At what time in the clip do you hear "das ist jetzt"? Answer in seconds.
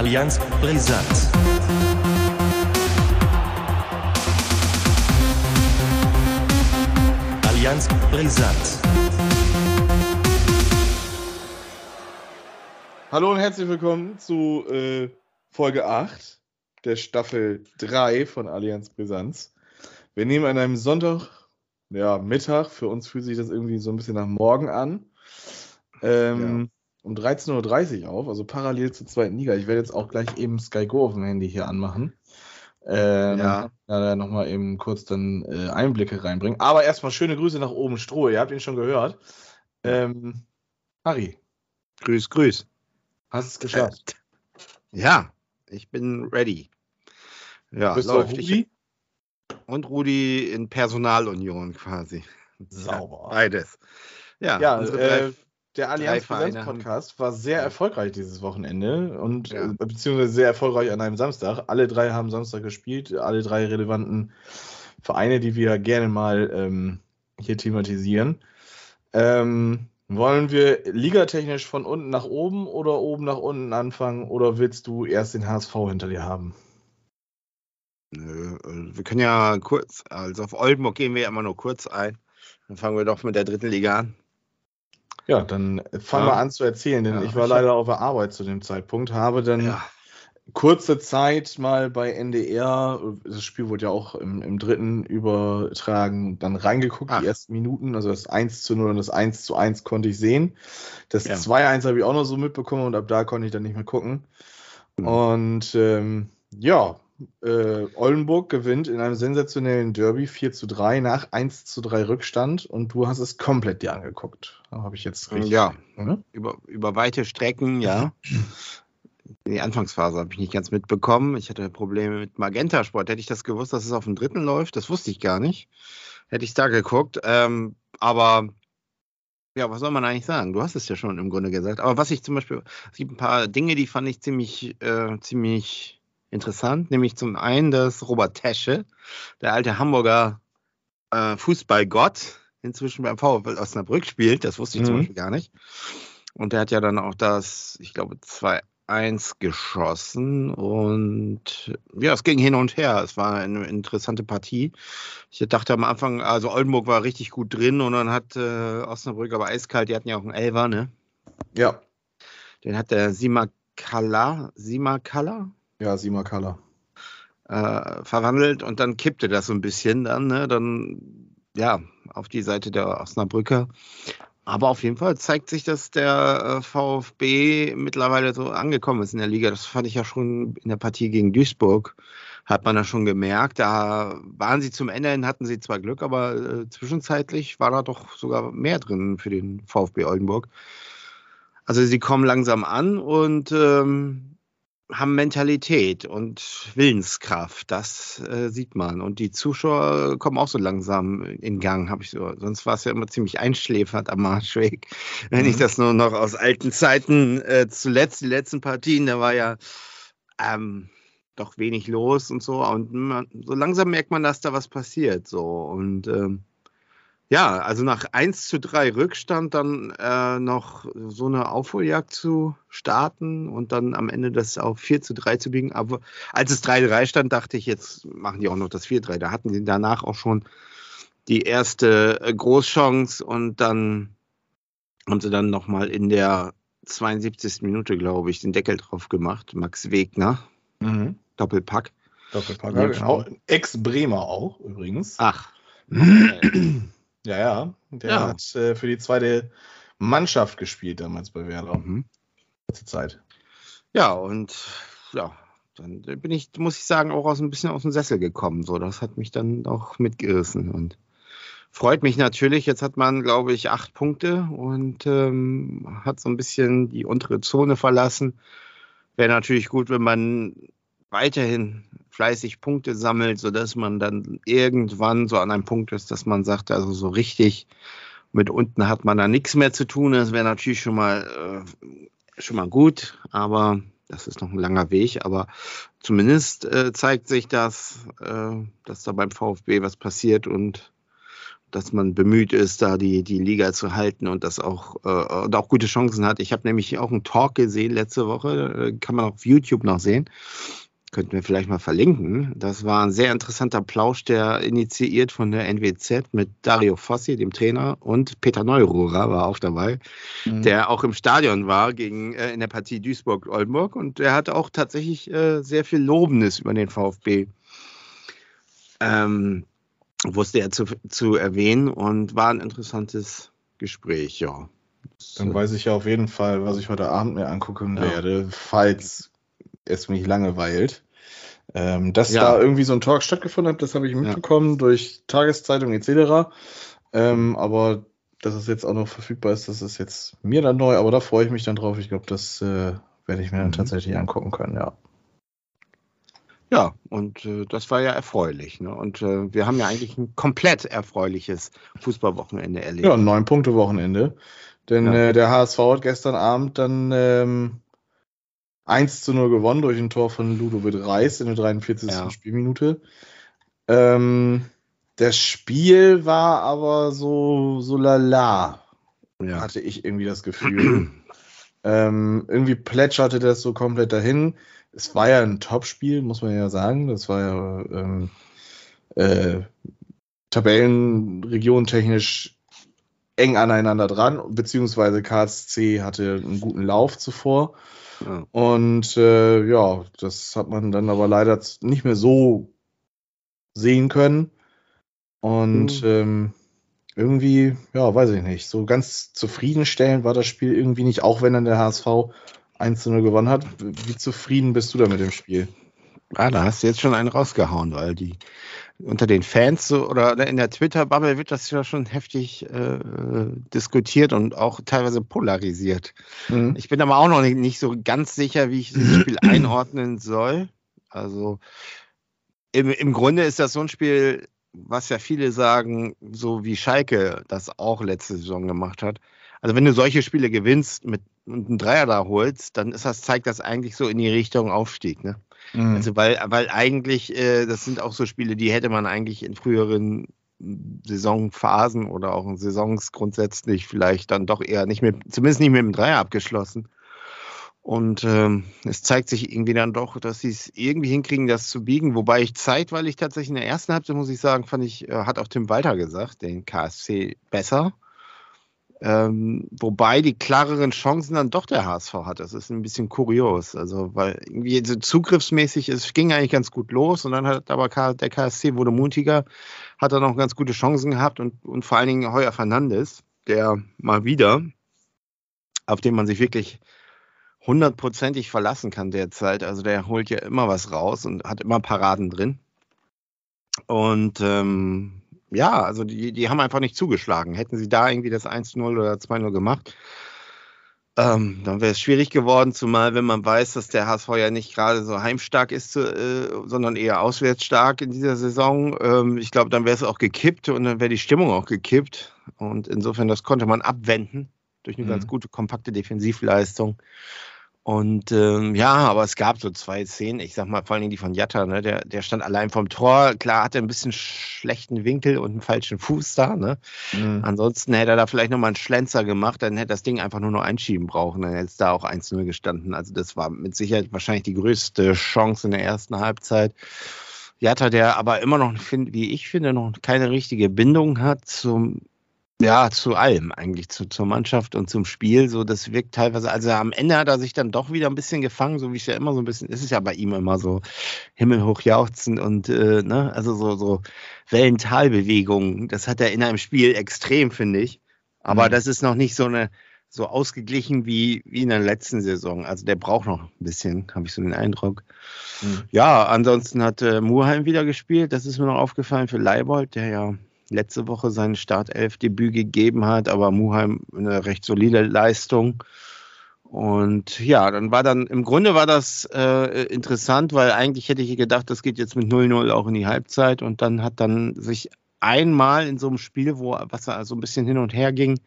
339.68-340.36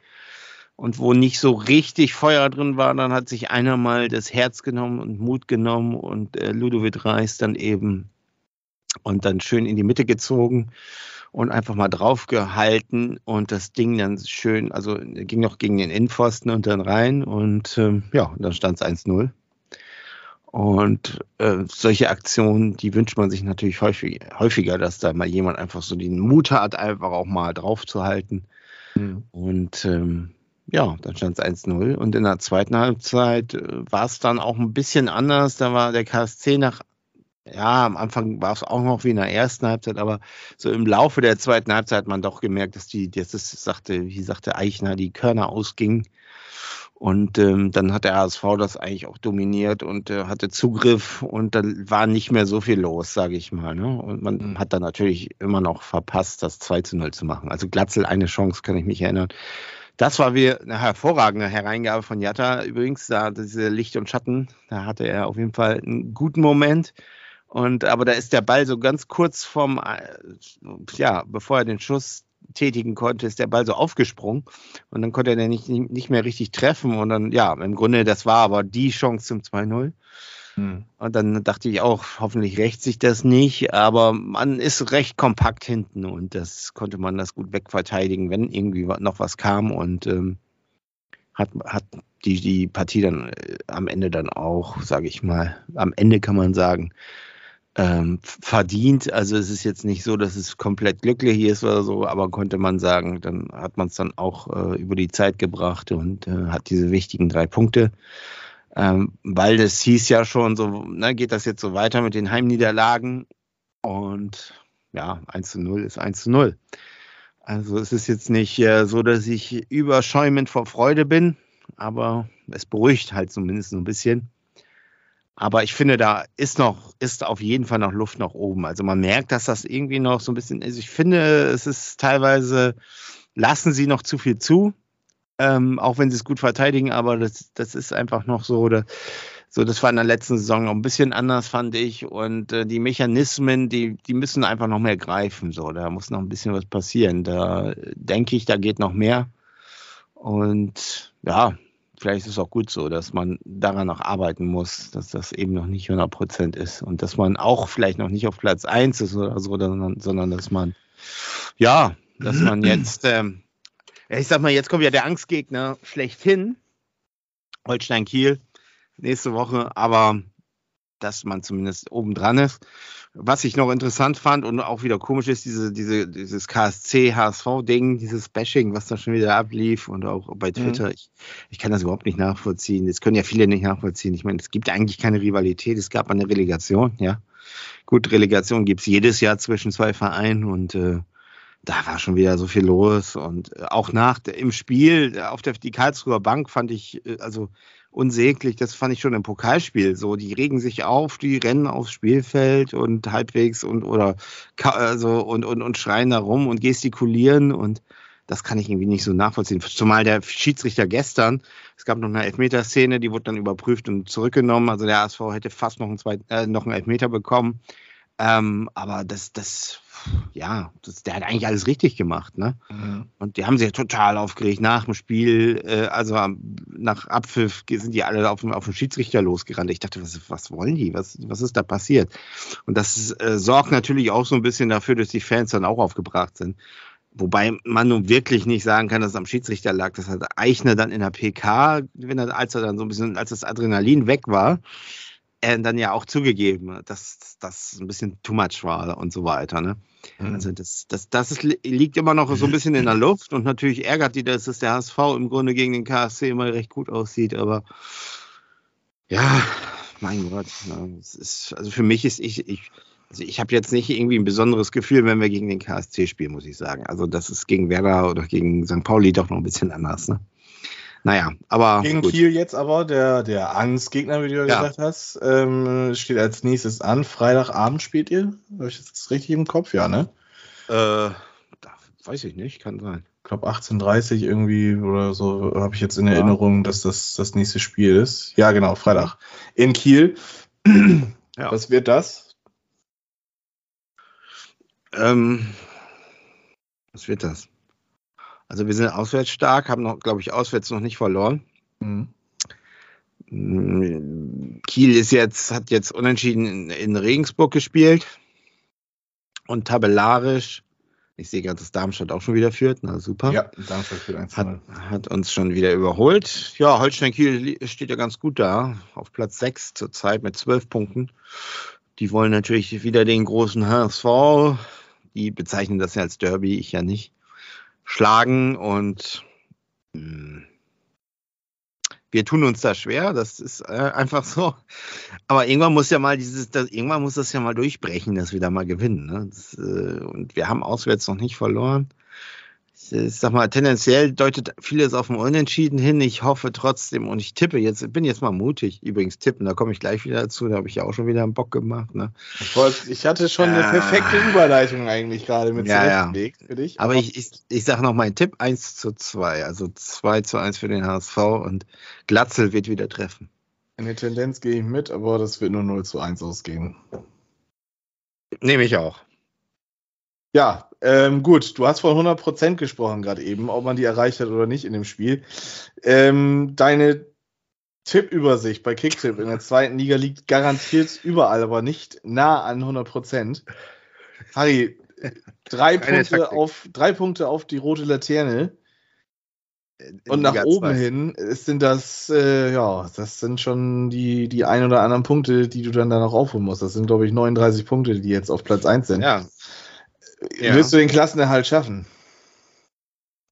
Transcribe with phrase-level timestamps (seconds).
[0.77, 4.63] und wo nicht so richtig Feuer drin war, dann hat sich einer mal das Herz
[4.63, 8.09] genommen und Mut genommen und äh, Ludovic Reis dann eben
[9.03, 10.71] und dann schön in die Mitte gezogen
[11.33, 16.51] und einfach mal draufgehalten und das Ding dann schön, also ging noch gegen den Innenpfosten
[16.51, 19.29] und dann rein und ähm, ja, dann stand es 1-0.
[20.45, 25.57] Und äh, solche Aktionen, die wünscht man sich natürlich häufig, häufiger, dass da mal jemand
[25.57, 28.45] einfach so den Mut hat, einfach auch mal draufzuhalten.
[28.93, 29.23] Mhm.
[29.31, 30.35] Und ähm,
[30.67, 31.95] ja, dann stand es 1-0.
[31.95, 35.57] Und in der zweiten Halbzeit äh, war es dann auch ein bisschen anders.
[35.57, 36.81] Da war der KSC nach,
[37.45, 40.19] ja, am Anfang war es auch noch wie in der ersten Halbzeit, aber
[40.57, 44.07] so im Laufe der zweiten Halbzeit hat man doch gemerkt, dass die, das ist, sagte,
[44.07, 46.07] wie sagte Eichner, die Körner ausgingen.
[46.93, 51.53] Und ähm, dann hat der HSV das eigentlich auch dominiert und äh, hatte Zugriff und
[51.53, 53.75] dann war nicht mehr so viel los, sage ich mal.
[53.75, 53.87] Ne?
[53.87, 54.59] Und man mhm.
[54.59, 57.51] hat dann natürlich immer noch verpasst, das 2 zu 0 zu machen.
[57.51, 59.27] Also Glatzel eine Chance, kann ich mich erinnern.
[59.97, 62.63] Das war wie eine hervorragende Hereingabe von Jatta.
[62.63, 66.93] Übrigens, da diese Licht und Schatten, da hatte er auf jeden Fall einen guten Moment.
[67.53, 70.01] Und aber da ist der Ball so ganz kurz vom, äh,
[70.97, 72.23] ja, bevor er den Schuss
[72.55, 74.43] tätigen konnte, ist der Ball so aufgesprungen.
[74.89, 76.97] Und dann konnte er den nicht, nicht mehr richtig treffen.
[76.97, 79.91] Und dann, ja, im Grunde, das war aber die Chance zum 2-0.
[80.55, 80.85] Hm.
[80.97, 85.63] Und dann dachte ich auch, hoffentlich rächt sich das nicht, aber man ist recht kompakt
[85.63, 86.05] hinten.
[86.05, 89.71] Und das konnte man das gut wegverteidigen, wenn irgendwie noch was kam.
[89.71, 90.37] Und ähm,
[91.35, 91.85] hat, hat
[92.25, 96.35] die, die Partie dann äh, am Ende dann auch, sage ich mal, am Ende kann
[96.35, 96.91] man sagen,
[97.75, 99.11] ähm, verdient.
[99.11, 102.57] Also es ist jetzt nicht so, dass es komplett glücklich ist oder so, aber konnte
[102.57, 106.47] man sagen, dann hat man es dann auch äh, über die Zeit gebracht und äh,
[106.47, 107.91] hat diese wichtigen drei Punkte.
[108.75, 112.31] Ähm, weil das hieß ja schon so, ne, geht das jetzt so weiter mit den
[112.31, 113.27] Heimniederlagen
[113.81, 114.53] und
[114.93, 116.57] ja, 1 zu 0 ist 1 zu 0.
[117.39, 121.37] Also es ist jetzt nicht äh, so, dass ich überschäumend vor Freude bin,
[121.75, 124.29] aber es beruhigt halt zumindest so ein bisschen.
[125.35, 128.65] Aber ich finde, da ist noch, ist auf jeden Fall noch Luft nach oben.
[128.65, 130.77] Also man merkt, dass das irgendwie noch so ein bisschen ist.
[130.77, 132.75] Ich finde, es ist teilweise,
[133.33, 134.73] lassen sie noch zu viel zu,
[135.39, 138.85] ähm, auch wenn sie es gut verteidigen, aber das, das ist einfach noch so, oder,
[139.55, 142.07] so, das war in der letzten Saison noch ein bisschen anders, fand ich.
[142.07, 145.51] Und äh, die Mechanismen, die, die müssen einfach noch mehr greifen.
[145.51, 147.23] So, da muss noch ein bisschen was passieren.
[147.23, 149.29] Da denke ich, da geht noch mehr.
[150.15, 151.55] Und ja,
[152.03, 155.53] vielleicht ist es auch gut so, dass man daran noch arbeiten muss, dass das eben
[155.53, 158.99] noch nicht 100 Prozent ist und dass man auch vielleicht noch nicht auf Platz 1
[158.99, 160.75] ist oder so, sondern, sondern dass man,
[161.55, 163.43] ja, dass man jetzt, ähm,
[164.09, 166.57] ich sag mal, jetzt kommt ja der Angstgegner schlechthin,
[167.65, 168.41] Holstein Kiel,
[168.97, 170.21] nächste Woche, aber
[170.99, 172.67] dass man zumindest oben dran ist.
[173.15, 178.27] Was ich noch interessant fand und auch wieder komisch ist, diese, diese, dieses KSC-HSV-Ding, dieses
[178.27, 180.53] Bashing, was da schon wieder ablief und auch bei mhm.
[180.53, 180.85] Twitter.
[180.87, 180.93] Mhm.
[180.95, 181.09] Ich,
[181.51, 182.87] ich kann das überhaupt nicht nachvollziehen.
[182.87, 184.15] Das können ja viele nicht nachvollziehen.
[184.15, 185.77] Ich meine, es gibt eigentlich keine Rivalität.
[185.77, 187.21] Es gab eine Relegation, ja.
[187.85, 191.01] Gut, Relegation gibt es jedes Jahr zwischen zwei Vereinen und äh,
[191.63, 195.53] da war schon wieder so viel los und äh, auch nach im Spiel auf der
[195.53, 197.49] die Karlsruher Bank fand ich äh, also
[197.93, 198.55] unsäglich.
[198.55, 200.15] Das fand ich schon im Pokalspiel so.
[200.15, 204.15] Die regen sich auf, die rennen aufs Spielfeld und halbwegs und oder
[204.63, 207.81] also und, und, und schreien da rum und gestikulieren und
[208.25, 209.59] das kann ich irgendwie nicht so nachvollziehen.
[209.59, 211.41] Zumal der Schiedsrichter gestern,
[211.77, 214.69] es gab noch eine Elfmeterszene, die wurde dann überprüft und zurückgenommen.
[214.69, 217.59] Also der ASV hätte fast noch einen, zweiten, äh, noch einen Elfmeter bekommen.
[218.25, 219.81] Ähm, aber das, das,
[220.31, 222.55] ja, das, der hat eigentlich alles richtig gemacht, ne?
[222.69, 223.09] Mhm.
[223.19, 226.15] Und die haben sich total aufgeregt nach dem Spiel, äh, also
[226.67, 229.69] nach Abpfiff sind die alle auf, auf den Schiedsrichter losgerannt.
[229.71, 230.93] Ich dachte, was, was wollen die?
[230.93, 232.13] Was, was ist da passiert?
[232.65, 235.79] Und das äh, sorgt natürlich auch so ein bisschen dafür, dass die Fans dann auch
[235.79, 236.55] aufgebracht sind.
[237.11, 239.93] Wobei man nun wirklich nicht sagen kann, dass es am Schiedsrichter lag.
[239.93, 243.17] Das hat Eichner dann in der PK, wenn er, als er dann so ein bisschen,
[243.17, 244.59] als das Adrenalin weg war,
[245.43, 249.61] er dann ja auch zugegeben, dass das ein bisschen too much war und so weiter.
[249.61, 249.75] Ne?
[250.19, 250.33] Mhm.
[250.33, 253.43] Also das, das, das ist, liegt immer noch so ein bisschen in der Luft und
[253.43, 256.89] natürlich ärgert die das, dass der HSV im Grunde gegen den KSC immer recht gut
[256.89, 257.63] aussieht, aber
[259.09, 259.43] ja,
[259.99, 260.47] mein Gott.
[260.67, 260.99] Ne?
[260.99, 262.71] Ist, also für mich ist ich, ich
[263.09, 266.31] also ich habe jetzt nicht irgendwie ein besonderes Gefühl, wenn wir gegen den KSC spielen,
[266.31, 266.87] muss ich sagen.
[266.87, 268.83] Also das ist gegen Werder oder gegen St.
[268.83, 270.07] Pauli doch noch ein bisschen anders.
[270.07, 270.19] Ne?
[271.03, 271.81] Naja, aber.
[271.83, 272.11] Gegen gut.
[272.11, 276.81] Kiel jetzt aber, der, der Angstgegner, wie du ja gesagt hast, ähm, steht als nächstes
[276.81, 277.03] an.
[277.03, 278.33] Freitagabend spielt ihr?
[278.57, 279.73] Habe ich das richtig im Kopf?
[279.73, 280.09] Ja, ne?
[280.69, 281.09] Äh,
[282.05, 283.05] weiß ich nicht, kann sein.
[283.17, 287.59] Ich glaube 18.30 irgendwie oder so habe ich jetzt in Erinnerung, dass das das nächste
[287.59, 288.33] Spiel ist.
[288.35, 289.17] Ja, genau, Freitag.
[289.55, 290.15] In Kiel.
[290.67, 291.51] ja.
[291.51, 292.35] Was wird das?
[294.93, 295.47] Ähm,
[296.91, 297.47] was wird das?
[298.47, 301.43] Also wir sind auswärts stark, haben noch, glaube ich, auswärts noch nicht verloren.
[301.79, 302.09] Mhm.
[304.67, 308.05] Kiel ist jetzt, hat jetzt unentschieden in, in Regensburg gespielt
[309.47, 310.63] und tabellarisch
[311.15, 312.79] Ich sehe gerade, dass Darmstadt auch schon wieder führt.
[312.81, 313.31] Na super.
[313.31, 314.59] Ja, Darmstadt führt 1 Hat,
[314.89, 316.53] hat uns schon wieder überholt.
[316.57, 318.77] Ja, Holstein Kiel li- steht ja ganz gut da.
[318.93, 321.11] Auf Platz 6 zurzeit mit 12 Punkten.
[321.99, 324.57] Die wollen natürlich wieder den großen HSV.
[325.15, 327.11] Die bezeichnen das ja als Derby, ich ja nicht.
[327.83, 329.23] Schlagen und
[329.93, 330.43] mh,
[332.13, 334.55] wir tun uns da schwer, das ist äh, einfach so.
[335.27, 338.39] Aber irgendwann muss ja mal dieses, das, irgendwann muss das ja mal durchbrechen, dass wir
[338.39, 339.07] da mal gewinnen.
[339.07, 339.27] Ne?
[339.29, 341.89] Das, äh, und wir haben auswärts noch nicht verloren.
[342.93, 345.99] Ich, ich sag mal, tendenziell deutet vieles auf ein Unentschieden hin.
[346.01, 348.81] Ich hoffe trotzdem und ich tippe jetzt, bin jetzt mal mutig.
[348.83, 350.47] Übrigens tippen, da komme ich gleich wieder dazu.
[350.47, 351.95] Da habe ich ja auch schon wieder einen Bock gemacht.
[351.95, 352.11] Ne?
[352.87, 353.71] Ich, hatte schon eine Ah.
[353.71, 356.13] perfekte Überleitung eigentlich gerade mit Ja, ja.
[356.47, 356.79] für dich.
[356.79, 359.45] Aber ich, ich, ich sage noch meinen Tipp: 1 zu 2.
[359.45, 361.65] Also 2 zu 1 für den HSV und
[362.07, 363.29] Glatzel wird wieder treffen.
[363.77, 366.75] in der Tendenz gehe ich mit, aber das wird nur 0 zu 1 ausgehen.
[368.41, 368.99] Nehme ich auch.
[370.33, 374.27] Ja, ähm, gut, du hast von 100% gesprochen gerade eben, ob man die erreicht hat
[374.29, 375.23] oder nicht in dem Spiel.
[375.83, 377.05] Ähm, deine
[377.85, 383.43] Tippübersicht bei Kicktipp in der zweiten Liga liegt garantiert überall, aber nicht nah an 100%.
[384.33, 384.79] Harry,
[385.49, 388.57] drei Punkte, auf, drei Punkte auf die rote Laterne
[389.79, 390.75] In und nach Liga oben zwei.
[390.75, 395.47] hin ist- sind das, äh, ja, das sind schon die, die ein oder anderen Punkte,
[395.47, 396.61] die du dann da noch aufholen musst.
[396.61, 399.01] Das sind, glaube ich, 39 Punkte, die jetzt auf Platz 1 sind.
[399.01, 399.25] Ja,
[400.39, 400.55] ja.
[400.55, 401.85] Wirst du den Klassenerhalt schaffen?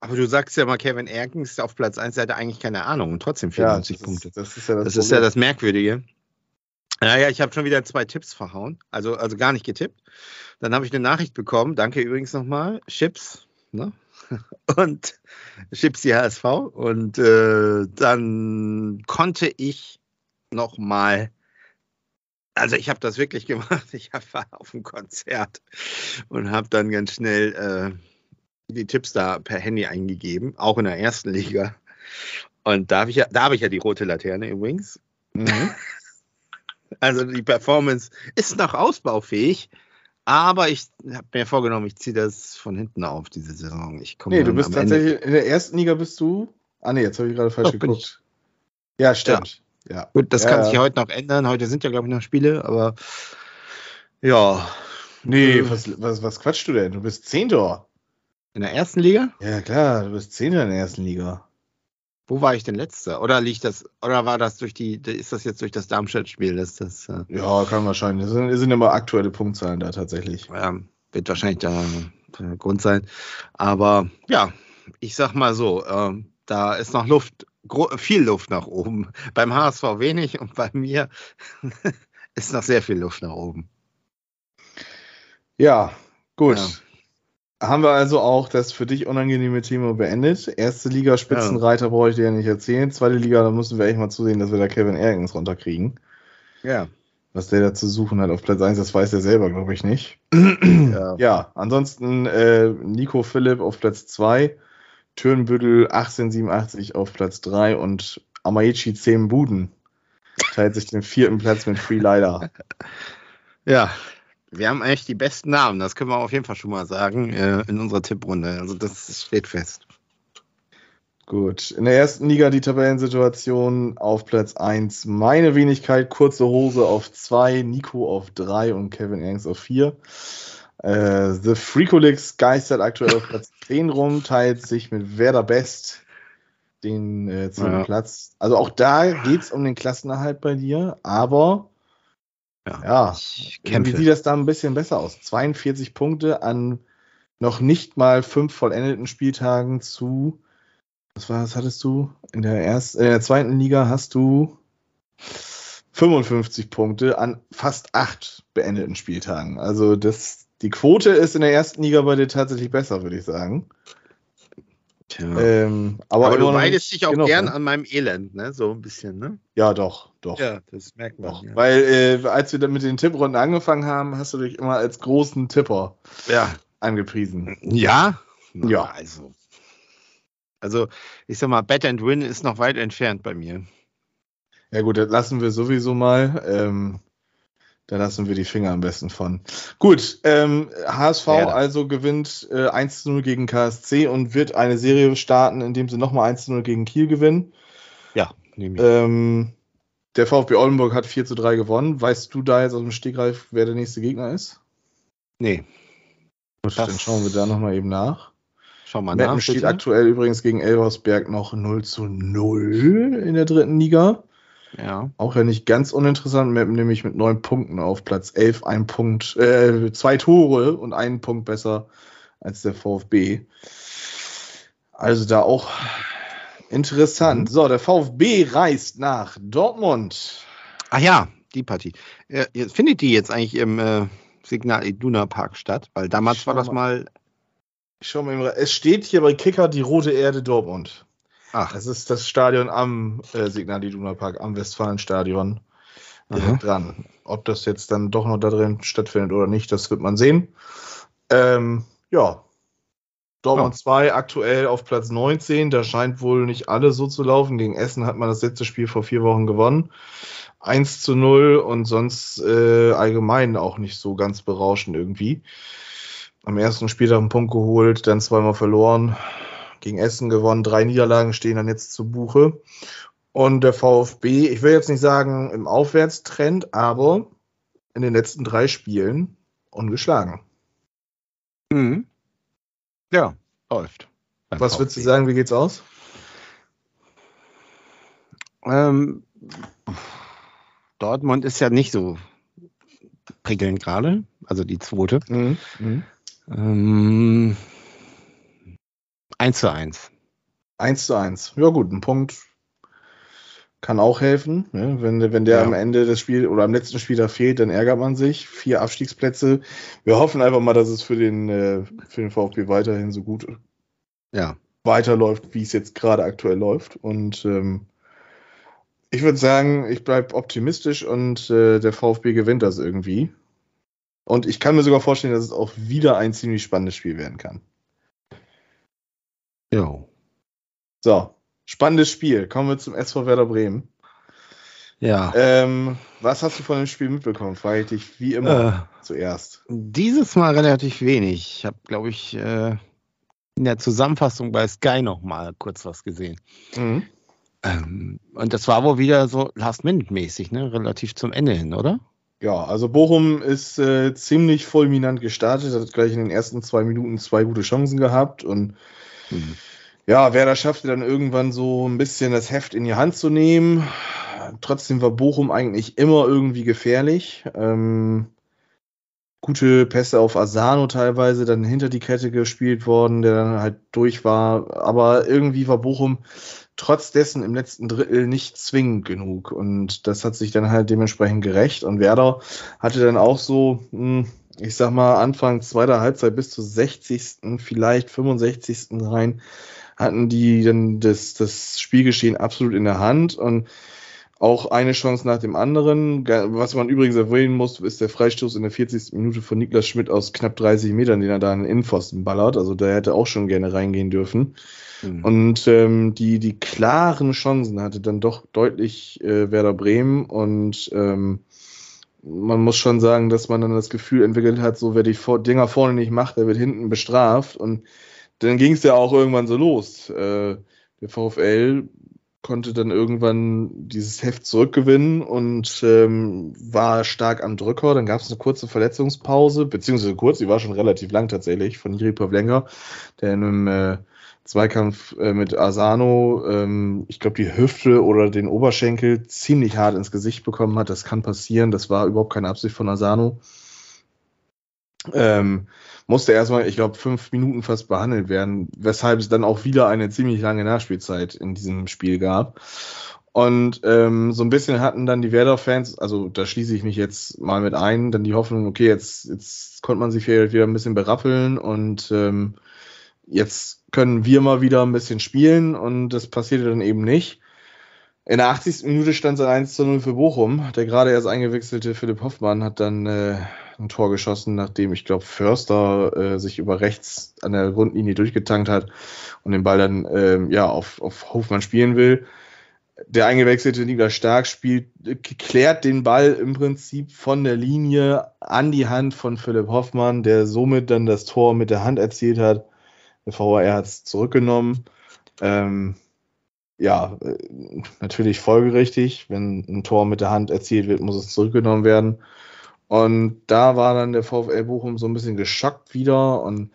[0.02, 3.14] aber du sagst ja mal, Kevin Erkens auf Platz 1 der hatte eigentlich keine Ahnung
[3.14, 4.28] und trotzdem 94 das Punkte.
[4.30, 6.04] Ist, das ist ja das, Das ist ja das Merkwürdige.
[7.00, 10.02] Naja, ich habe schon wieder zwei Tipps verhauen, also, also gar nicht getippt.
[10.60, 13.92] Dann habe ich eine Nachricht bekommen, danke übrigens nochmal, Chips, ne?
[14.76, 15.20] Und
[15.74, 16.44] Chips die HSV.
[16.46, 20.00] Und äh, dann konnte ich
[20.52, 21.32] nochmal,
[22.56, 25.62] also ich habe das wirklich gemacht, ich war auf einem Konzert
[26.30, 30.98] und habe dann ganz schnell äh, die Tipps da per Handy eingegeben, auch in der
[31.00, 31.76] ersten Liga.
[32.64, 35.00] Und da habe ich, ja, da ich ja die rote Laterne übrigens.
[35.34, 35.72] Mhm.
[37.00, 39.70] Also die Performance ist noch ausbaufähig,
[40.26, 44.02] aber ich habe mir vorgenommen, ich ziehe das von hinten auf diese Saison.
[44.02, 46.54] Ich komme Nee, du bist am Ende- tatsächlich in der ersten Liga bist du.
[46.82, 48.22] Ah nee, jetzt habe ich gerade falsch Doch, geguckt.
[49.00, 49.48] Ja, stimmt.
[49.56, 49.64] Ja.
[50.14, 50.66] Gut, das Ja, kann ja.
[50.66, 51.48] sich heute noch ändern.
[51.48, 52.96] Heute sind ja, glaube ich, noch Spiele, aber
[54.22, 54.68] ja.
[55.24, 56.92] Nee, Äh, was, was, was quatschst du denn?
[56.92, 57.88] Du bist Zehnter.
[58.54, 59.30] In der ersten Liga?
[59.40, 61.48] Ja, klar, du bist Zehnter in der ersten Liga.
[62.28, 63.22] Wo war ich denn letzter?
[63.22, 66.80] Oder liegt das, oder war das durch die, ist das jetzt durch das Darmstadt-Spiel, das
[66.80, 68.26] äh, Ja, kann wahrscheinlich.
[68.26, 70.48] Das sind, sind immer aktuelle Punktzahlen da tatsächlich.
[70.48, 70.78] ja,
[71.12, 71.84] wird wahrscheinlich der,
[72.40, 73.06] der Grund sein.
[73.54, 74.54] Aber ja,
[75.00, 77.46] ich sag mal so, ähm, da ist noch Luft,
[77.98, 79.10] viel Luft nach oben.
[79.34, 81.10] Beim HSV wenig und bei mir
[82.36, 83.70] ist noch sehr viel Luft nach oben.
[85.58, 85.92] Ja,
[86.36, 86.58] gut.
[86.58, 87.68] Ja.
[87.68, 90.48] Haben wir also auch das für dich unangenehme Thema beendet.
[90.48, 92.90] Erste Liga Spitzenreiter brauche ich dir ja nicht erzählen.
[92.90, 96.00] Zweite Liga, da müssen wir echt mal zusehen, dass wir da Kevin Ergens runterkriegen.
[96.64, 96.88] Ja.
[97.34, 99.84] Was der da zu suchen hat auf Platz 1, das weiß er selber, glaube ich,
[99.84, 100.18] nicht.
[100.34, 101.16] ja.
[101.20, 104.58] Ja, ansonsten äh, Nico Philipp auf Platz 2,
[105.16, 109.72] Türnbüttel 1887 auf Platz 3 und Amaichi 10 Buden
[110.54, 112.50] teilt sich den vierten Platz mit Free Lider.
[113.66, 113.92] Ja.
[114.54, 117.32] Wir haben eigentlich die besten Namen, das können wir auf jeden Fall schon mal sagen,
[117.32, 118.60] äh, in unserer Tipprunde.
[118.60, 119.88] Also das steht fest.
[121.26, 125.06] Gut, in der ersten Liga die Tabellensituation auf Platz 1.
[125.06, 129.96] Meine Wenigkeit, kurze Hose auf 2, Nico auf 3 und Kevin Ernst auf 4.
[130.84, 136.02] Äh, The Freakolix geistert aktuell auf Platz 10 rum, teilt sich mit Werder Best
[136.84, 137.84] den äh, zehnten Ja.
[137.84, 138.36] Platz.
[138.40, 141.70] Also auch da geht es um den Klassenerhalt bei dir, aber
[142.68, 145.20] ja, Ich wie sieht das da ein bisschen besser aus?
[145.22, 146.80] 42 Punkte an
[147.40, 150.40] noch nicht mal fünf vollendeten Spieltagen zu.
[151.16, 152.12] Was war das hattest du?
[152.32, 154.58] In der ersten, in der zweiten Liga hast du
[155.92, 159.60] 55 Punkte an fast acht beendeten Spieltagen.
[159.60, 163.26] Also das, die Quote ist in der ersten Liga bei dir tatsächlich besser, würde ich
[163.26, 163.68] sagen.
[165.12, 165.28] Tja.
[165.40, 167.54] Ähm, aber aber du weidest nicht dich auch genug, gern ne?
[167.54, 168.54] an meinem Elend, ne?
[168.54, 169.40] So ein bisschen, ne?
[169.56, 170.40] Ja, doch, doch.
[170.40, 171.32] Ja, das merkt man.
[171.32, 171.54] Doch, ja.
[171.54, 175.00] weil äh, als wir dann mit den Tipprunden angefangen haben, hast du dich immer als
[175.00, 175.98] großen Tipper
[176.28, 176.54] ja.
[176.80, 177.58] angepriesen.
[177.62, 178.22] Ja?
[178.54, 178.84] Ja.
[178.86, 179.34] Also.
[180.62, 180.88] Also,
[181.28, 183.66] ich sag mal, Bet and Win ist noch weit entfernt bei mir.
[184.72, 186.42] Ja gut, das lassen wir sowieso mal.
[186.48, 187.00] Ähm,
[187.92, 189.42] da lassen wir die Finger am besten von.
[189.78, 191.54] Gut, ähm, HSV Werder.
[191.56, 195.98] also gewinnt äh, 1 zu 0 gegen KSC und wird eine Serie starten, indem sie
[195.98, 197.52] nochmal 1 zu 0 gegen Kiel gewinnen.
[198.14, 198.82] Ja, nehme ich.
[198.82, 199.52] Ähm,
[200.16, 202.00] der VfB Oldenburg hat 4 zu 3 gewonnen.
[202.00, 204.62] Weißt du da jetzt aus dem Stegreif, wer der nächste Gegner ist?
[205.40, 205.66] nee.
[206.64, 208.32] Gut, Das- dann schauen wir da nochmal eben nach.
[208.86, 209.42] Schau mal Meppen nach.
[209.42, 209.68] steht bitte.
[209.68, 214.24] aktuell übrigens gegen Elversberg noch 0 zu 0 in der dritten Liga.
[214.78, 215.10] Ja.
[215.18, 219.92] Auch ja nicht ganz uninteressant, nämlich mit neun Punkten auf Platz 11, ein Punkt, äh,
[219.92, 221.88] zwei Tore und einen Punkt besser
[222.40, 223.42] als der VfB.
[224.94, 225.70] Also da auch
[226.70, 227.50] interessant.
[227.50, 230.46] So, der VfB reist nach Dortmund.
[230.90, 231.94] Ach ja, die Partie.
[232.28, 234.08] Äh, jetzt findet die jetzt eigentlich im äh,
[234.44, 235.90] Signal Iduna Park statt?
[235.94, 236.74] Weil damals war das mal.
[236.74, 237.06] mal.
[238.04, 241.06] Schau mal, es steht hier bei Kicker die Rote Erde Dortmund.
[241.54, 245.60] Ach, Das ist das Stadion am äh, Signal Iduna Park, am Westfalenstadion
[246.30, 246.58] Aha.
[246.58, 247.06] dran.
[247.24, 250.50] Ob das jetzt dann doch noch da drin stattfindet oder nicht, das wird man sehen.
[251.30, 252.44] Ähm, ja.
[253.42, 253.80] Dortmund Ja.
[253.80, 255.72] 2 aktuell auf Platz 19.
[255.72, 257.58] Da scheint wohl nicht alles so zu laufen.
[257.58, 259.92] Gegen Essen hat man das letzte Spiel vor vier Wochen gewonnen.
[260.60, 265.42] 1 zu 0 und sonst äh, allgemein auch nicht so ganz berauschend irgendwie.
[266.44, 269.16] Am ersten Spieltag einen Punkt geholt, dann zweimal verloren.
[269.82, 272.62] Gegen Essen gewonnen, drei Niederlagen stehen dann jetzt zu Buche.
[273.34, 277.28] Und der VfB, ich will jetzt nicht sagen im Aufwärtstrend, aber
[277.94, 279.38] in den letzten drei Spielen
[279.70, 280.42] ungeschlagen.
[281.72, 282.06] Mhm.
[283.12, 283.36] Ja,
[283.70, 284.08] läuft.
[284.50, 285.84] Was würdest du sagen, wie geht's aus?
[288.64, 289.24] Ähm,
[291.00, 292.18] Dortmund ist ja nicht so
[293.44, 295.20] prickelnd gerade, also die zweite.
[295.28, 295.58] Mhm.
[295.80, 296.04] Mhm.
[296.48, 297.58] Ähm,
[299.42, 300.12] 1 zu 1.
[300.78, 301.54] 1 zu 1.
[301.56, 302.36] Ja gut, ein Punkt
[303.82, 304.70] kann auch helfen.
[304.72, 304.98] Ne?
[305.02, 305.64] Wenn, wenn der Ja.
[305.64, 308.48] am Ende des Spiels oder am letzten Spiel da fehlt, dann ärgert man sich.
[308.48, 309.62] Vier Abstiegsplätze.
[310.04, 313.48] Wir hoffen einfach mal, dass es für den, äh, für den VfB weiterhin so gut
[314.32, 314.58] Ja.
[314.84, 316.98] weiterläuft, wie es jetzt gerade aktuell läuft.
[316.98, 317.88] Und ähm,
[319.10, 323.34] ich würde sagen, ich bleibe optimistisch und äh, der VfB gewinnt das irgendwie.
[324.24, 327.40] Und ich kann mir sogar vorstellen, dass es auch wieder ein ziemlich spannendes Spiel werden
[327.40, 327.62] kann.
[329.74, 330.10] Jo.
[331.04, 331.34] So,
[331.66, 332.48] spannendes Spiel.
[332.48, 333.88] Kommen wir zum SV Werder Bremen.
[335.00, 335.34] Ja.
[335.36, 337.56] Ähm, was hast du von dem Spiel mitbekommen?
[337.56, 339.64] Frage ich dich wie immer Äh, zuerst.
[339.68, 341.58] dieses Mal relativ wenig.
[341.58, 342.76] Ich habe, glaube ich, äh,
[343.56, 346.40] in der Zusammenfassung bei Sky noch mal kurz was gesehen.
[346.76, 347.04] Mhm.
[347.64, 350.72] Ähm, und das war wohl wieder so Last-Minute-mäßig, ne?
[350.72, 352.00] Relativ zum Ende hin, oder?
[352.42, 357.18] Ja, also Bochum ist äh, ziemlich fulminant gestartet, hat gleich in den ersten zwei Minuten
[357.20, 358.76] zwei gute Chancen gehabt und
[360.08, 363.88] Ja, Werder schaffte dann irgendwann so ein bisschen das Heft in die Hand zu nehmen.
[364.62, 367.46] Trotzdem war Bochum eigentlich immer irgendwie gefährlich.
[367.54, 368.28] Ähm,
[369.42, 374.24] gute Pässe auf Asano teilweise, dann hinter die Kette gespielt worden, der dann halt durch
[374.24, 374.76] war.
[374.84, 376.20] Aber irgendwie war Bochum
[376.76, 379.52] trotz dessen im letzten Drittel nicht zwingend genug.
[379.52, 381.84] Und das hat sich dann halt dementsprechend gerecht.
[381.84, 382.40] Und Werder
[382.80, 384.26] hatte dann auch so, hm,
[384.60, 388.88] ich sag mal, Anfang zweiter Halbzeit bis zur 60., vielleicht 65.
[388.92, 389.42] rein,
[389.98, 393.68] hatten die dann das, das Spielgeschehen absolut in der Hand und
[394.42, 396.28] auch eine Chance nach dem anderen.
[396.28, 399.14] Was man übrigens erwähnen muss, ist der Freistoß in der 40.
[399.14, 402.58] Minute von Niklas Schmidt aus knapp 30 Metern, den er da in den Innenpfosten ballert.
[402.58, 404.56] Also der hätte auch schon gerne reingehen dürfen.
[405.02, 405.24] Hm.
[405.24, 411.42] Und ähm, die, die klaren Chancen hatte dann doch deutlich äh, Werder Bremen und ähm,
[412.24, 415.68] man muss schon sagen, dass man dann das Gefühl entwickelt hat, so wer die Dinger
[415.68, 417.58] vorne nicht macht, der wird hinten bestraft.
[417.58, 417.84] Und
[418.40, 420.10] dann ging es ja auch irgendwann so los.
[420.10, 420.58] Äh,
[421.02, 421.90] der VfL
[422.42, 427.94] konnte dann irgendwann dieses Heft zurückgewinnen und ähm, war stark am Drücker.
[427.94, 431.94] Dann gab es eine kurze Verletzungspause, beziehungsweise kurz, die war schon relativ lang tatsächlich, von
[431.94, 432.66] Jiri Pavlenka,
[433.20, 433.98] der in einem äh,
[434.44, 440.12] Zweikampf äh, mit Asano, ähm, ich glaube, die Hüfte oder den Oberschenkel ziemlich hart ins
[440.12, 440.90] Gesicht bekommen hat.
[440.90, 441.72] Das kann passieren.
[441.72, 443.40] Das war überhaupt keine Absicht von Asano.
[445.14, 445.68] Ähm,
[446.08, 450.10] musste erstmal, ich glaube, fünf Minuten fast behandelt werden, weshalb es dann auch wieder eine
[450.10, 452.60] ziemlich lange Nachspielzeit in diesem Spiel gab.
[453.34, 457.40] Und ähm, so ein bisschen hatten dann die Werder-Fans, also da schließe ich mich jetzt
[457.40, 460.74] mal mit ein, dann die Hoffnung, okay, jetzt, jetzt konnte man sich vielleicht wieder ein
[460.74, 462.56] bisschen berappeln und ähm,
[463.26, 467.42] jetzt können wir mal wieder ein bisschen spielen und das passierte dann eben nicht.
[468.26, 468.84] In der 80.
[468.86, 470.72] Minute stand es 1 zu 0 für Bochum.
[470.76, 473.38] Der gerade erst eingewechselte Philipp Hoffmann hat dann äh,
[473.80, 478.70] ein Tor geschossen, nachdem ich glaube Förster äh, sich über rechts an der Grundlinie durchgetankt
[478.70, 478.88] hat
[479.44, 482.26] und den Ball dann ähm, ja auf, auf Hofmann spielen will.
[483.08, 484.90] Der eingewechselte Niklas Stark spielt,
[485.40, 490.46] klärt den Ball im Prinzip von der Linie an die Hand von Philipp Hoffmann, der
[490.46, 492.66] somit dann das Tor mit der Hand erzielt hat.
[493.26, 494.86] Der VAR hat es zurückgenommen.
[495.42, 495.96] Ähm,
[496.78, 497.18] ja,
[498.00, 499.28] natürlich folgerichtig.
[499.30, 502.20] Wenn ein Tor mit der Hand erzielt wird, muss es zurückgenommen werden.
[502.88, 506.72] Und da war dann der VfL Bochum so ein bisschen geschockt wieder und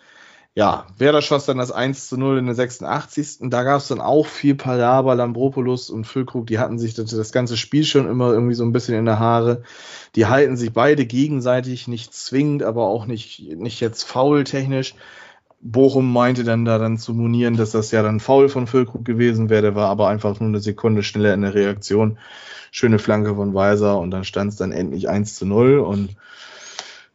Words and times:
ja, 0.57 0.87
Werder 0.97 1.21
schoss 1.21 1.45
dann 1.45 1.59
das 1.59 1.71
1 1.71 2.09
zu 2.09 2.17
0 2.17 2.39
in 2.39 2.47
der 2.47 2.55
86. 2.55 3.51
Da 3.51 3.63
gab 3.63 3.83
es 3.83 3.89
dann 3.89 4.01
auch 4.01 4.25
viel 4.25 4.55
Palaber, 4.55 5.15
Lambropoulos 5.15 5.91
und 5.91 6.07
Füllkrug, 6.07 6.47
die 6.47 6.59
hatten 6.59 6.79
sich 6.79 6.95
das, 6.95 7.31
ganze 7.31 7.59
Spiel 7.59 7.85
schon 7.85 8.09
immer 8.09 8.33
irgendwie 8.33 8.55
so 8.55 8.65
ein 8.65 8.73
bisschen 8.73 8.95
in 8.95 9.05
der 9.05 9.19
Haare. 9.19 9.65
Die 10.15 10.25
halten 10.25 10.57
sich 10.57 10.73
beide 10.73 11.05
gegenseitig, 11.05 11.89
nicht 11.89 12.15
zwingend, 12.15 12.63
aber 12.63 12.87
auch 12.87 13.05
nicht, 13.05 13.55
nicht 13.55 13.81
jetzt 13.81 14.05
faultechnisch. 14.05 14.95
Bochum 15.61 16.13
meinte 16.13 16.45
dann 16.45 16.65
da 16.65 16.79
dann 16.79 16.99
zu 16.99 17.15
monieren, 17.15 17.57
dass 17.57 17.73
das 17.73 17.91
ja 17.91 18.03
dann 18.03 18.21
faul 18.21 18.49
von 18.49 18.67
Füllkrug 18.67 19.05
gewesen 19.05 19.49
wäre, 19.49 19.75
war 19.75 19.89
aber 19.89 20.09
einfach 20.09 20.39
nur 20.39 20.49
eine 20.49 20.61
Sekunde 20.61 21.03
schneller 21.03 21.35
in 21.35 21.43
der 21.43 21.55
Reaktion. 21.55 22.19
Schöne 22.71 22.99
Flanke 22.99 23.35
von 23.35 23.55
Weiser 23.55 23.99
und 23.99 24.11
dann 24.11 24.25
stand 24.25 24.53
es 24.53 24.57
dann 24.59 24.73
endlich 24.73 25.09
1 25.09 25.35
zu 25.37 25.47
0 25.47 25.79
und 25.79 26.17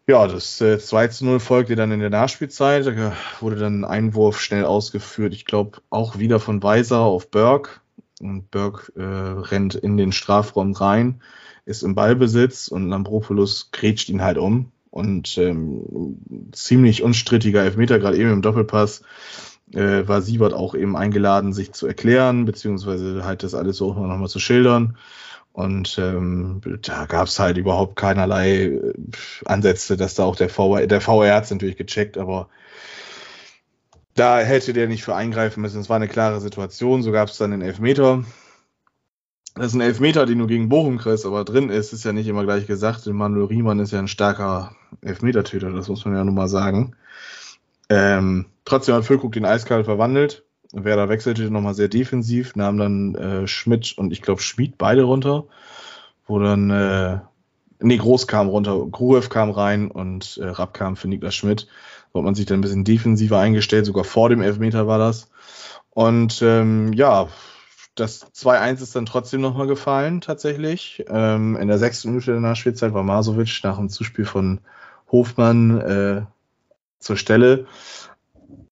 ja, 0.08 0.28
das 0.28 0.60
äh, 0.62 0.80
2 0.80 1.08
zu 1.10 1.26
0 1.26 1.40
folgte 1.40 1.76
dann 1.76 1.92
in 1.92 2.00
der 2.00 2.10
Nachspielzeit. 2.10 2.86
Da 2.88 3.14
wurde 3.40 3.56
dann 3.58 3.82
ein 3.82 3.86
Einwurf 3.86 4.42
schnell 4.42 4.66
ausgeführt. 4.66 5.34
Ich 5.34 5.46
glaube 5.46 5.80
auch 5.90 6.18
wieder 6.18 6.40
von 6.40 6.64
Weiser 6.64 7.00
auf 7.00 7.30
Berg. 7.30 7.82
Und 8.20 8.52
Berg 8.52 8.92
äh, 8.96 9.02
rennt 9.02 9.76
in 9.76 9.98
den 9.98 10.12
Strafraum 10.12 10.74
rein, 10.74 11.22
ist 11.66 11.82
im 11.84 11.96
Ballbesitz 11.96 12.68
und 12.68 12.90
Lambropoulos 12.90 13.72
grätscht 13.72 14.10
ihn 14.10 14.22
halt 14.22 14.38
um. 14.38 14.72
Und 14.92 15.38
ähm, 15.38 16.18
ziemlich 16.52 17.02
unstrittiger 17.02 17.64
Elfmeter, 17.64 17.98
gerade 17.98 18.18
eben 18.18 18.32
im 18.32 18.42
Doppelpass, 18.42 19.04
äh, 19.74 20.08
war 20.08 20.22
Siebert 20.22 20.54
auch 20.54 20.76
eben 20.76 20.98
eingeladen, 20.98 21.54
sich 21.54 21.72
zu 21.72 21.88
erklären, 21.88 22.46
beziehungsweise 22.46 23.24
halt 23.24 23.44
das 23.44 23.56
alles 23.56 23.78
so 23.78 23.94
nochmal 23.94 24.28
zu 24.28 24.40
schildern. 24.40 24.98
Und 25.54 25.98
ähm, 25.98 26.62
da 26.82 27.06
gab 27.06 27.28
es 27.28 27.40
halt 27.40 27.58
überhaupt 27.58 27.96
keinerlei 27.96 28.66
äh, 28.66 28.94
Ansätze, 29.46 29.98
dass 29.98 30.16
da 30.16 30.24
auch 30.24 30.36
der 30.36 30.50
VR, 30.50 30.88
der 30.88 31.02
VR 31.02 31.36
hat 31.36 31.46
es 31.46 31.52
natürlich 31.52 31.78
gecheckt, 31.78 32.18
aber 32.18 32.50
da 34.16 34.40
hätte 34.40 34.74
der 34.74 34.88
nicht 34.88 35.04
für 35.04 35.16
eingreifen 35.16 35.62
müssen. 35.62 35.80
Es 35.80 35.90
war 35.90 35.96
eine 35.96 36.08
klare 36.08 36.42
Situation, 36.42 37.02
so 37.02 37.12
gab 37.12 37.30
es 37.30 37.38
dann 37.38 37.52
den 37.52 37.62
Elfmeter. 37.62 38.24
Das 39.56 39.68
ist 39.68 39.74
ein 39.74 39.82
Elfmeter, 39.82 40.26
den 40.26 40.40
du 40.40 40.48
gegen 40.48 40.70
Bochum 40.70 40.98
kriegst, 40.98 41.26
aber 41.26 41.44
drin 41.44 41.70
ist, 41.70 41.92
ist 41.92 42.06
ja 42.06 42.14
nicht 42.14 42.28
immer 42.28 42.44
gleich 42.46 42.68
gesagt. 42.68 43.06
Manuel 43.06 43.46
Riemann 43.46 43.80
ist 43.80 43.92
ja 43.92 44.00
ein 44.00 44.08
starker 44.08 44.76
Elfmetertöter, 45.02 45.72
das 45.72 45.90
muss 45.90 46.06
man 46.06 46.16
ja 46.16 46.24
nun 46.24 46.36
mal 46.36 46.48
sagen. 46.48 46.96
Ähm, 47.90 48.46
trotzdem 48.64 48.96
hat 48.96 49.06
Füllkrug 49.06 49.34
den 49.34 49.46
eiskalt 49.46 49.86
verwandelt. 49.86 50.46
Werder 50.72 51.10
wechselte 51.10 51.52
nochmal 51.52 51.74
sehr 51.74 51.90
defensiv, 51.90 52.56
nahm 52.56 52.78
dann 52.78 53.16
äh, 53.16 53.48
Schmidt 53.48 53.98
und 53.98 54.14
ich 54.14 54.22
glaube 54.22 54.42
Schmid 54.42 54.78
beide 54.78 55.04
runter, 55.04 55.44
wo 56.28 56.40
dann, 56.40 56.70
äh, 56.70 57.20
nee, 57.82 57.98
Groß 57.98 58.28
kam 58.28 58.48
runter, 58.48 58.88
Gruev 58.90 59.28
kam 59.28 59.50
rein 59.50 59.92
und 59.92 60.40
äh, 60.42 60.48
Rapp 60.48 60.74
kam 60.74 60.96
für 60.96 61.10
Niklas 61.10 61.36
Schmidt. 61.36 61.68
So 62.14 62.20
hat 62.20 62.26
man 62.26 62.36
sich 62.36 62.46
dann 62.46 62.60
ein 62.60 62.62
bisschen 62.62 62.86
defensiver 62.86 63.40
eingestellt, 63.40 63.86
sogar 63.86 64.06
vor 64.06 64.30
dem 64.30 64.42
Elfmeter 64.42 64.88
war 64.88 64.98
das. 64.98 65.30
Und 65.90 66.42
ähm, 66.42 66.94
ja, 66.94 67.28
das 67.96 68.34
2-1 68.34 68.82
ist 68.82 68.96
dann 68.96 69.06
trotzdem 69.06 69.42
nochmal 69.42 69.68
gefallen, 69.68 70.22
tatsächlich. 70.22 71.04
Ähm, 71.10 71.58
in 71.58 71.68
der 71.68 71.78
sechsten 71.78 72.10
Minute 72.10 72.32
der 72.32 72.40
Nachspielzeit 72.40 72.94
war 72.94 73.04
Masovic 73.04 73.62
nach 73.64 73.78
dem 73.78 73.90
Zuspiel 73.90 74.26
von 74.26 74.62
Hofmann 75.12 75.82
äh, 75.82 76.22
zur 77.00 77.18
Stelle. 77.18 77.66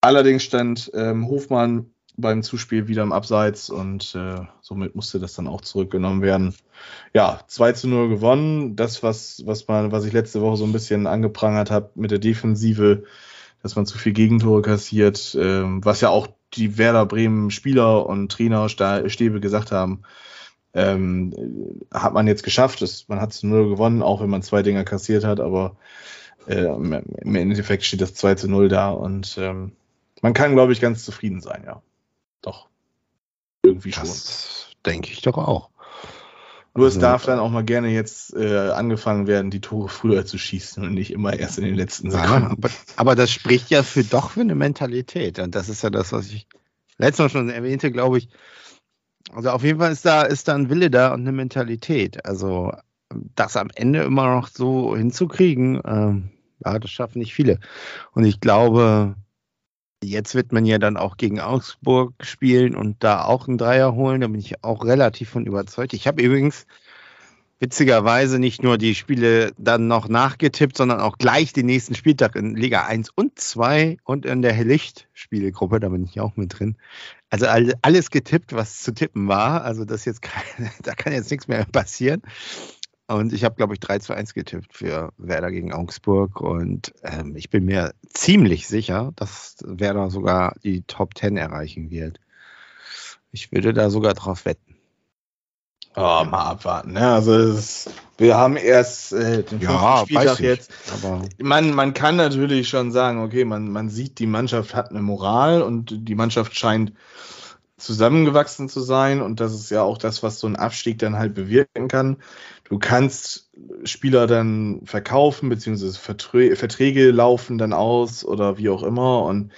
Allerdings 0.01 0.43
stand 0.43 0.91
ähm, 0.93 1.27
Hofmann 1.27 1.91
beim 2.15 2.43
Zuspiel 2.43 2.88
wieder 2.88 3.03
im 3.03 3.12
Abseits 3.12 3.69
und 3.69 4.15
äh, 4.15 4.41
somit 4.62 4.95
musste 4.95 5.19
das 5.19 5.34
dann 5.34 5.47
auch 5.47 5.62
zurückgenommen 5.62 6.21
werden. 6.21 6.53
Ja, 7.13 7.41
2 7.47 7.73
zu 7.73 7.88
0 7.88 8.10
gewonnen. 8.10 8.75
Das, 8.75 9.03
was, 9.03 9.43
was, 9.45 9.67
man, 9.67 9.91
was 9.91 10.05
ich 10.05 10.13
letzte 10.13 10.41
Woche 10.41 10.58
so 10.58 10.65
ein 10.65 10.73
bisschen 10.73 11.08
angeprangert 11.08 11.71
habe 11.71 11.91
mit 11.95 12.12
der 12.12 12.19
Defensive, 12.19 13.03
dass 13.62 13.76
man 13.76 13.86
zu 13.86 13.98
viel 13.98 14.13
Gegentore 14.13 14.62
kassiert, 14.62 15.36
äh, 15.36 15.63
was 15.63 16.02
ja 16.02 16.10
auch 16.10 16.28
die 16.54 16.78
Werder 16.78 17.06
Bremen 17.06 17.52
Spieler 17.52 18.06
und 18.06 18.32
Trainer 18.32 18.69
Stäbe 18.69 19.39
gesagt 19.39 19.72
haben, 19.72 20.04
ähm, 20.74 21.34
hat 21.93 22.13
man 22.13 22.28
jetzt 22.28 22.43
geschafft. 22.43 22.82
Das, 22.82 23.08
man 23.08 23.19
hat 23.19 23.34
zu 23.34 23.48
0 23.48 23.69
gewonnen, 23.69 24.02
auch 24.02 24.22
wenn 24.22 24.30
man 24.30 24.41
zwei 24.41 24.62
Dinger 24.62 24.84
kassiert 24.84 25.24
hat, 25.24 25.39
aber 25.39 25.76
äh, 26.48 26.65
im 26.65 27.36
Endeffekt 27.36 27.84
steht 27.84 28.02
das 28.02 28.13
2 28.15 28.36
zu 28.36 28.48
0 28.48 28.69
da 28.69 28.89
und 28.89 29.38
ähm, 29.39 29.74
man 30.22 30.34
kann, 30.34 30.54
glaube 30.54 30.74
ich, 30.74 30.82
ganz 30.82 31.06
zufrieden 31.06 31.41
sein, 31.41 31.63
ja. 31.65 31.82
Doch. 32.41 32.67
Irgendwie 33.63 33.91
schon. 33.91 34.06
Das 34.06 34.69
denke 34.86 35.12
ich 35.12 35.22
doch 35.22 35.38
auch. 35.38 35.69
Nur 36.75 36.86
also, 36.86 36.97
es 36.97 37.01
darf 37.01 37.25
dann 37.25 37.39
auch 37.39 37.49
mal 37.49 37.63
gerne 37.63 37.89
jetzt 37.89 38.34
äh, 38.36 38.69
angefangen 38.69 39.27
werden, 39.27 39.51
die 39.51 39.62
Tore 39.62 39.89
früher 39.89 40.25
zu 40.25 40.38
schießen 40.38 40.84
und 40.84 40.93
nicht 40.93 41.12
immer 41.12 41.34
erst 41.34 41.58
in 41.58 41.65
den 41.65 41.75
letzten 41.75 42.12
Sekunden. 42.12 42.43
Ja, 42.43 42.51
aber, 42.51 42.69
aber, 42.95 43.15
das 43.15 43.32
spricht 43.32 43.69
ja 43.69 43.84
für 43.84 44.03
doch 44.03 44.32
für 44.32 44.41
eine 44.41 44.55
Mentalität. 44.55 45.39
Und 45.39 45.55
das 45.55 45.67
ist 45.69 45.84
ja 45.84 45.89
das, 45.89 46.12
was 46.12 46.27
ich 46.27 46.47
letztes 46.97 47.19
Mal 47.19 47.29
schon 47.29 47.49
erwähnte, 47.49 47.91
glaube 47.91 48.19
ich. 48.19 48.29
Also 49.32 49.49
auf 49.49 49.63
jeden 49.63 49.79
Fall 49.79 49.91
ist 49.91 50.05
da, 50.05 50.23
ist 50.23 50.47
da 50.47 50.55
ein 50.55 50.69
Wille 50.69 50.89
da 50.89 51.13
und 51.13 51.21
eine 51.21 51.32
Mentalität. 51.32 52.25
Also 52.25 52.71
das 53.36 53.58
am 53.58 53.69
Ende 53.75 54.03
immer 54.03 54.36
noch 54.36 54.47
so 54.47 54.95
hinzukriegen, 54.95 55.82
ähm, 55.86 56.29
ja, 56.63 56.77
das 56.77 56.91
schaffen 56.91 57.19
nicht 57.19 57.34
viele. 57.34 57.60
Und 58.12 58.25
ich 58.25 58.39
glaube, 58.39 59.15
Jetzt 60.03 60.33
wird 60.33 60.53
man 60.53 60.65
ja 60.65 60.77
dann 60.77 60.95
auch 60.95 61.17
gegen 61.17 61.41
Augsburg 61.41 62.13
spielen 62.21 62.75
und 62.75 63.03
da 63.03 63.25
auch 63.25 63.47
einen 63.47 63.57
Dreier 63.57 63.93
holen. 63.95 64.21
Da 64.21 64.27
bin 64.27 64.39
ich 64.39 64.63
auch 64.63 64.85
relativ 64.85 65.29
von 65.29 65.45
überzeugt. 65.45 65.93
Ich 65.93 66.07
habe 66.07 66.21
übrigens 66.21 66.65
witzigerweise 67.59 68.39
nicht 68.39 68.63
nur 68.63 68.77
die 68.77 68.95
Spiele 68.95 69.51
dann 69.57 69.88
noch 69.88 70.07
nachgetippt, 70.07 70.77
sondern 70.77 71.01
auch 71.01 71.17
gleich 71.17 71.51
den 71.51 71.65
nächsten 71.65 71.93
Spieltag 71.93 72.35
in 72.38 72.55
Liga 72.55 72.85
1 72.85 73.09
und 73.13 73.38
2 73.38 73.97
und 74.05 74.25
in 74.25 74.41
der 74.41 74.63
Licht-Spielegruppe, 74.63 75.81
da 75.81 75.89
bin 75.89 76.05
ich 76.05 76.21
auch 76.21 76.38
mit 76.38 76.57
drin. 76.57 76.77
Also 77.29 77.45
alles 77.81 78.09
getippt, 78.09 78.53
was 78.53 78.81
zu 78.81 78.93
tippen 78.93 79.27
war. 79.27 79.63
Also 79.63 79.83
das 79.83 80.05
jetzt, 80.05 80.21
da 80.81 80.93
kann 80.95 81.12
jetzt 81.12 81.29
nichts 81.29 81.49
mehr 81.49 81.65
passieren. 81.65 82.21
Und 83.10 83.34
ich 83.34 83.43
habe, 83.43 83.56
glaube 83.56 83.74
ich, 83.74 83.80
3 83.80 83.98
zu 84.00 84.13
1 84.13 84.36
getippt 84.36 84.72
für 84.72 85.12
Werder 85.17 85.50
gegen 85.50 85.74
Augsburg. 85.74 86.41
Und 86.41 86.93
ähm, 87.02 87.36
ich 87.36 87.50
bin 87.50 87.65
mir 87.65 87.91
ziemlich 88.08 88.67
sicher, 88.67 89.13
dass 89.15 89.58
Werder 89.65 90.12
sogar 90.12 90.54
die 90.63 90.84
Top 90.84 91.17
10 91.17 91.36
erreichen 91.36 91.89
wird. 91.89 92.19
Ich 93.32 93.52
würde 93.52 93.74
da 93.74 93.89
sogar 93.89 94.13
drauf 94.13 94.45
wetten. 94.45 94.76
Oh, 95.95 96.24
mal 96.24 96.52
abwarten. 96.52 96.93
Ne? 96.93 97.12
Also 97.12 97.36
ist, 97.36 97.89
wir 98.19 98.38
haben 98.38 98.58
erst 98.58 99.12
äh, 99.13 99.41
den 99.41 99.60
ja, 99.60 100.04
Spieltag 100.04 100.39
jetzt. 100.39 100.72
Aber 100.93 101.24
man, 101.39 101.74
man 101.74 101.95
kann 101.95 102.15
natürlich 102.15 102.69
schon 102.69 102.91
sagen, 102.91 103.24
okay, 103.24 103.43
man, 103.43 103.72
man 103.72 103.89
sieht, 103.89 104.19
die 104.19 104.28
Mannschaft 104.28 104.76
hat 104.76 104.91
eine 104.91 105.02
Moral 105.02 105.63
und 105.63 106.08
die 106.08 106.15
Mannschaft 106.15 106.56
scheint 106.56 106.93
zusammengewachsen 107.80 108.69
zu 108.69 108.82
sein. 108.82 109.22
Und 109.22 109.39
das 109.39 109.54
ist 109.54 109.72
ja 109.72 109.82
auch 109.82 109.98
das, 109.98 110.22
was 110.22 110.39
so 110.39 110.45
ein 110.45 110.58
Abstieg 110.58 111.00
dann 111.00 111.17
halt 111.17 111.34
bewirken 111.34 111.88
kann. 111.88 112.17
Du 112.69 112.77
kannst 112.77 113.49
Spieler 113.84 114.27
dann 114.27 114.82
verkaufen, 114.86 115.49
beziehungsweise 115.49 115.99
Verträ 115.99 116.55
Verträge 116.55 117.10
laufen 117.10 117.58
dann 117.58 117.73
aus 117.73 118.23
oder 118.23 118.60
wie 118.60 118.69
auch 118.69 118.84
immer. 118.84 119.23
Und 119.23 119.51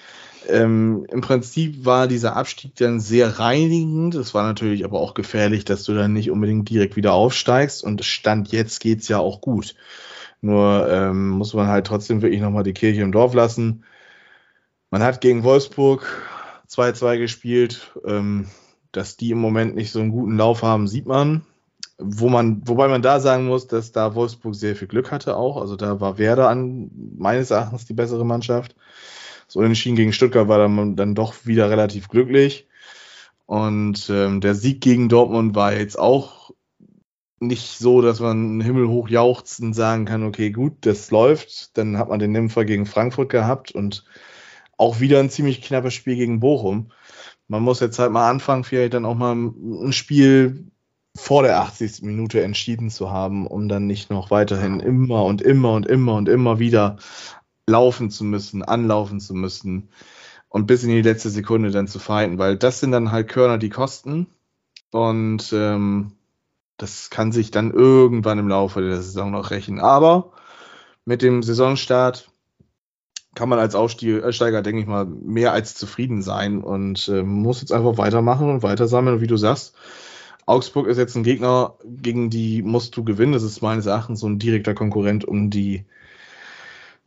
ähm, 0.47 1.06
im 1.12 1.19
Prinzip 1.19 1.86
war 1.86 2.08
dieser 2.08 2.38
Abstieg 2.38 2.76
dann 2.78 3.02
sehr 3.02 3.38
reinigend. 3.38 4.15
Es 4.15 4.34
war 4.34 4.43
natürlich 4.43 4.86
aber 4.86 5.02
auch 5.02 5.13
gefährlich, 5.13 5.65
dass 5.65 5.84
du 5.84 5.93
dann 5.93 6.13
nicht 6.13 6.32
unbedingt 6.32 6.69
direkt 6.69 6.95
wieder 6.95 7.12
aufsteigst. 7.12 7.84
Und 7.84 8.04
Stand 8.06 8.54
jetzt 8.54 8.80
geht's 8.80 9.10
ja 9.10 9.19
auch 9.19 9.41
gut. 9.41 9.76
Nur 10.39 10.89
ähm, 10.89 11.30
muss 11.32 11.54
man 11.54 11.67
halt 11.67 11.86
trotzdem 11.86 12.21
wirklich 12.21 12.41
nochmal 12.41 12.63
die 12.63 12.74
Kirche 12.74 13.02
im 13.02 13.12
Dorf 13.12 13.34
lassen. 13.34 13.84
Man 14.89 15.04
hat 15.04 15.19
gegen 15.19 15.43
Wolfsburg 15.43 16.08
2-2 16.69 17.17
gespielt. 17.17 17.91
Ähm, 18.06 18.47
dass 18.93 19.15
die 19.15 19.32
im 19.32 19.38
Moment 19.38 19.76
nicht 19.76 19.91
so 19.91 20.00
einen 20.00 20.12
guten 20.12 20.38
Lauf 20.38 20.63
haben, 20.63 20.88
sieht 20.88 21.06
man 21.06 21.45
wo 22.02 22.30
man, 22.30 22.62
wobei 22.68 22.88
man 22.88 23.02
da 23.02 23.20
sagen 23.20 23.46
muss, 23.46 23.68
dass 23.68 23.92
da 23.92 24.16
Wolfsburg 24.16 24.56
sehr 24.56 24.76
viel 24.76 24.88
Glück 24.88 25.12
hatte 25.12 25.38
auch. 25.38 25.58
Also 25.58 25.76
da 25.76 26.00
war 26.00 26.18
Werder 26.18 26.50
an 26.50 26.90
meines 27.18 27.52
Erachtens 27.52 27.86
die 27.86 27.94
bessere 27.94 28.26
Mannschaft. 28.26 28.76
So 29.48 29.60
Unentschieden 29.60 29.96
gegen 29.96 30.14
Stuttgart 30.14 30.48
war 30.48 30.58
dann, 30.58 30.96
dann 30.96 31.16
doch 31.16 31.46
wieder 31.46 31.70
relativ 31.70 32.10
glücklich. 32.10 32.68
Und 33.46 34.10
ähm, 34.10 34.42
der 34.42 34.56
Sieg 34.56 34.82
gegen 34.82 35.10
Dortmund 35.10 35.56
war 35.56 35.74
jetzt 35.74 36.00
auch 36.00 36.52
nicht 37.40 37.78
so, 37.80 38.02
dass 38.02 38.20
man 38.20 38.62
himmelhoch 38.62 39.10
jauchzend 39.10 39.76
sagen 39.76 40.06
kann, 40.06 40.24
okay, 40.24 40.52
gut, 40.52 40.74
das 40.82 41.12
läuft. 41.12 41.78
Dann 41.78 41.98
hat 41.98 42.10
man 42.10 42.20
den 42.20 42.32
Nympher 42.32 42.66
gegen 42.66 42.86
Frankfurt 42.86 43.30
gehabt 43.30 43.72
und 43.72 44.06
auch 44.78 45.00
wieder 45.00 45.20
ein 45.20 45.30
ziemlich 45.30 45.62
knappes 45.62 45.94
Spiel 45.94 46.16
gegen 46.16 46.40
Bochum. 46.40 46.92
Man 47.48 47.64
muss 47.64 47.82
jetzt 47.82 48.00
halt 48.00 48.12
mal 48.12 48.30
anfangen, 48.30 48.64
vielleicht 48.64 48.94
dann 48.94 49.06
auch 49.06 49.16
mal 49.16 49.36
ein 49.36 49.92
Spiel 49.92 50.71
vor 51.15 51.43
der 51.43 51.60
80. 51.62 52.04
Minute 52.04 52.41
entschieden 52.41 52.89
zu 52.89 53.12
haben, 53.12 53.47
um 53.47 53.67
dann 53.67 53.88
nicht 53.88 54.10
noch 54.10 54.32
weiterhin 54.32 54.80
immer 54.80 55.26
und 55.26 55.41
immer 55.41 55.74
und 55.74 55.86
immer 55.88 56.15
und 56.15 56.30
immer 56.30 56.60
wieder 56.60 56.97
laufen 57.67 58.10
zu 58.10 58.24
müssen, 58.24 58.63
anlaufen 58.63 59.19
zu 59.19 59.34
müssen 59.34 59.89
und 60.50 60.67
bis 60.67 60.84
in 60.84 60.89
die 60.89 61.02
letzte 61.02 61.30
Sekunde 61.30 61.71
dann 61.71 61.88
zu 61.88 62.00
fighten, 62.00 62.38
weil 62.38 62.58
das 62.58 62.80
sind 62.80 62.91
dann 62.91 63.12
halt 63.12 63.28
Körner, 63.28 63.58
die 63.58 63.69
kosten 63.69 64.28
und 64.91 65.52
ähm, 65.54 66.13
das 66.78 67.10
kann 67.10 67.32
sich 67.32 67.52
dann 67.52 67.71
irgendwann 67.71 68.39
im 68.39 68.47
Laufe 68.47 68.82
der 68.82 69.02
Saison 69.02 69.32
noch 69.32 69.52
rächen. 69.52 69.80
Aber 69.80 70.32
mit 71.06 71.21
dem 71.21 71.43
Saisonstart 71.43 72.32
kann 73.36 73.50
man 73.50 73.60
als 73.60 73.76
Aufsteiger, 73.76 74.62
denke 74.62 74.82
ich 74.82 74.88
mal, 74.88 75.06
mehr 75.06 75.54
als 75.54 75.76
zufrieden 75.76 76.21
sein 76.21 76.62
und 76.62 77.08
äh, 77.08 77.24
muss 77.24 77.62
jetzt 77.62 77.71
einfach 77.71 77.97
weitermachen 77.97 78.50
und 78.50 78.63
weiter 78.63 78.88
sammeln. 78.88 79.17
Und 79.17 79.21
wie 79.21 79.28
du 79.28 79.38
sagst, 79.38 79.76
Augsburg 80.45 80.88
ist 80.88 80.97
jetzt 80.97 81.15
ein 81.15 81.23
Gegner, 81.23 81.75
gegen 81.86 82.30
die 82.30 82.62
musst 82.62 82.95
du 82.97 83.04
gewinnen. 83.04 83.34
Das 83.34 83.43
ist 83.43 83.62
meines 83.62 83.86
Erachtens 83.86 84.19
so 84.19 84.27
ein 84.27 84.39
direkter 84.39 84.73
Konkurrent 84.73 85.25
um 85.25 85.49
die 85.49 85.86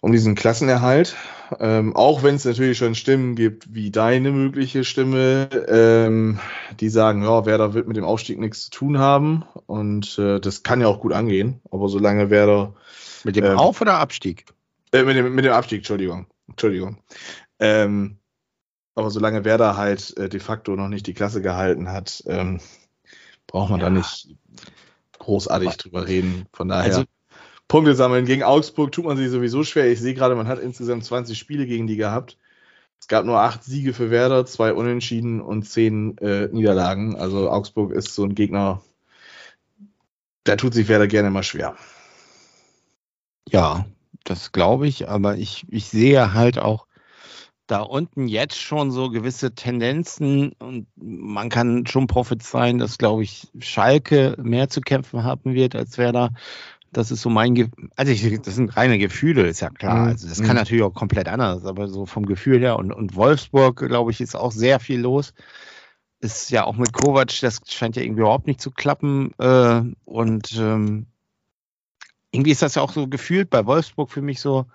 um 0.04 0.12
diesen 0.12 0.34
Klassenerhalt. 0.34 1.16
Ähm, 1.60 1.96
auch 1.96 2.22
wenn 2.22 2.34
es 2.34 2.44
natürlich 2.44 2.76
schon 2.76 2.94
Stimmen 2.94 3.36
gibt, 3.36 3.72
wie 3.74 3.90
deine 3.90 4.32
mögliche 4.32 4.84
Stimme, 4.84 5.48
ähm, 5.66 6.40
die 6.78 6.90
sagen, 6.90 7.22
ja, 7.22 7.46
Werder 7.46 7.72
wird 7.72 7.88
mit 7.88 7.96
dem 7.96 8.04
Aufstieg 8.04 8.38
nichts 8.38 8.64
zu 8.64 8.70
tun 8.70 8.98
haben. 8.98 9.44
Und 9.64 10.18
äh, 10.18 10.40
das 10.40 10.62
kann 10.62 10.82
ja 10.82 10.88
auch 10.88 11.00
gut 11.00 11.14
angehen. 11.14 11.62
Aber 11.70 11.88
solange 11.88 12.28
Werder. 12.28 12.74
Mit 13.24 13.36
dem 13.36 13.44
ähm, 13.44 13.58
Auf- 13.58 13.80
oder 13.80 13.94
Abstieg? 13.94 14.44
Äh, 14.92 15.04
mit, 15.04 15.16
dem, 15.16 15.34
mit 15.34 15.46
dem 15.46 15.52
Abstieg, 15.52 15.78
Entschuldigung. 15.78 16.26
Entschuldigung. 16.48 16.98
Ähm, 17.58 18.18
aber 18.94 19.10
solange 19.10 19.46
Werder 19.46 19.78
halt 19.78 20.14
äh, 20.18 20.28
de 20.28 20.38
facto 20.38 20.76
noch 20.76 20.88
nicht 20.88 21.06
die 21.06 21.14
Klasse 21.14 21.40
gehalten 21.40 21.90
hat, 21.90 22.22
ähm, 22.26 22.60
braucht 23.46 23.70
man 23.70 23.80
ja. 23.80 23.86
da 23.86 23.90
nicht 23.90 24.28
großartig 25.18 25.76
drüber 25.76 26.06
reden. 26.06 26.46
Von 26.52 26.68
daher. 26.68 26.84
Also, 26.84 27.04
Punkte 27.68 27.94
sammeln. 27.94 28.26
Gegen 28.26 28.42
Augsburg 28.42 28.92
tut 28.92 29.06
man 29.06 29.16
sich 29.16 29.30
sowieso 29.30 29.64
schwer. 29.64 29.90
Ich 29.90 30.00
sehe 30.00 30.14
gerade, 30.14 30.34
man 30.34 30.48
hat 30.48 30.58
insgesamt 30.58 31.04
20 31.04 31.38
Spiele 31.38 31.66
gegen 31.66 31.86
die 31.86 31.96
gehabt. 31.96 32.36
Es 33.00 33.08
gab 33.08 33.24
nur 33.24 33.40
acht 33.40 33.64
Siege 33.64 33.92
für 33.92 34.10
Werder, 34.10 34.46
zwei 34.46 34.72
Unentschieden 34.72 35.40
und 35.40 35.64
zehn 35.64 36.16
äh, 36.18 36.48
Niederlagen. 36.48 37.16
Also 37.16 37.50
Augsburg 37.50 37.92
ist 37.92 38.14
so 38.14 38.24
ein 38.24 38.34
Gegner, 38.34 38.82
da 40.44 40.56
tut 40.56 40.74
sich 40.74 40.88
Werder 40.88 41.06
gerne 41.06 41.30
mal 41.30 41.42
schwer. 41.42 41.76
Ja, 43.48 43.84
das 44.24 44.52
glaube 44.52 44.86
ich, 44.86 45.08
aber 45.08 45.36
ich, 45.36 45.66
ich 45.68 45.86
sehe 45.86 46.32
halt 46.32 46.58
auch 46.58 46.83
da 47.66 47.80
unten 47.80 48.28
jetzt 48.28 48.60
schon 48.60 48.90
so 48.90 49.10
gewisse 49.10 49.54
Tendenzen 49.54 50.52
und 50.58 50.86
man 50.96 51.48
kann 51.48 51.86
schon 51.86 52.06
prophezeien, 52.06 52.78
dass, 52.78 52.98
glaube 52.98 53.22
ich, 53.22 53.48
Schalke 53.58 54.36
mehr 54.42 54.68
zu 54.68 54.80
kämpfen 54.80 55.24
haben 55.24 55.54
wird 55.54 55.74
als 55.74 55.96
Werder. 55.96 56.32
Das 56.92 57.10
ist 57.10 57.22
so 57.22 57.30
mein, 57.30 57.54
Ge 57.54 57.68
also 57.96 58.12
ich, 58.12 58.40
das 58.42 58.54
sind 58.54 58.76
reine 58.76 58.98
Gefühle, 58.98 59.46
ist 59.46 59.60
ja 59.60 59.70
klar. 59.70 60.02
Mhm. 60.02 60.08
Also 60.08 60.28
das 60.28 60.40
kann 60.40 60.50
mhm. 60.50 60.56
natürlich 60.56 60.84
auch 60.84 60.94
komplett 60.94 61.28
anders, 61.28 61.64
aber 61.64 61.88
so 61.88 62.06
vom 62.06 62.26
Gefühl 62.26 62.60
her 62.60 62.78
und, 62.78 62.92
und 62.92 63.16
Wolfsburg, 63.16 63.76
glaube 63.88 64.10
ich, 64.10 64.20
ist 64.20 64.36
auch 64.36 64.52
sehr 64.52 64.78
viel 64.78 65.00
los. 65.00 65.32
Ist 66.20 66.50
ja 66.50 66.64
auch 66.64 66.76
mit 66.76 66.92
Kovac, 66.92 67.40
das 67.40 67.60
scheint 67.66 67.96
ja 67.96 68.02
irgendwie 68.02 68.22
überhaupt 68.22 68.46
nicht 68.46 68.60
zu 68.60 68.70
klappen. 68.70 69.32
Äh, 69.38 69.82
und 70.04 70.56
ähm, 70.58 71.06
irgendwie 72.30 72.52
ist 72.52 72.62
das 72.62 72.76
ja 72.76 72.82
auch 72.82 72.92
so 72.92 73.08
gefühlt 73.08 73.50
bei 73.50 73.66
Wolfsburg 73.66 74.10
für 74.10 74.22
mich 74.22 74.40
so, 74.40 74.66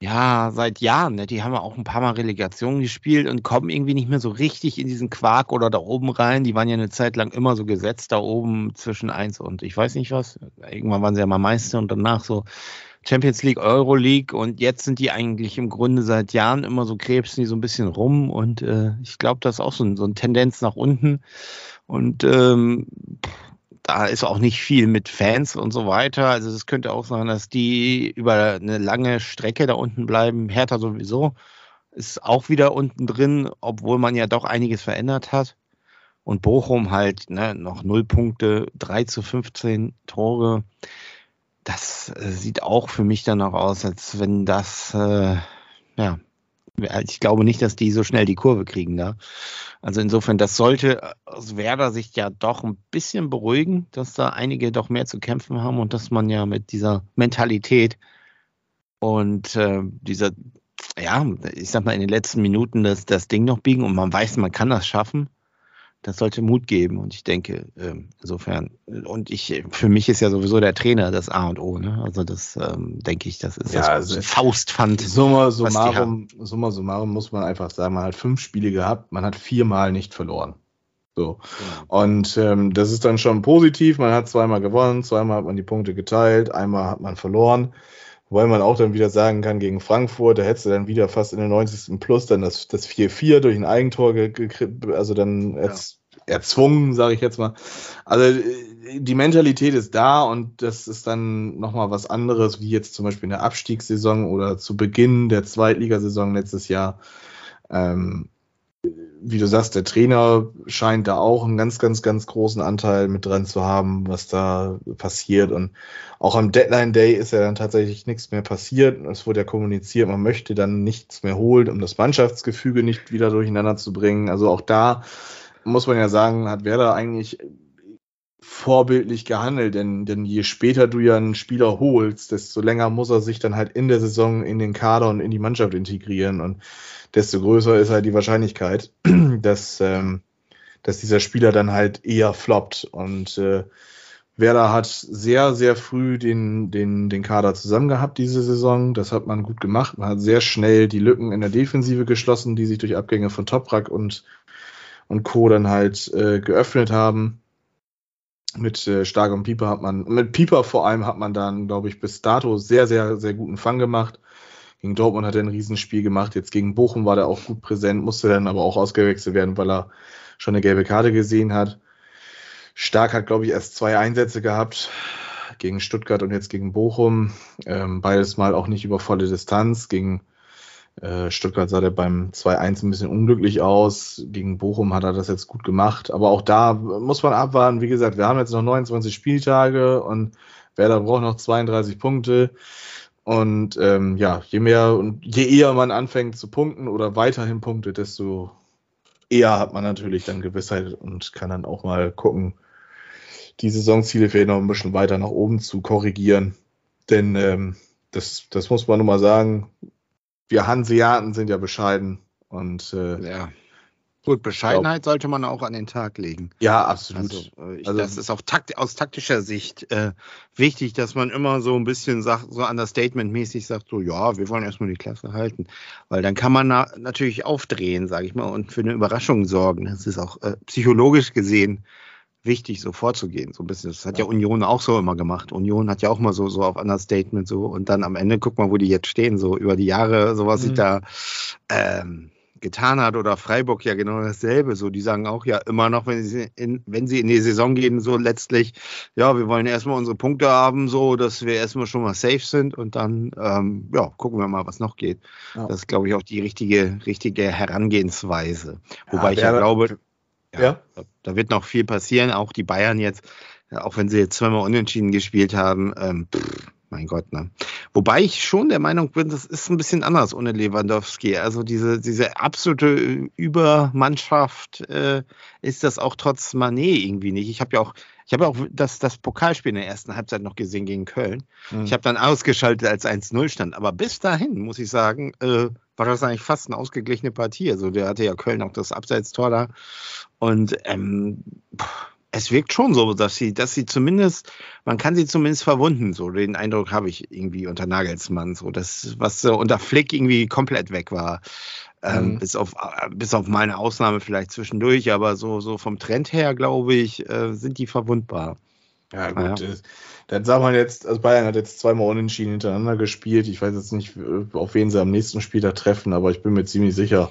ja, 0.00 0.50
seit 0.52 0.80
Jahren, 0.80 1.14
ne? 1.14 1.26
Die 1.26 1.42
haben 1.42 1.54
ja 1.54 1.60
auch 1.60 1.78
ein 1.78 1.84
paar 1.84 2.02
Mal 2.02 2.12
Relegation 2.12 2.80
gespielt 2.80 3.26
und 3.26 3.42
kommen 3.42 3.70
irgendwie 3.70 3.94
nicht 3.94 4.10
mehr 4.10 4.20
so 4.20 4.28
richtig 4.28 4.78
in 4.78 4.86
diesen 4.86 5.08
Quark 5.08 5.52
oder 5.52 5.70
da 5.70 5.78
oben 5.78 6.10
rein. 6.10 6.44
Die 6.44 6.54
waren 6.54 6.68
ja 6.68 6.74
eine 6.74 6.90
Zeit 6.90 7.16
lang 7.16 7.32
immer 7.32 7.56
so 7.56 7.64
gesetzt 7.64 8.12
da 8.12 8.18
oben 8.18 8.74
zwischen 8.74 9.08
eins 9.08 9.40
und 9.40 9.62
ich 9.62 9.74
weiß 9.74 9.94
nicht 9.94 10.10
was. 10.10 10.38
Irgendwann 10.70 11.00
waren 11.00 11.14
sie 11.14 11.20
ja 11.20 11.26
mal 11.26 11.38
Meister 11.38 11.78
und 11.78 11.90
danach 11.90 12.22
so 12.22 12.44
Champions 13.08 13.42
League, 13.42 13.58
Euro 13.58 13.94
League 13.94 14.34
und 14.34 14.60
jetzt 14.60 14.84
sind 14.84 14.98
die 14.98 15.10
eigentlich 15.10 15.56
im 15.56 15.70
Grunde 15.70 16.02
seit 16.02 16.32
Jahren 16.34 16.64
immer 16.64 16.84
so 16.84 16.96
krebsen 16.96 17.42
die 17.42 17.46
so 17.46 17.56
ein 17.56 17.60
bisschen 17.60 17.88
rum 17.88 18.30
und 18.30 18.62
äh, 18.62 18.92
ich 19.02 19.16
glaube, 19.18 19.38
das 19.40 19.56
ist 19.56 19.60
auch 19.60 19.72
so, 19.72 19.84
ein, 19.84 19.96
so 19.96 20.04
eine 20.04 20.14
Tendenz 20.14 20.60
nach 20.60 20.76
unten 20.76 21.20
und 21.86 22.24
ähm, 22.24 22.86
da 23.86 24.06
ist 24.06 24.24
auch 24.24 24.38
nicht 24.38 24.60
viel 24.60 24.88
mit 24.88 25.08
Fans 25.08 25.54
und 25.54 25.70
so 25.70 25.86
weiter. 25.86 26.28
Also 26.28 26.50
es 26.50 26.66
könnte 26.66 26.92
auch 26.92 27.04
sein, 27.04 27.28
dass 27.28 27.48
die 27.48 28.10
über 28.10 28.54
eine 28.54 28.78
lange 28.78 29.20
Strecke 29.20 29.66
da 29.68 29.74
unten 29.74 30.06
bleiben. 30.06 30.48
Hertha 30.48 30.78
sowieso 30.78 31.34
ist 31.92 32.20
auch 32.24 32.48
wieder 32.48 32.74
unten 32.74 33.06
drin, 33.06 33.48
obwohl 33.60 33.98
man 33.98 34.16
ja 34.16 34.26
doch 34.26 34.44
einiges 34.44 34.82
verändert 34.82 35.30
hat. 35.30 35.56
Und 36.24 36.42
Bochum 36.42 36.90
halt 36.90 37.30
ne, 37.30 37.54
noch 37.54 37.84
null 37.84 38.02
Punkte, 38.02 38.66
3 38.74 39.04
zu 39.04 39.22
15 39.22 39.94
Tore. 40.08 40.64
Das 41.62 42.12
äh, 42.16 42.32
sieht 42.32 42.64
auch 42.64 42.88
für 42.88 43.04
mich 43.04 43.22
dann 43.22 43.38
noch 43.38 43.54
aus, 43.54 43.84
als 43.84 44.18
wenn 44.18 44.44
das 44.44 44.94
äh, 44.94 45.36
ja, 45.96 46.18
ich 46.78 47.20
glaube 47.20 47.44
nicht, 47.44 47.62
dass 47.62 47.76
die 47.76 47.90
so 47.90 48.04
schnell 48.04 48.24
die 48.24 48.34
Kurve 48.34 48.64
kriegen 48.64 48.96
da. 48.96 49.16
Also 49.82 50.00
insofern, 50.00 50.38
das 50.38 50.56
sollte 50.56 51.14
aus 51.24 51.56
Werder 51.56 51.92
Sicht 51.92 52.16
ja 52.16 52.30
doch 52.30 52.64
ein 52.64 52.76
bisschen 52.90 53.30
beruhigen, 53.30 53.86
dass 53.92 54.14
da 54.14 54.30
einige 54.30 54.72
doch 54.72 54.88
mehr 54.88 55.06
zu 55.06 55.18
kämpfen 55.20 55.62
haben 55.62 55.78
und 55.78 55.94
dass 55.94 56.10
man 56.10 56.28
ja 56.28 56.46
mit 56.46 56.72
dieser 56.72 57.04
Mentalität 57.14 57.98
und 58.98 59.54
äh, 59.56 59.82
dieser, 59.84 60.30
ja, 60.98 61.26
ich 61.54 61.70
sag 61.70 61.84
mal, 61.84 61.92
in 61.92 62.00
den 62.00 62.08
letzten 62.08 62.42
Minuten 62.42 62.82
das, 62.82 63.04
das 63.04 63.28
Ding 63.28 63.44
noch 63.44 63.60
biegen 63.60 63.84
und 63.84 63.94
man 63.94 64.12
weiß, 64.12 64.36
man 64.38 64.52
kann 64.52 64.70
das 64.70 64.86
schaffen 64.86 65.28
das 66.06 66.18
sollte 66.18 66.40
Mut 66.40 66.68
geben. 66.68 66.98
Und 66.98 67.14
ich 67.14 67.24
denke, 67.24 67.66
ähm, 67.76 68.10
insofern, 68.22 68.70
und 68.86 69.28
ich, 69.28 69.64
für 69.70 69.88
mich 69.88 70.08
ist 70.08 70.20
ja 70.20 70.30
sowieso 70.30 70.60
der 70.60 70.72
Trainer 70.72 71.10
das 71.10 71.28
A 71.28 71.48
und 71.48 71.58
O, 71.58 71.78
ne? 71.78 72.00
Also 72.04 72.22
das 72.22 72.56
ähm, 72.56 73.00
denke 73.00 73.28
ich, 73.28 73.38
das 73.40 73.58
ist 73.58 73.74
ja, 73.74 73.80
das 73.80 73.88
also 73.88 74.22
Faustpfand. 74.22 75.00
Summa 75.00 75.50
summarum, 75.50 76.28
summa 76.38 76.70
summarum 76.70 77.12
muss 77.12 77.32
man 77.32 77.42
einfach 77.42 77.72
sagen, 77.72 77.94
man 77.94 78.04
hat 78.04 78.14
fünf 78.14 78.40
Spiele 78.40 78.70
gehabt, 78.70 79.10
man 79.10 79.24
hat 79.24 79.34
viermal 79.34 79.90
nicht 79.90 80.14
verloren. 80.14 80.54
So. 81.16 81.40
Ja. 81.42 81.84
Und 81.88 82.36
ähm, 82.36 82.72
das 82.72 82.92
ist 82.92 83.04
dann 83.04 83.18
schon 83.18 83.42
positiv. 83.42 83.98
Man 83.98 84.12
hat 84.12 84.28
zweimal 84.28 84.60
gewonnen, 84.60 85.02
zweimal 85.02 85.38
hat 85.38 85.44
man 85.44 85.56
die 85.56 85.64
Punkte 85.64 85.92
geteilt, 85.92 86.54
einmal 86.54 86.88
hat 86.88 87.00
man 87.00 87.16
verloren. 87.16 87.74
Wobei 88.28 88.46
man 88.46 88.60
auch 88.60 88.76
dann 88.76 88.92
wieder 88.92 89.08
sagen 89.08 89.40
kann, 89.40 89.60
gegen 89.60 89.78
Frankfurt, 89.78 90.38
da 90.38 90.42
hättest 90.42 90.66
du 90.66 90.70
dann 90.70 90.88
wieder 90.88 91.08
fast 91.08 91.32
in 91.32 91.38
der 91.38 91.48
90. 91.48 92.00
Plus 92.00 92.26
dann 92.26 92.42
das, 92.42 92.66
das 92.66 92.88
4-4 92.88 93.38
durch 93.38 93.56
ein 93.56 93.64
Eigentor 93.64 94.14
gekriegt, 94.14 94.86
also 94.90 95.14
dann 95.14 95.54
ja. 95.54 95.72
erzwungen, 96.26 96.92
sage 96.92 97.14
ich 97.14 97.20
jetzt 97.20 97.38
mal. 97.38 97.54
Also 98.04 98.40
die 98.98 99.14
Mentalität 99.14 99.74
ist 99.74 99.94
da 99.94 100.22
und 100.24 100.60
das 100.60 100.88
ist 100.88 101.06
dann 101.06 101.58
nochmal 101.60 101.90
was 101.90 102.06
anderes, 102.06 102.60
wie 102.60 102.70
jetzt 102.70 102.94
zum 102.94 103.04
Beispiel 103.04 103.24
in 103.24 103.30
der 103.30 103.42
Abstiegssaison 103.42 104.26
oder 104.26 104.58
zu 104.58 104.76
Beginn 104.76 105.28
der 105.28 105.44
Zweitligasaison 105.44 106.34
letztes 106.34 106.66
Jahr. 106.66 106.98
Ähm, 107.70 108.28
wie 109.20 109.38
du 109.38 109.46
sagst, 109.46 109.74
der 109.74 109.84
Trainer 109.84 110.48
scheint 110.66 111.08
da 111.08 111.16
auch 111.16 111.44
einen 111.44 111.56
ganz, 111.56 111.78
ganz, 111.78 112.02
ganz 112.02 112.26
großen 112.26 112.62
Anteil 112.62 113.08
mit 113.08 113.26
dran 113.26 113.46
zu 113.46 113.64
haben, 113.64 114.06
was 114.06 114.28
da 114.28 114.78
passiert. 114.98 115.50
Und 115.52 115.72
auch 116.18 116.36
am 116.36 116.52
Deadline 116.52 116.92
Day 116.92 117.14
ist 117.14 117.32
ja 117.32 117.40
dann 117.40 117.54
tatsächlich 117.54 118.06
nichts 118.06 118.30
mehr 118.30 118.42
passiert. 118.42 119.04
Es 119.06 119.26
wurde 119.26 119.40
ja 119.40 119.44
kommuniziert, 119.44 120.08
man 120.08 120.22
möchte 120.22 120.54
dann 120.54 120.84
nichts 120.84 121.22
mehr 121.22 121.36
holen, 121.36 121.68
um 121.68 121.80
das 121.80 121.98
Mannschaftsgefüge 121.98 122.82
nicht 122.82 123.10
wieder 123.10 123.30
durcheinander 123.30 123.76
zu 123.76 123.92
bringen. 123.92 124.28
Also 124.28 124.48
auch 124.48 124.60
da 124.60 125.02
muss 125.64 125.86
man 125.86 125.96
ja 125.96 126.08
sagen, 126.08 126.48
hat 126.48 126.64
Werder 126.64 126.94
eigentlich 126.94 127.38
vorbildlich 128.56 129.26
gehandelt, 129.26 129.74
denn, 129.74 130.06
denn 130.06 130.24
je 130.24 130.42
später 130.42 130.88
du 130.88 130.98
ja 130.98 131.16
einen 131.16 131.34
Spieler 131.34 131.78
holst, 131.78 132.32
desto 132.32 132.62
länger 132.62 132.88
muss 132.88 133.10
er 133.10 133.20
sich 133.20 133.38
dann 133.38 133.54
halt 133.54 133.72
in 133.72 133.86
der 133.86 134.00
Saison 134.00 134.42
in 134.42 134.58
den 134.58 134.72
Kader 134.72 135.10
und 135.10 135.20
in 135.20 135.30
die 135.30 135.38
Mannschaft 135.38 135.74
integrieren. 135.74 136.40
Und 136.40 136.62
desto 137.14 137.40
größer 137.40 137.78
ist 137.78 137.90
halt 137.90 138.06
die 138.06 138.14
Wahrscheinlichkeit, 138.14 138.92
dass, 139.42 139.80
ähm, 139.82 140.22
dass 140.82 140.98
dieser 140.98 141.20
Spieler 141.20 141.52
dann 141.52 141.70
halt 141.70 142.04
eher 142.04 142.32
floppt. 142.32 142.88
Und 142.90 143.36
äh, 143.36 143.64
Werder 144.38 144.72
hat 144.72 144.86
sehr, 144.86 145.54
sehr 145.54 145.76
früh 145.76 146.18
den, 146.18 146.70
den, 146.70 147.10
den 147.10 147.22
Kader 147.22 147.52
zusammen 147.52 147.88
gehabt 147.88 148.16
diese 148.16 148.42
Saison. 148.42 148.94
Das 148.94 149.12
hat 149.12 149.26
man 149.26 149.42
gut 149.42 149.60
gemacht. 149.60 149.98
Man 149.98 150.08
hat 150.08 150.20
sehr 150.20 150.40
schnell 150.40 150.88
die 150.88 150.98
Lücken 150.98 151.30
in 151.30 151.42
der 151.42 151.50
Defensive 151.50 152.06
geschlossen, 152.06 152.56
die 152.56 152.66
sich 152.66 152.78
durch 152.78 152.96
Abgänge 152.96 153.28
von 153.28 153.44
Toprak 153.44 153.90
und, 153.90 154.24
und 155.08 155.24
Co. 155.24 155.50
dann 155.50 155.68
halt 155.68 156.10
äh, 156.14 156.40
geöffnet 156.40 156.90
haben. 156.90 157.42
Mit 158.56 158.86
äh, 158.86 159.04
Stark 159.04 159.32
und 159.32 159.42
Pieper 159.42 159.68
hat 159.68 159.82
man, 159.82 160.04
mit 160.04 160.32
Pieper 160.32 160.64
vor 160.64 160.86
allem 160.86 161.06
hat 161.06 161.18
man 161.18 161.34
dann, 161.34 161.66
glaube 161.66 161.88
ich, 161.88 162.00
bis 162.00 162.22
dato 162.22 162.56
sehr, 162.56 162.86
sehr, 162.86 163.16
sehr 163.18 163.34
guten 163.34 163.56
Fang 163.56 163.78
gemacht. 163.78 164.18
Gegen 164.80 164.94
Dortmund 164.94 165.26
hat 165.26 165.34
er 165.34 165.42
ein 165.42 165.48
Riesenspiel 165.48 166.02
gemacht. 166.02 166.34
Jetzt 166.34 166.52
gegen 166.52 166.74
Bochum 166.74 167.04
war 167.04 167.16
er 167.18 167.26
auch 167.26 167.44
gut 167.44 167.60
präsent, 167.60 168.04
musste 168.04 168.28
dann 168.28 168.46
aber 168.46 168.62
auch 168.62 168.76
ausgewechselt 168.76 169.34
werden, 169.34 169.56
weil 169.56 169.70
er 169.70 169.90
schon 170.38 170.54
eine 170.54 170.60
gelbe 170.60 170.84
Karte 170.84 171.12
gesehen 171.12 171.52
hat. 171.52 171.80
Stark 172.74 173.14
hat, 173.14 173.26
glaube 173.26 173.46
ich, 173.46 173.52
erst 173.52 173.76
zwei 173.76 173.98
Einsätze 173.98 174.42
gehabt 174.42 174.90
gegen 175.58 175.80
Stuttgart 175.80 176.22
und 176.22 176.30
jetzt 176.30 176.50
gegen 176.50 176.72
Bochum. 176.72 177.32
Ähm, 177.64 178.00
beides 178.00 178.36
mal 178.36 178.54
auch 178.54 178.68
nicht 178.68 178.84
über 178.84 178.98
volle 178.98 179.26
Distanz. 179.26 179.88
Gegen 179.88 180.20
Stuttgart 181.28 181.68
sah 181.68 181.80
der 181.80 181.90
beim 181.90 182.30
2-1 182.30 182.84
ein 182.84 182.90
bisschen 182.90 183.10
unglücklich 183.10 183.60
aus. 183.60 184.22
Gegen 184.28 184.56
Bochum 184.56 184.94
hat 184.94 185.04
er 185.04 185.12
das 185.12 185.28
jetzt 185.28 185.46
gut 185.46 185.62
gemacht. 185.62 186.10
Aber 186.10 186.30
auch 186.30 186.42
da 186.42 186.72
muss 186.72 187.22
man 187.22 187.34
abwarten. 187.34 187.82
Wie 187.82 187.88
gesagt, 187.88 188.16
wir 188.16 188.26
haben 188.26 188.38
jetzt 188.38 188.52
noch 188.52 188.62
29 188.62 189.14
Spieltage 189.14 190.02
und 190.02 190.36
Werder 190.74 191.00
braucht 191.00 191.22
noch 191.22 191.36
32 191.36 191.98
Punkte. 191.98 192.50
Und 193.24 193.76
ähm, 193.80 194.16
ja, 194.16 194.42
je 194.48 194.60
mehr 194.60 194.94
und 194.94 195.24
je 195.24 195.44
eher 195.44 195.72
man 195.72 195.90
anfängt 195.90 196.36
zu 196.36 196.48
punkten 196.48 196.86
oder 196.86 197.16
weiterhin 197.16 197.60
punktet, 197.60 197.98
desto 197.98 198.52
eher 199.28 199.58
hat 199.58 199.74
man 199.74 199.82
natürlich 199.82 200.24
dann 200.24 200.42
Gewissheit 200.42 200.94
und 200.94 201.32
kann 201.32 201.50
dann 201.50 201.64
auch 201.64 201.82
mal 201.82 202.12
gucken, 202.12 202.54
die 203.60 203.70
Saisonziele 203.70 204.28
vielleicht 204.28 204.48
noch 204.48 204.58
ein 204.58 204.68
bisschen 204.68 204.92
weiter 204.92 205.18
nach 205.18 205.28
oben 205.28 205.58
zu 205.58 205.80
korrigieren. 205.80 206.54
Denn 207.10 207.34
ähm, 207.36 207.76
das, 208.12 208.46
das 208.50 208.70
muss 208.70 208.86
man 208.86 208.98
nun 208.98 209.06
mal 209.06 209.18
sagen. 209.18 209.70
Wir 210.48 210.66
Hanseaten 210.66 211.34
sind 211.34 211.50
ja 211.50 211.56
bescheiden 211.56 212.18
und 212.48 212.92
äh, 212.92 213.28
Ja. 213.28 213.48
Gut, 214.24 214.42
Bescheidenheit 214.42 215.04
sollte 215.04 215.28
man 215.28 215.44
auch 215.44 215.62
an 215.62 215.72
den 215.72 215.86
Tag 215.86 216.18
legen. 216.18 216.50
ja, 216.58 216.84
absolut. 216.84 217.30
Also, 217.30 217.50
äh, 217.58 217.76
ich, 217.80 217.86
Also- 217.86 218.00
das 218.00 218.16
ist 218.16 218.28
auch 218.28 218.42
takt, 218.42 218.76
aus 218.76 218.96
taktischer 218.96 219.40
Sicht 219.40 219.88
äh, 219.92 220.14
wichtig, 220.56 220.94
dass 220.94 221.14
man 221.14 221.30
immer 221.30 221.60
so 221.60 221.76
ein 221.76 221.84
bisschen 221.84 222.22
sagt, 222.22 222.52
so 222.52 222.64
understatement-mäßig 222.66 223.66
sagt, 223.68 223.86
so 223.88 224.00
ja, 224.00 224.36
wir 224.36 224.48
wollen 224.48 224.64
erstmal 224.64 224.88
die 224.88 224.96
Klasse 224.96 225.32
halten. 225.32 225.68
Weil 226.08 226.22
dann 226.22 226.34
kann 226.34 226.50
man 226.50 226.66
na, 226.66 226.88
natürlich 226.98 227.44
aufdrehen, 227.44 228.08
sage 228.08 228.26
ich 228.26 228.34
mal, 228.34 228.46
und 228.46 228.72
für 228.72 228.80
eine 228.80 228.94
Überraschung 228.94 229.44
sorgen. 229.44 229.84
Das 229.84 230.08
ist 230.08 230.18
auch 230.18 230.42
äh, 230.42 230.56
psychologisch 230.66 231.32
gesehen 231.32 231.84
wichtig, 232.46 232.80
so 232.80 232.92
vorzugehen. 232.92 233.52
So 233.52 233.62
ein 233.62 233.66
bisschen. 233.66 233.90
Das 233.90 234.06
hat 234.06 234.18
ja. 234.18 234.24
Ja. 234.24 234.30
Union 234.30 234.62
auch 234.62 234.80
so 234.80 234.98
immer 234.98 235.16
gemacht. 235.16 235.52
Union 235.52 235.90
hat 235.90 236.02
ja 236.02 236.10
auch 236.10 236.18
mal 236.18 236.32
so, 236.32 236.48
so 236.48 236.62
auf 236.62 236.76
Understatement 236.76 237.46
so 237.46 237.66
und 237.66 237.88
dann 237.88 238.02
am 238.04 238.16
Ende 238.16 238.38
guck 238.38 238.58
mal, 238.58 238.70
wo 238.70 238.76
die 238.76 238.88
jetzt 238.88 239.08
stehen, 239.08 239.38
so 239.38 239.56
über 239.56 239.76
die 239.76 239.86
Jahre, 239.86 240.34
so 240.36 240.46
was 240.46 240.62
Mhm. 240.62 240.64
sich 240.66 240.74
da 240.74 241.00
ähm, 241.68 242.30
getan 242.58 243.00
hat 243.00 243.16
oder 243.16 243.36
Freiburg 243.36 243.84
ja 243.84 243.94
genau 243.94 244.22
dasselbe. 244.22 244.76
So, 244.76 244.88
die 244.88 245.02
sagen 245.02 245.26
auch 245.26 245.44
ja 245.44 245.58
immer 245.66 245.90
noch, 245.90 246.06
wenn 246.06 246.24
sie 246.24 246.48
in, 246.56 246.82
wenn 246.86 247.06
sie 247.06 247.20
in 247.20 247.26
die 247.26 247.38
Saison 247.38 247.74
gehen, 247.74 248.00
so 248.00 248.16
letztlich, 248.16 248.72
ja, 249.14 249.36
wir 249.36 249.46
wollen 249.46 249.66
erstmal 249.66 249.96
unsere 249.98 250.16
Punkte 250.16 250.48
haben, 250.48 250.88
so 250.88 251.16
dass 251.16 251.44
wir 251.44 251.54
erstmal 251.54 251.86
schon 251.86 252.02
mal 252.02 252.14
safe 252.14 252.38
sind 252.40 252.74
und 252.76 252.96
dann, 252.96 253.30
ähm, 253.38 253.90
ja, 253.94 254.10
gucken 254.16 254.38
wir 254.38 254.48
mal, 254.48 254.66
was 254.66 254.80
noch 254.80 254.96
geht. 254.96 255.20
Ja. 255.54 255.66
Das 255.66 255.80
ist, 255.80 255.86
glaube 255.88 256.08
ich, 256.08 256.14
auch 256.14 256.22
die 256.22 256.40
richtige, 256.40 256.98
richtige 257.04 257.42
Herangehensweise. 257.52 258.80
Wobei 259.10 259.24
Ja, 259.24 259.30
ich 259.32 259.40
ja 259.40 259.58
glaube, 259.58 259.98
ja, 260.56 260.62
Ja. 260.62 260.82
Da, 260.94 261.02
da 261.22 261.36
wird 261.36 261.50
noch 261.50 261.64
viel 261.64 261.84
passieren. 261.84 262.30
Auch 262.30 262.52
die 262.52 262.64
Bayern 262.64 262.98
jetzt, 262.98 263.22
ja, 263.70 263.84
auch 263.84 263.96
wenn 263.96 264.08
sie 264.08 264.18
jetzt 264.18 264.36
zweimal 264.36 264.62
unentschieden 264.62 265.12
gespielt 265.12 265.54
haben, 265.54 265.92
ähm, 265.98 266.28
pff, 266.32 266.66
mein 266.90 267.06
Gott, 267.06 267.32
ne? 267.32 267.50
Wobei 267.92 268.22
ich 268.22 268.44
schon 268.44 268.68
der 268.68 268.78
Meinung 268.78 269.10
bin, 269.10 269.28
das 269.28 269.44
ist 269.44 269.70
ein 269.70 269.76
bisschen 269.76 270.02
anders 270.02 270.34
ohne 270.34 270.52
Lewandowski. 270.52 271.36
Also 271.36 271.62
diese, 271.62 272.00
diese 272.00 272.36
absolute 272.36 273.28
Übermannschaft 273.36 274.80
äh, 274.88 275.22
ist 275.62 275.82
das 275.84 275.98
auch 275.98 276.14
trotz 276.16 276.54
Manet 276.54 276.98
irgendwie 276.98 277.32
nicht. 277.32 277.48
Ich 277.48 277.60
habe 277.60 277.70
ja 277.74 277.80
auch, 277.80 277.94
ich 278.26 278.32
habe 278.32 278.44
ja 278.44 278.50
auch 278.50 278.56
das, 278.70 278.98
das 278.98 279.18
Pokalspiel 279.18 279.70
in 279.70 279.76
der 279.76 279.86
ersten 279.86 280.14
Halbzeit 280.14 280.42
noch 280.42 280.54
gesehen 280.54 280.86
gegen 280.86 281.04
Köln. 281.04 281.44
Mhm. 281.70 281.84
Ich 281.84 281.92
habe 281.92 282.02
dann 282.02 282.16
ausgeschaltet, 282.16 282.88
als 282.88 283.04
1-0 283.04 283.48
stand. 283.48 283.74
Aber 283.74 283.92
bis 283.92 284.20
dahin, 284.20 284.60
muss 284.60 284.78
ich 284.78 284.88
sagen, 284.88 285.32
äh, 285.40 285.68
war 285.96 286.06
das 286.06 286.22
eigentlich 286.22 286.42
fast 286.42 286.68
eine 286.68 286.76
ausgeglichene 286.76 287.32
Partie. 287.32 287.70
Also 287.70 287.90
der 287.90 288.08
hatte 288.08 288.24
ja 288.24 288.34
Köln 288.34 288.62
auch 288.62 288.72
das 288.72 288.92
Abseitstor 288.92 289.50
da. 289.50 289.68
Und 290.38 290.76
ähm, 290.84 291.42
es 292.32 292.50
wirkt 292.50 292.72
schon 292.72 292.92
so, 292.94 293.14
dass 293.14 293.36
sie, 293.36 293.54
dass 293.54 293.74
sie 293.74 293.86
zumindest, 293.86 294.52
man 294.84 294.98
kann 294.98 295.14
sie 295.14 295.26
zumindest 295.26 295.64
verwunden. 295.64 296.12
So 296.12 296.30
den 296.30 296.54
Eindruck 296.56 296.92
habe 296.92 297.08
ich 297.08 297.32
irgendwie 297.32 297.66
unter 297.66 297.86
Nagelsmann. 297.86 298.54
So 298.54 298.70
das, 298.70 299.14
was 299.18 299.40
so 299.40 299.58
unter 299.58 299.78
Flick 299.78 300.12
irgendwie 300.12 300.46
komplett 300.46 300.90
weg 300.90 301.12
war. 301.12 301.40
Ähm, 302.02 302.34
Mhm. 302.34 302.38
bis, 302.38 302.56
auf, 302.56 302.74
bis 303.10 303.34
auf 303.34 303.48
mal 303.48 303.60
eine 303.60 303.78
Ausnahme 303.78 304.20
vielleicht 304.20 304.52
zwischendurch, 304.52 305.12
aber 305.12 305.36
so, 305.36 305.60
so 305.60 305.78
vom 305.78 305.98
Trend 305.98 306.32
her, 306.32 306.54
glaube 306.54 306.94
ich, 306.94 307.28
äh, 307.28 307.54
sind 307.54 307.78
die 307.78 307.86
verwundbar. 307.86 308.58
Ja, 309.12 309.26
Ah, 309.26 309.30
gut. 309.32 309.60
Das, 309.60 309.82
dann 310.26 310.44
sagt 310.44 310.62
man 310.62 310.74
jetzt, 310.74 311.06
also 311.06 311.20
Bayern 311.20 311.46
hat 311.46 311.54
jetzt 311.54 311.78
zweimal 311.78 312.08
unentschieden 312.08 312.50
hintereinander 312.52 312.96
gespielt. 312.96 313.46
Ich 313.46 313.62
weiß 313.62 313.74
jetzt 313.74 313.92
nicht, 313.92 314.14
auf 314.52 314.74
wen 314.74 314.90
sie 314.90 315.00
am 315.00 315.10
nächsten 315.12 315.40
Spieltag 315.40 315.76
treffen, 315.76 316.12
aber 316.12 316.30
ich 316.32 316.42
bin 316.42 316.54
mir 316.54 316.64
ziemlich 316.64 316.94
sicher. 316.96 317.30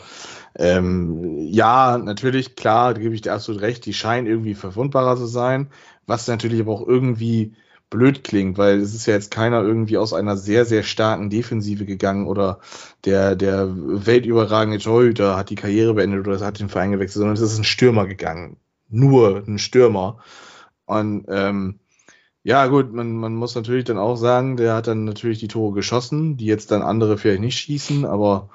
Ähm, 0.57 1.37
ja, 1.49 1.97
natürlich, 1.97 2.55
klar, 2.55 2.93
da 2.93 3.01
gebe 3.01 3.13
ich 3.13 3.21
dir 3.21 3.33
absolut 3.33 3.61
recht, 3.61 3.85
die 3.85 3.93
scheinen 3.93 4.27
irgendwie 4.27 4.55
verwundbarer 4.55 5.17
zu 5.17 5.25
sein, 5.25 5.69
was 6.05 6.27
natürlich 6.27 6.61
aber 6.61 6.71
auch 6.71 6.87
irgendwie 6.87 7.53
blöd 7.89 8.23
klingt, 8.23 8.57
weil 8.57 8.79
es 8.79 8.95
ist 8.95 9.05
ja 9.05 9.13
jetzt 9.13 9.31
keiner 9.31 9.61
irgendwie 9.61 9.97
aus 9.97 10.13
einer 10.13 10.37
sehr, 10.37 10.65
sehr 10.65 10.83
starken 10.83 11.29
Defensive 11.29 11.85
gegangen 11.85 12.27
oder 12.27 12.59
der, 13.03 13.35
der 13.35 13.67
weltüberragende 13.75 14.79
Torhüter 14.79 15.35
hat 15.37 15.49
die 15.49 15.55
Karriere 15.55 15.93
beendet 15.93 16.25
oder 16.27 16.39
hat 16.45 16.59
den 16.59 16.69
Verein 16.69 16.91
gewechselt, 16.91 17.19
sondern 17.19 17.35
es 17.35 17.41
ist 17.41 17.57
ein 17.57 17.63
Stürmer 17.63 18.07
gegangen. 18.07 18.57
Nur 18.89 19.43
ein 19.47 19.59
Stürmer. 19.59 20.19
Und 20.85 21.25
ähm, 21.29 21.79
ja, 22.43 22.67
gut, 22.67 22.93
man, 22.93 23.13
man 23.15 23.35
muss 23.35 23.55
natürlich 23.55 23.85
dann 23.85 23.97
auch 23.97 24.15
sagen, 24.17 24.55
der 24.57 24.75
hat 24.75 24.87
dann 24.87 25.03
natürlich 25.05 25.39
die 25.39 25.47
Tore 25.47 25.73
geschossen, 25.73 26.37
die 26.37 26.45
jetzt 26.45 26.71
dann 26.71 26.81
andere 26.83 27.17
vielleicht 27.17 27.41
nicht 27.41 27.57
schießen, 27.57 28.05
aber 28.05 28.49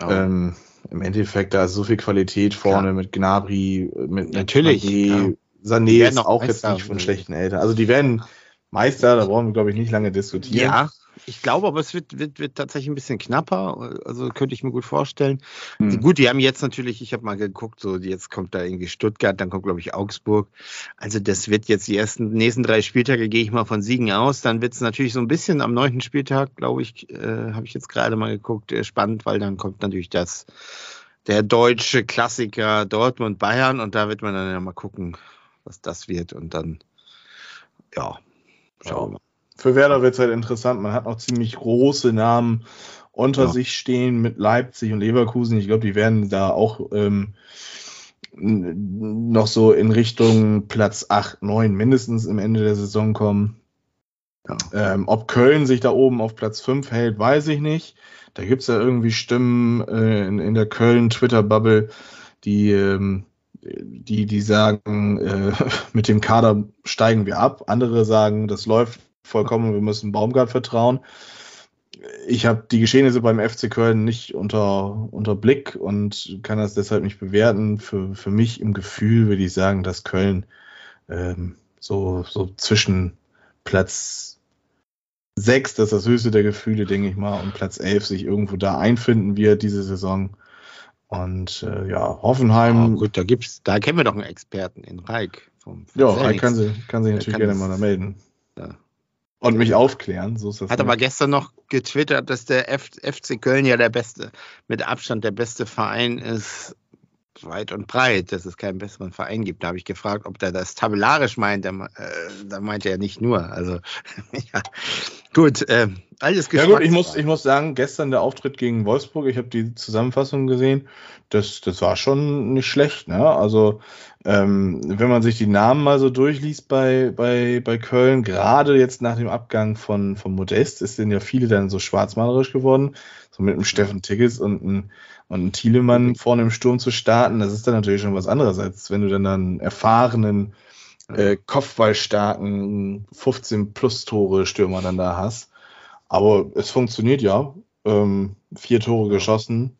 Ja. 0.00 0.24
ähm, 0.24 0.54
im 0.90 1.02
Endeffekt, 1.02 1.52
da 1.54 1.64
ist 1.64 1.74
so 1.74 1.82
viel 1.82 1.96
Qualität 1.96 2.54
vorne 2.54 2.82
Klar. 2.82 2.92
mit 2.92 3.12
Gnabry, 3.12 3.90
mit 4.08 4.32
Natürlich, 4.32 4.84
Mané, 4.84 5.36
ja. 5.64 5.76
Sané 5.78 6.08
ist 6.08 6.18
auch 6.18 6.42
Meister. 6.42 6.68
jetzt 6.68 6.74
nicht 6.78 6.86
von 6.86 7.00
schlechten 7.00 7.32
Eltern. 7.32 7.58
Also 7.58 7.74
die 7.74 7.88
werden 7.88 8.22
Meister, 8.70 9.16
da 9.16 9.24
brauchen 9.24 9.46
wir, 9.46 9.52
glaube 9.52 9.70
ich, 9.70 9.76
nicht 9.76 9.90
lange 9.90 10.12
diskutieren. 10.12 10.70
Ja, 10.70 10.90
ich 11.24 11.42
glaube, 11.42 11.66
aber 11.66 11.80
es 11.80 11.94
wird, 11.94 12.18
wird, 12.18 12.38
wird 12.38 12.56
tatsächlich 12.56 12.90
ein 12.90 12.94
bisschen 12.94 13.18
knapper. 13.18 13.98
Also 14.04 14.28
könnte 14.28 14.54
ich 14.54 14.62
mir 14.62 14.70
gut 14.70 14.84
vorstellen. 14.84 15.40
Hm. 15.78 16.00
Gut, 16.00 16.18
die 16.18 16.28
haben 16.28 16.38
jetzt 16.38 16.62
natürlich, 16.62 17.00
ich 17.00 17.12
habe 17.12 17.24
mal 17.24 17.36
geguckt, 17.36 17.80
so 17.80 17.96
jetzt 17.96 18.30
kommt 18.30 18.54
da 18.54 18.62
irgendwie 18.62 18.88
Stuttgart, 18.88 19.40
dann 19.40 19.50
kommt, 19.50 19.64
glaube 19.64 19.80
ich, 19.80 19.94
Augsburg. 19.94 20.48
Also 20.96 21.18
das 21.18 21.48
wird 21.48 21.66
jetzt 21.66 21.88
die 21.88 21.96
ersten 21.96 22.30
nächsten 22.30 22.62
drei 22.62 22.82
Spieltage, 22.82 23.28
gehe 23.28 23.42
ich 23.42 23.50
mal 23.50 23.64
von 23.64 23.82
Siegen 23.82 24.12
aus. 24.12 24.42
Dann 24.42 24.60
wird 24.60 24.74
es 24.74 24.80
natürlich 24.80 25.14
so 25.14 25.20
ein 25.20 25.28
bisschen 25.28 25.60
am 25.60 25.72
neunten 25.72 26.00
Spieltag, 26.00 26.54
glaube 26.56 26.82
ich, 26.82 27.08
äh, 27.10 27.52
habe 27.52 27.64
ich 27.64 27.74
jetzt 27.74 27.88
gerade 27.88 28.16
mal 28.16 28.30
geguckt, 28.36 28.72
äh, 28.72 28.84
spannend, 28.84 29.24
weil 29.24 29.38
dann 29.38 29.56
kommt 29.56 29.80
natürlich 29.82 30.10
das 30.10 30.46
der 31.26 31.42
deutsche 31.42 32.04
Klassiker 32.04 32.84
Dortmund 32.84 33.38
Bayern 33.38 33.80
und 33.80 33.94
da 33.94 34.08
wird 34.08 34.22
man 34.22 34.34
dann 34.34 34.50
ja 34.50 34.60
mal 34.60 34.72
gucken, 34.72 35.16
was 35.64 35.80
das 35.80 36.08
wird 36.08 36.32
und 36.32 36.54
dann 36.54 36.78
ja, 37.96 38.18
schauen 38.84 39.08
wir 39.08 39.12
mal. 39.14 39.25
Für 39.56 39.74
Werder 39.74 40.02
wird 40.02 40.14
es 40.14 40.20
halt 40.20 40.32
interessant. 40.32 40.80
Man 40.80 40.92
hat 40.92 41.04
noch 41.04 41.16
ziemlich 41.16 41.56
große 41.56 42.12
Namen 42.12 42.64
unter 43.12 43.44
Ja. 43.44 43.48
sich 43.48 43.72
stehen 43.72 44.20
mit 44.20 44.38
Leipzig 44.38 44.92
und 44.92 45.00
Leverkusen. 45.00 45.58
Ich 45.58 45.66
glaube, 45.66 45.86
die 45.86 45.94
werden 45.94 46.28
da 46.28 46.50
auch 46.50 46.92
ähm, 46.92 47.34
noch 48.34 49.46
so 49.46 49.72
in 49.72 49.90
Richtung 49.90 50.68
Platz 50.68 51.06
8, 51.08 51.42
9 51.42 51.72
mindestens 51.74 52.26
im 52.26 52.38
Ende 52.38 52.60
der 52.62 52.74
Saison 52.76 53.14
kommen. 53.14 53.60
Ja. 54.46 54.94
Ähm, 54.94 55.08
ob 55.08 55.26
Köln 55.28 55.66
sich 55.66 55.80
da 55.80 55.90
oben 55.90 56.20
auf 56.20 56.36
Platz 56.36 56.60
5 56.60 56.90
hält, 56.90 57.18
weiß 57.18 57.48
ich 57.48 57.60
nicht. 57.60 57.96
Da 58.34 58.44
gibt 58.44 58.60
es 58.62 58.68
ja 58.68 58.78
irgendwie 58.78 59.10
Stimmen 59.10 59.80
äh, 59.88 60.26
in, 60.26 60.38
in 60.38 60.54
der 60.54 60.66
Köln-Twitter-Bubble, 60.66 61.88
die, 62.44 62.70
ähm, 62.70 63.24
die, 63.62 64.26
die 64.26 64.40
sagen, 64.42 65.18
äh, 65.18 65.52
mit 65.94 66.08
dem 66.08 66.20
Kader 66.20 66.64
steigen 66.84 67.24
wir 67.24 67.38
ab. 67.38 67.64
Andere 67.68 68.04
sagen, 68.04 68.46
das 68.46 68.66
läuft 68.66 69.00
vollkommen, 69.26 69.74
wir 69.74 69.80
müssen 69.80 70.12
Baumgart 70.12 70.50
vertrauen. 70.50 71.00
Ich 72.28 72.46
habe 72.46 72.64
die 72.70 72.80
Geschehnisse 72.80 73.20
beim 73.20 73.40
FC 73.40 73.70
Köln 73.70 74.04
nicht 74.04 74.34
unter, 74.34 75.08
unter 75.12 75.34
Blick 75.34 75.76
und 75.76 76.38
kann 76.42 76.58
das 76.58 76.74
deshalb 76.74 77.02
nicht 77.02 77.18
bewerten. 77.18 77.78
Für, 77.78 78.14
für 78.14 78.30
mich 78.30 78.60
im 78.60 78.74
Gefühl 78.74 79.28
würde 79.28 79.42
ich 79.42 79.52
sagen, 79.52 79.82
dass 79.82 80.04
Köln 80.04 80.46
ähm, 81.08 81.56
so, 81.80 82.24
so 82.28 82.50
zwischen 82.56 83.16
Platz 83.64 84.38
6, 85.36 85.74
das 85.74 85.84
ist 85.86 85.92
das 85.92 86.06
höchste 86.06 86.30
der 86.30 86.42
Gefühle, 86.42 86.86
denke 86.86 87.08
ich 87.08 87.16
mal, 87.16 87.40
und 87.40 87.54
Platz 87.54 87.78
11 87.78 88.06
sich 88.06 88.24
irgendwo 88.24 88.56
da 88.56 88.78
einfinden 88.78 89.36
wird 89.36 89.62
diese 89.62 89.82
Saison. 89.82 90.30
Und 91.08 91.62
äh, 91.62 91.88
ja, 91.88 92.20
Hoffenheim, 92.22 92.94
Oh, 92.94 92.98
gut, 92.98 93.16
da 93.16 93.22
gibt's, 93.22 93.62
da 93.62 93.78
kennen 93.78 93.98
wir 93.98 94.04
doch 94.04 94.14
einen 94.14 94.22
Experten 94.22 94.82
in 94.82 94.98
Reik. 94.98 95.50
Vom 95.58 95.86
ja, 95.94 96.08
Phoenix. 96.08 96.24
Reik 96.24 96.40
kann, 96.40 96.54
sie, 96.54 96.72
kann 96.88 97.04
sich 97.04 97.12
natürlich 97.12 97.38
kann 97.38 97.48
gerne 97.48 97.54
mal 97.54 97.68
da 97.68 97.76
melden. 97.76 98.16
Ja. 98.58 98.76
Und 99.38 99.56
mich 99.58 99.74
aufklären, 99.74 100.36
so 100.36 100.50
ist 100.50 100.60
das. 100.60 100.70
Hat 100.70 100.78
nicht. 100.78 100.86
aber 100.86 100.96
gestern 100.96 101.30
noch 101.30 101.52
getwittert, 101.68 102.30
dass 102.30 102.46
der 102.46 102.70
F 102.72 102.90
FC 103.02 103.40
Köln 103.40 103.66
ja 103.66 103.76
der 103.76 103.90
beste, 103.90 104.32
mit 104.66 104.86
Abstand 104.86 105.24
der 105.24 105.30
beste 105.30 105.66
Verein 105.66 106.18
ist, 106.18 106.74
weit 107.42 107.72
und 107.72 107.86
breit, 107.86 108.32
dass 108.32 108.46
es 108.46 108.56
keinen 108.56 108.78
besseren 108.78 109.12
Verein 109.12 109.44
gibt. 109.44 109.62
Da 109.62 109.68
habe 109.68 109.78
ich 109.78 109.84
gefragt, 109.84 110.26
ob 110.26 110.38
der 110.38 110.52
das 110.52 110.74
tabellarisch 110.74 111.36
meint. 111.36 111.64
Der, 111.64 111.72
äh, 111.72 112.46
da 112.46 112.60
meinte 112.60 112.88
er 112.88 112.98
nicht 112.98 113.20
nur. 113.20 113.52
Also, 113.52 113.80
ja. 114.32 114.62
Gut, 115.36 115.68
äh, 115.68 115.88
alles 116.20 116.48
Ja 116.50 116.64
gut, 116.64 116.80
ich 116.80 116.90
muss, 116.90 117.14
ich 117.14 117.26
muss 117.26 117.42
sagen, 117.42 117.74
gestern 117.74 118.10
der 118.10 118.22
Auftritt 118.22 118.56
gegen 118.56 118.86
Wolfsburg, 118.86 119.26
ich 119.26 119.36
habe 119.36 119.48
die 119.48 119.74
Zusammenfassung 119.74 120.46
gesehen, 120.46 120.88
das, 121.28 121.60
das 121.60 121.82
war 121.82 121.94
schon 121.96 122.54
nicht 122.54 122.66
schlecht. 122.66 123.06
Ne? 123.06 123.22
Also 123.22 123.80
ähm, 124.24 124.80
wenn 124.98 125.10
man 125.10 125.20
sich 125.20 125.36
die 125.36 125.46
Namen 125.46 125.84
mal 125.84 125.98
so 125.98 126.08
durchliest 126.08 126.68
bei, 126.68 127.12
bei, 127.14 127.60
bei 127.62 127.76
Köln, 127.76 128.22
gerade 128.22 128.78
jetzt 128.78 129.02
nach 129.02 129.18
dem 129.18 129.28
Abgang 129.28 129.76
von, 129.76 130.16
von 130.16 130.34
Modest, 130.34 130.80
ist 130.80 130.98
denn 130.98 131.10
ja 131.10 131.20
viele 131.20 131.48
dann 131.48 131.68
so 131.68 131.80
schwarzmalerisch 131.80 132.54
geworden, 132.54 132.94
so 133.30 133.42
mit 133.42 133.52
einem 133.52 133.64
Steffen 133.64 134.00
Tigges 134.00 134.40
und 134.40 134.62
einem 134.62 134.84
und 135.28 135.40
einem 135.40 135.52
Thielemann 135.52 136.14
vorne 136.14 136.42
im 136.42 136.50
Sturm 136.50 136.78
zu 136.78 136.90
starten, 136.90 137.40
das 137.40 137.52
ist 137.52 137.66
dann 137.66 137.74
natürlich 137.74 138.00
schon 138.00 138.14
was 138.14 138.28
anderes, 138.28 138.58
als 138.58 138.90
wenn 138.90 139.02
du 139.02 139.08
dann 139.08 139.26
einen 139.26 139.60
erfahrenen, 139.60 140.54
äh, 141.08 141.36
kopfballstarken 141.36 143.06
15 143.12 143.72
plus 143.72 144.04
Tore 144.04 144.46
Stürmer 144.46 144.82
dann 144.82 144.96
da 144.96 145.16
hast. 145.16 145.50
Aber 146.08 146.50
es 146.54 146.70
funktioniert 146.70 147.22
ja. 147.22 147.54
Ähm, 147.84 148.36
vier 148.54 148.80
Tore 148.80 149.08
geschossen. 149.10 149.76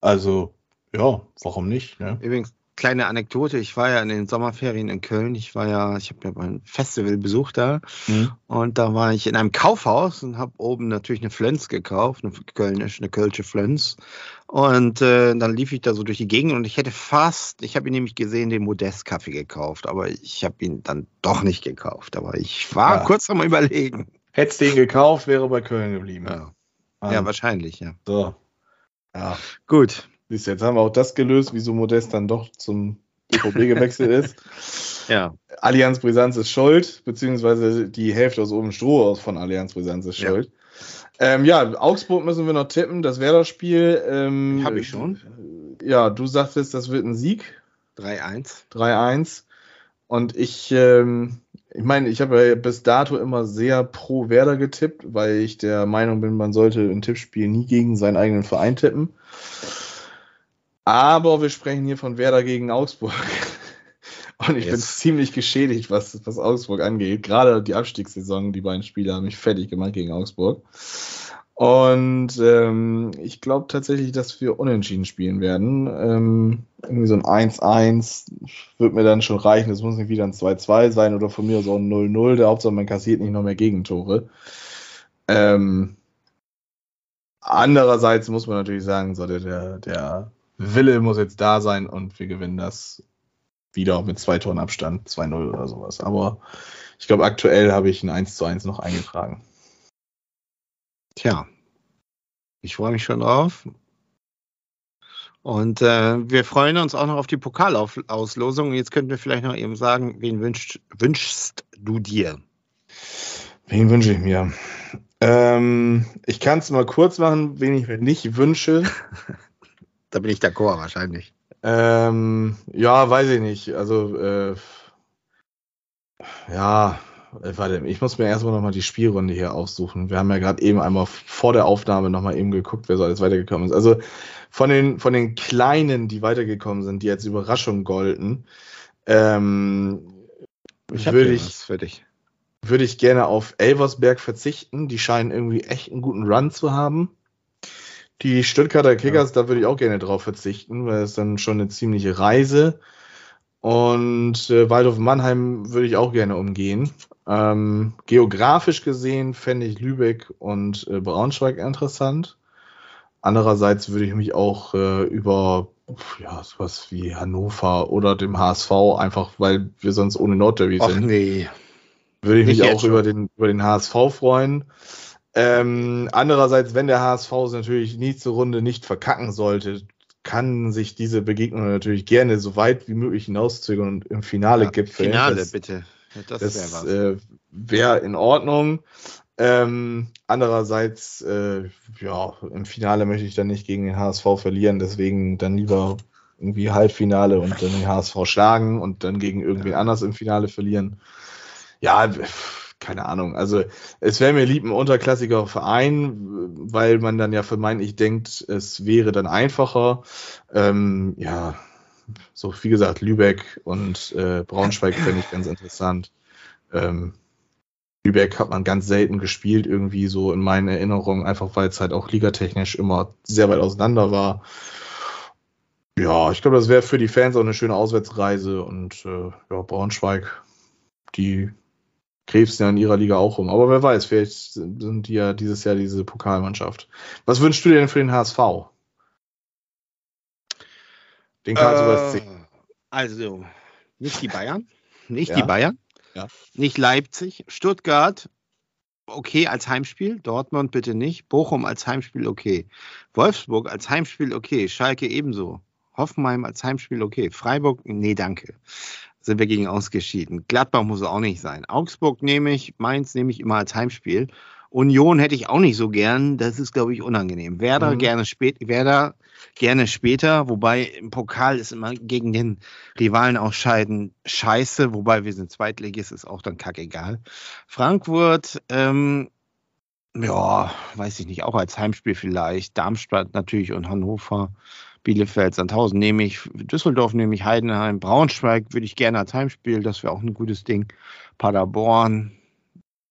Also, 0.00 0.54
ja, 0.94 1.22
warum 1.42 1.68
nicht? 1.68 2.00
Ne? 2.00 2.18
Übrigens, 2.20 2.52
kleine 2.80 3.06
Anekdote. 3.06 3.58
Ich 3.58 3.76
war 3.76 3.90
ja 3.90 4.00
in 4.00 4.08
den 4.08 4.26
Sommerferien 4.26 4.88
in 4.88 5.02
Köln. 5.02 5.34
Ich 5.34 5.54
war 5.54 5.68
ja, 5.68 5.96
ich 5.98 6.10
habe 6.10 6.28
ja 6.28 6.42
ein 6.42 6.62
Festival 6.64 7.18
besucht 7.18 7.58
da. 7.58 7.80
Mhm. 8.06 8.32
Und 8.46 8.78
da 8.78 8.94
war 8.94 9.12
ich 9.12 9.26
in 9.26 9.36
einem 9.36 9.52
Kaufhaus 9.52 10.22
und 10.22 10.38
habe 10.38 10.52
oben 10.56 10.88
natürlich 10.88 11.20
eine 11.20 11.30
Flönz 11.30 11.68
gekauft, 11.68 12.24
eine 12.24 12.32
Kölnisch, 12.54 12.98
eine 12.98 13.10
Kölsche 13.10 13.44
Flönz. 13.44 13.96
Und 14.50 15.00
äh, 15.00 15.36
dann 15.36 15.56
lief 15.56 15.70
ich 15.72 15.80
da 15.80 15.94
so 15.94 16.02
durch 16.02 16.18
die 16.18 16.26
Gegend 16.26 16.54
und 16.54 16.66
ich 16.66 16.76
hätte 16.76 16.90
fast, 16.90 17.62
ich 17.62 17.76
habe 17.76 17.88
ihn 17.88 17.92
nämlich 17.92 18.16
gesehen, 18.16 18.50
den 18.50 18.64
Modest-Kaffee 18.64 19.30
gekauft, 19.30 19.88
aber 19.88 20.08
ich 20.08 20.44
habe 20.44 20.56
ihn 20.58 20.82
dann 20.82 21.06
doch 21.22 21.44
nicht 21.44 21.62
gekauft. 21.62 22.16
Aber 22.16 22.36
ich 22.36 22.74
war 22.74 22.96
ja. 22.96 23.04
kurz 23.04 23.30
am 23.30 23.42
überlegen. 23.42 24.08
Hättest 24.32 24.60
du 24.60 24.64
ihn 24.64 24.74
gekauft, 24.74 25.28
wäre 25.28 25.48
bei 25.48 25.60
Köln 25.60 25.92
geblieben. 25.92 26.26
Ja, 26.28 26.52
ah. 26.98 27.12
ja 27.12 27.24
wahrscheinlich, 27.24 27.78
ja. 27.78 27.94
So. 28.04 28.34
Ja. 29.14 29.38
Gut. 29.68 30.08
Siehst 30.28 30.48
jetzt 30.48 30.62
haben 30.62 30.74
wir 30.74 30.80
auch 30.80 30.90
das 30.90 31.14
gelöst, 31.14 31.54
wieso 31.54 31.72
Modest 31.72 32.12
dann 32.12 32.26
doch 32.26 32.50
zum 32.50 32.96
BVB 33.30 33.54
gewechselt 33.54 34.10
ist. 34.10 34.36
ja. 35.08 35.32
Allianz 35.58 36.00
Brisanz 36.00 36.36
ist 36.36 36.50
schuld, 36.50 37.02
beziehungsweise 37.04 37.88
die 37.88 38.12
Hälfte 38.12 38.42
aus 38.42 38.50
oben 38.50 38.72
Stroh 38.72 39.04
aus 39.04 39.20
von 39.20 39.38
Allianz 39.38 39.74
Brisanz 39.74 40.06
ist 40.06 40.18
schuld. 40.18 40.46
Ja. 40.46 40.59
Ähm, 41.20 41.44
ja, 41.44 41.78
Augsburg 41.78 42.24
müssen 42.24 42.46
wir 42.46 42.54
noch 42.54 42.68
tippen. 42.68 43.02
Das 43.02 43.20
wäre 43.20 43.34
das 43.34 43.48
Spiel. 43.48 44.02
Ähm, 44.08 44.62
Habe 44.64 44.80
ich 44.80 44.88
schon. 44.88 45.20
Ja, 45.82 46.08
du 46.08 46.26
sagtest, 46.26 46.72
das 46.72 46.90
wird 46.90 47.04
ein 47.04 47.14
Sieg. 47.14 47.44
3-1. 47.98 48.64
3-1. 48.72 49.42
Und 50.06 50.34
ich, 50.34 50.72
ähm, 50.72 51.40
ich 51.72 51.84
meine, 51.84 52.08
ich 52.08 52.22
habe 52.22 52.48
ja 52.48 52.54
bis 52.54 52.82
dato 52.82 53.18
immer 53.18 53.44
sehr 53.44 53.84
pro 53.84 54.30
Werder 54.30 54.56
getippt, 54.56 55.14
weil 55.14 55.36
ich 55.36 55.58
der 55.58 55.84
Meinung 55.84 56.22
bin, 56.22 56.36
man 56.36 56.54
sollte 56.54 56.80
ein 56.80 57.02
Tippspiel 57.02 57.48
nie 57.48 57.66
gegen 57.66 57.96
seinen 57.96 58.16
eigenen 58.16 58.42
Verein 58.42 58.76
tippen. 58.76 59.10
Aber 60.86 61.42
wir 61.42 61.50
sprechen 61.50 61.84
hier 61.84 61.98
von 61.98 62.16
Werder 62.16 62.42
gegen 62.42 62.70
Augsburg. 62.70 63.12
Und 64.46 64.56
ich 64.56 64.64
yes. 64.64 64.72
bin 64.72 64.80
ziemlich 64.80 65.32
geschädigt, 65.32 65.90
was, 65.90 66.18
was 66.24 66.38
Augsburg 66.38 66.80
angeht. 66.80 67.22
Gerade 67.22 67.62
die 67.62 67.74
Abstiegssaison, 67.74 68.52
die 68.52 68.62
beiden 68.62 68.82
Spiele 68.82 69.12
haben 69.12 69.24
mich 69.24 69.36
fertig 69.36 69.68
gemacht 69.68 69.92
gegen 69.92 70.12
Augsburg. 70.12 70.62
Und 71.52 72.38
ähm, 72.38 73.10
ich 73.20 73.42
glaube 73.42 73.66
tatsächlich, 73.68 74.12
dass 74.12 74.40
wir 74.40 74.58
unentschieden 74.58 75.04
spielen 75.04 75.42
werden. 75.42 75.88
Ähm, 75.88 76.62
irgendwie 76.82 77.06
so 77.06 77.14
ein 77.20 77.50
1-1 77.50 78.32
wird 78.78 78.94
mir 78.94 79.04
dann 79.04 79.20
schon 79.20 79.36
reichen. 79.36 79.68
Das 79.68 79.82
muss 79.82 79.96
nicht 79.96 80.08
wieder 80.08 80.24
ein 80.24 80.32
2-2 80.32 80.90
sein 80.90 81.14
oder 81.14 81.28
von 81.28 81.46
mir 81.46 81.58
aus 81.58 81.68
auch 81.68 81.76
ein 81.76 81.92
0-0. 81.92 82.36
Der 82.36 82.46
Hauptsache, 82.46 82.72
man 82.72 82.86
kassiert 82.86 83.20
nicht 83.20 83.32
noch 83.32 83.42
mehr 83.42 83.56
Gegentore. 83.56 84.30
Ähm, 85.28 85.96
andererseits 87.42 88.30
muss 88.30 88.46
man 88.46 88.56
natürlich 88.56 88.84
sagen, 88.84 89.14
so 89.14 89.26
der, 89.26 89.78
der 89.80 90.32
Wille 90.56 91.00
muss 91.00 91.18
jetzt 91.18 91.42
da 91.42 91.60
sein 91.60 91.86
und 91.86 92.18
wir 92.18 92.26
gewinnen 92.26 92.56
das 92.56 93.02
wieder 93.72 94.02
mit 94.02 94.18
zwei 94.18 94.38
Toren 94.38 94.58
Abstand, 94.58 95.08
2-0 95.08 95.48
oder 95.48 95.68
sowas. 95.68 96.00
Aber 96.00 96.40
ich 96.98 97.06
glaube, 97.06 97.24
aktuell 97.24 97.72
habe 97.72 97.88
ich 97.88 98.02
ein 98.02 98.10
1 98.10 98.36
zu 98.36 98.44
1 98.44 98.64
noch 98.64 98.78
eingetragen. 98.78 99.42
Tja, 101.14 101.46
ich 102.62 102.76
freue 102.76 102.92
mich 102.92 103.04
schon 103.04 103.20
drauf. 103.20 103.66
Und 105.42 105.80
äh, 105.80 106.30
wir 106.30 106.44
freuen 106.44 106.76
uns 106.76 106.94
auch 106.94 107.06
noch 107.06 107.16
auf 107.16 107.26
die 107.26 107.38
Pokalauslosung. 107.38 108.74
Jetzt 108.74 108.90
könnten 108.90 109.10
wir 109.10 109.18
vielleicht 109.18 109.44
noch 109.44 109.56
eben 109.56 109.74
sagen, 109.74 110.16
wen 110.18 110.40
wünschst, 110.40 110.80
wünschst 110.98 111.64
du 111.78 111.98
dir? 111.98 112.38
Wen 113.66 113.88
wünsche 113.88 114.12
ich 114.12 114.18
mir? 114.18 114.52
Ähm, 115.20 116.04
ich 116.26 116.40
kann 116.40 116.58
es 116.58 116.70
mal 116.70 116.84
kurz 116.84 117.18
machen, 117.18 117.60
wen 117.60 117.74
ich 117.74 117.88
mir 117.88 117.98
nicht 117.98 118.36
wünsche. 118.36 118.82
da 120.10 120.18
bin 120.18 120.30
ich 120.30 120.40
d'accord 120.40 120.78
wahrscheinlich. 120.78 121.32
Ähm, 121.62 122.56
ja, 122.72 123.08
weiß 123.08 123.28
ich 123.28 123.40
nicht. 123.40 123.74
Also, 123.74 124.16
äh, 124.16 124.54
ja, 126.52 126.98
äh, 127.42 127.52
warte, 127.56 127.82
ich 127.86 128.00
muss 128.00 128.18
mir 128.18 128.26
erstmal 128.26 128.52
nochmal 128.52 128.72
die 128.72 128.82
Spielrunde 128.82 129.34
hier 129.34 129.54
aussuchen. 129.54 130.10
Wir 130.10 130.18
haben 130.18 130.30
ja 130.30 130.38
gerade 130.38 130.62
eben 130.62 130.80
einmal 130.80 131.06
vor 131.06 131.52
der 131.52 131.66
Aufnahme 131.66 132.10
nochmal 132.10 132.36
eben 132.36 132.50
geguckt, 132.50 132.88
wer 132.88 132.96
so 132.96 133.04
alles 133.04 133.20
weitergekommen 133.20 133.68
ist. 133.68 133.74
Also 133.74 133.96
von 134.50 134.70
den, 134.70 134.98
von 134.98 135.12
den 135.12 135.34
Kleinen, 135.34 136.08
die 136.08 136.22
weitergekommen 136.22 136.82
sind, 136.82 137.02
die 137.02 137.10
als 137.10 137.24
Überraschung 137.24 137.84
golden, 137.84 138.46
ähm, 139.06 140.12
würde 140.88 141.32
ich, 141.32 141.54
für 141.54 141.78
dich. 141.78 142.04
würde 142.62 142.84
ich 142.84 142.98
gerne 142.98 143.26
auf 143.26 143.54
Elversberg 143.58 144.18
verzichten. 144.18 144.88
Die 144.88 144.98
scheinen 144.98 145.30
irgendwie 145.30 145.62
echt 145.62 145.92
einen 145.92 146.02
guten 146.02 146.24
Run 146.24 146.50
zu 146.50 146.72
haben. 146.72 147.10
Die 148.22 148.44
Stuttgarter 148.44 148.96
Kickers, 148.96 149.34
ja. 149.34 149.42
da 149.42 149.48
würde 149.48 149.60
ich 149.60 149.66
auch 149.66 149.76
gerne 149.76 149.98
drauf 149.98 150.22
verzichten, 150.22 150.86
weil 150.86 151.02
es 151.02 151.14
dann 151.14 151.38
schon 151.38 151.60
eine 151.60 151.68
ziemliche 151.68 152.18
Reise. 152.18 152.80
Und 153.60 154.50
äh, 154.50 154.68
Waldorf 154.70 154.98
Mannheim 154.98 155.72
würde 155.72 155.86
ich 155.86 155.96
auch 155.96 156.12
gerne 156.12 156.36
umgehen. 156.36 156.90
Ähm, 157.26 157.94
geografisch 158.06 158.82
gesehen 158.82 159.34
fände 159.34 159.66
ich 159.66 159.80
Lübeck 159.80 160.32
und 160.38 160.86
äh, 160.90 161.00
Braunschweig 161.00 161.58
interessant. 161.58 162.36
Andererseits 163.22 163.90
würde 163.90 164.06
ich 164.06 164.14
mich 164.14 164.34
auch 164.34 164.74
äh, 164.74 165.02
über 165.02 165.68
ja, 166.20 166.42
sowas 166.42 166.86
wie 166.90 167.14
Hannover 167.14 167.90
oder 167.90 168.16
dem 168.16 168.38
HSV, 168.38 168.70
einfach 168.98 169.32
weil 169.38 169.70
wir 169.80 169.92
sonst 169.92 170.16
ohne 170.16 170.36
Nordderby 170.36 170.78
sind. 170.78 171.06
Nee. 171.06 171.48
Würde 172.22 172.40
ich 172.40 172.46
mich 172.46 172.62
auch 172.62 172.84
über 172.84 173.02
den, 173.02 173.30
über 173.36 173.48
den 173.48 173.62
HSV 173.62 173.94
freuen. 174.10 174.64
Ähm, 175.34 176.08
andererseits, 176.12 176.74
wenn 176.74 176.86
der 176.86 177.00
HSV 177.00 177.32
es 177.46 177.52
natürlich 177.52 177.96
nächste 177.96 178.30
Runde 178.30 178.62
nicht 178.62 178.84
verkacken 178.84 179.32
sollte, 179.32 179.82
kann 180.22 180.72
sich 180.72 180.94
diese 180.94 181.22
Begegnung 181.22 181.68
natürlich 181.68 182.04
gerne 182.04 182.38
so 182.38 182.56
weit 182.56 182.88
wie 182.88 182.94
möglich 182.94 183.26
hinauszögern 183.26 183.88
und 183.88 184.06
im 184.06 184.22
Finale 184.22 184.64
ja, 184.64 184.70
gipfeln. 184.70 185.10
Finale, 185.10 185.36
das, 185.36 185.52
bitte. 185.52 185.84
Das, 186.28 186.40
das 186.40 186.84
wäre 186.84 187.12
äh, 187.12 187.16
wär 187.50 188.02
in 188.02 188.16
Ordnung. 188.16 188.80
Ähm, 189.38 190.08
andererseits, 190.26 191.22
äh, 191.22 191.70
ja, 192.00 192.34
im 192.42 192.66
Finale 192.66 193.06
möchte 193.06 193.24
ich 193.24 193.34
dann 193.34 193.46
nicht 193.46 193.66
gegen 193.66 193.86
den 193.86 193.96
HSV 193.96 194.26
verlieren, 194.36 194.78
deswegen 194.78 195.38
dann 195.38 195.56
lieber 195.56 195.96
irgendwie 196.38 196.70
Halbfinale 196.70 197.40
und 197.40 197.50
dann 197.62 197.70
den 197.70 197.88
HSV 197.88 198.16
schlagen 198.24 198.82
und 198.82 199.04
dann 199.04 199.18
gegen 199.18 199.40
irgendwen 199.42 199.72
ja. 199.72 199.78
anders 199.78 200.02
im 200.02 200.12
Finale 200.12 200.48
verlieren. 200.48 201.00
Ja, 201.80 202.10
keine 202.80 203.06
Ahnung. 203.06 203.36
Also 203.36 203.62
es 204.00 204.20
wäre 204.20 204.32
mir 204.32 204.44
lieb 204.44 204.64
ein 204.64 204.72
unterklassiger 204.72 205.46
Verein, 205.46 206.16
weil 206.72 206.98
man 206.98 207.18
dann 207.18 207.32
ja 207.32 207.42
vermeintlich 207.42 207.94
denkt, 207.94 208.44
es 208.48 208.84
wäre 208.86 209.12
dann 209.12 209.26
einfacher. 209.26 210.02
Ähm, 210.52 211.14
ja, 211.18 211.54
so 212.32 212.54
wie 212.62 212.70
gesagt, 212.70 213.00
Lübeck 213.02 213.60
und 213.64 214.12
äh, 214.16 214.42
Braunschweig 214.44 214.94
fände 214.94 215.20
ich 215.20 215.30
ganz 215.30 215.46
interessant. 215.46 216.10
Ähm, 216.72 217.14
Lübeck 218.04 218.38
hat 218.38 218.48
man 218.48 218.64
ganz 218.64 218.86
selten 218.86 219.18
gespielt, 219.18 219.66
irgendwie 219.66 220.06
so 220.06 220.32
in 220.32 220.40
meinen 220.40 220.68
Erinnerungen, 220.68 221.26
einfach 221.26 221.54
weil 221.54 221.68
es 221.68 221.80
halt 221.80 221.92
auch 221.92 222.10
ligatechnisch 222.10 222.76
immer 222.76 223.14
sehr 223.24 223.48
weit 223.50 223.60
auseinander 223.60 224.10
war. 224.10 224.42
Ja, 225.98 226.32
ich 226.32 226.40
glaube, 226.40 226.56
das 226.56 226.68
wäre 226.68 226.80
für 226.80 226.96
die 226.96 227.08
Fans 227.08 227.36
auch 227.36 227.40
eine 227.40 227.52
schöne 227.52 227.74
Auswärtsreise 227.74 228.62
und 228.62 229.04
äh, 229.04 229.30
ja, 229.50 229.62
Braunschweig, 229.62 230.42
die 231.14 231.50
krebsen 232.30 232.64
ja 232.64 232.70
in 232.70 232.76
ihrer 232.76 232.96
Liga 232.96 233.16
auch 233.16 233.38
rum. 233.38 233.50
Aber 233.50 233.68
wer 233.68 233.82
weiß, 233.82 234.04
vielleicht 234.04 234.52
sind 234.52 235.08
die 235.08 235.14
ja 235.14 235.32
dieses 235.32 235.64
Jahr 235.64 235.74
diese 235.74 236.04
Pokalmannschaft. 236.04 236.88
Was 237.26 237.40
wünschst 237.40 237.64
du 237.64 237.70
dir 237.70 237.76
denn 237.76 237.88
für 237.88 237.98
den 237.98 238.12
HSV? 238.12 238.38
Den 241.46 241.56
Karlsruher 241.56 242.14
äh, 242.14 242.22
Also, 242.90 243.44
nicht 243.98 244.22
die 244.22 244.28
Bayern. 244.28 244.68
Nicht 245.08 245.30
ja. 245.30 245.36
die 245.36 245.42
Bayern. 245.42 245.78
Ja. 246.14 246.28
Nicht 246.54 246.78
Leipzig. 246.78 247.44
Stuttgart, 247.48 248.28
okay 249.06 249.48
als 249.48 249.66
Heimspiel. 249.66 250.20
Dortmund 250.20 250.70
bitte 250.70 250.94
nicht. 250.94 251.28
Bochum 251.28 251.64
als 251.64 251.88
Heimspiel, 251.88 252.28
okay. 252.28 252.68
Wolfsburg 253.12 253.68
als 253.68 253.90
Heimspiel, 253.90 254.34
okay. 254.34 254.68
Schalke 254.68 255.08
ebenso. 255.08 255.60
Hoffenheim 255.96 256.44
als 256.44 256.62
Heimspiel, 256.62 257.02
okay. 257.02 257.30
Freiburg, 257.30 257.80
nee, 257.84 258.14
danke 258.14 258.54
sind 259.30 259.38
wir 259.38 259.46
gegen 259.46 259.68
ausgeschieden. 259.68 260.44
Gladbach 260.48 260.82
muss 260.82 261.02
auch 261.02 261.20
nicht 261.20 261.40
sein. 261.40 261.64
Augsburg 261.66 262.20
nehme 262.20 262.52
ich, 262.52 262.74
Mainz 262.78 263.14
nehme 263.14 263.30
ich 263.30 263.38
immer 263.38 263.54
als 263.54 263.76
Heimspiel. 263.76 264.26
Union 264.70 265.20
hätte 265.20 265.36
ich 265.36 265.48
auch 265.48 265.60
nicht 265.60 265.76
so 265.76 265.88
gern, 265.88 266.36
das 266.36 266.58
ist, 266.58 266.72
glaube 266.72 266.92
ich, 266.92 267.00
unangenehm. 267.00 267.60
Werder, 267.60 267.92
mhm. 267.92 267.98
gerne, 267.98 268.24
spät, 268.24 268.56
Werder 268.60 269.14
gerne 269.54 269.86
später, 269.86 270.48
wobei 270.48 270.82
im 270.82 271.10
Pokal 271.10 271.58
ist 271.58 271.72
immer 271.72 271.92
gegen 271.94 272.32
den 272.32 272.58
Rivalen 272.98 273.36
ausscheiden 273.36 274.14
scheiße, 274.26 274.94
wobei 274.94 275.24
wir 275.24 275.32
sind 275.32 275.50
Zweitligist, 275.50 276.10
ist 276.10 276.26
auch 276.26 276.42
dann 276.42 276.56
kackegal. 276.56 277.20
Frankfurt, 277.66 278.62
ähm, 278.68 279.30
ja, 280.16 280.72
weiß 280.96 281.20
ich 281.20 281.26
nicht, 281.26 281.44
auch 281.44 281.54
als 281.54 281.78
Heimspiel 281.78 282.16
vielleicht. 282.16 282.76
Darmstadt 282.76 283.32
natürlich 283.32 283.72
und 283.72 283.88
Hannover. 283.88 284.52
Bielefeld, 285.02 285.54
Sandhausen 285.54 285.98
nehme 285.98 286.24
ich, 286.24 286.40
Düsseldorf 286.54 287.14
nehme 287.14 287.34
ich, 287.34 287.44
Heidenheim, 287.44 288.00
Braunschweig 288.00 288.66
würde 288.72 288.84
ich 288.84 288.96
gerne 288.96 289.18
als 289.18 289.32
Heimspiel, 289.32 289.82
das 289.82 290.02
wäre 290.02 290.12
auch 290.12 290.22
ein 290.22 290.34
gutes 290.34 290.64
Ding. 290.64 290.92
Paderborn, 291.38 292.32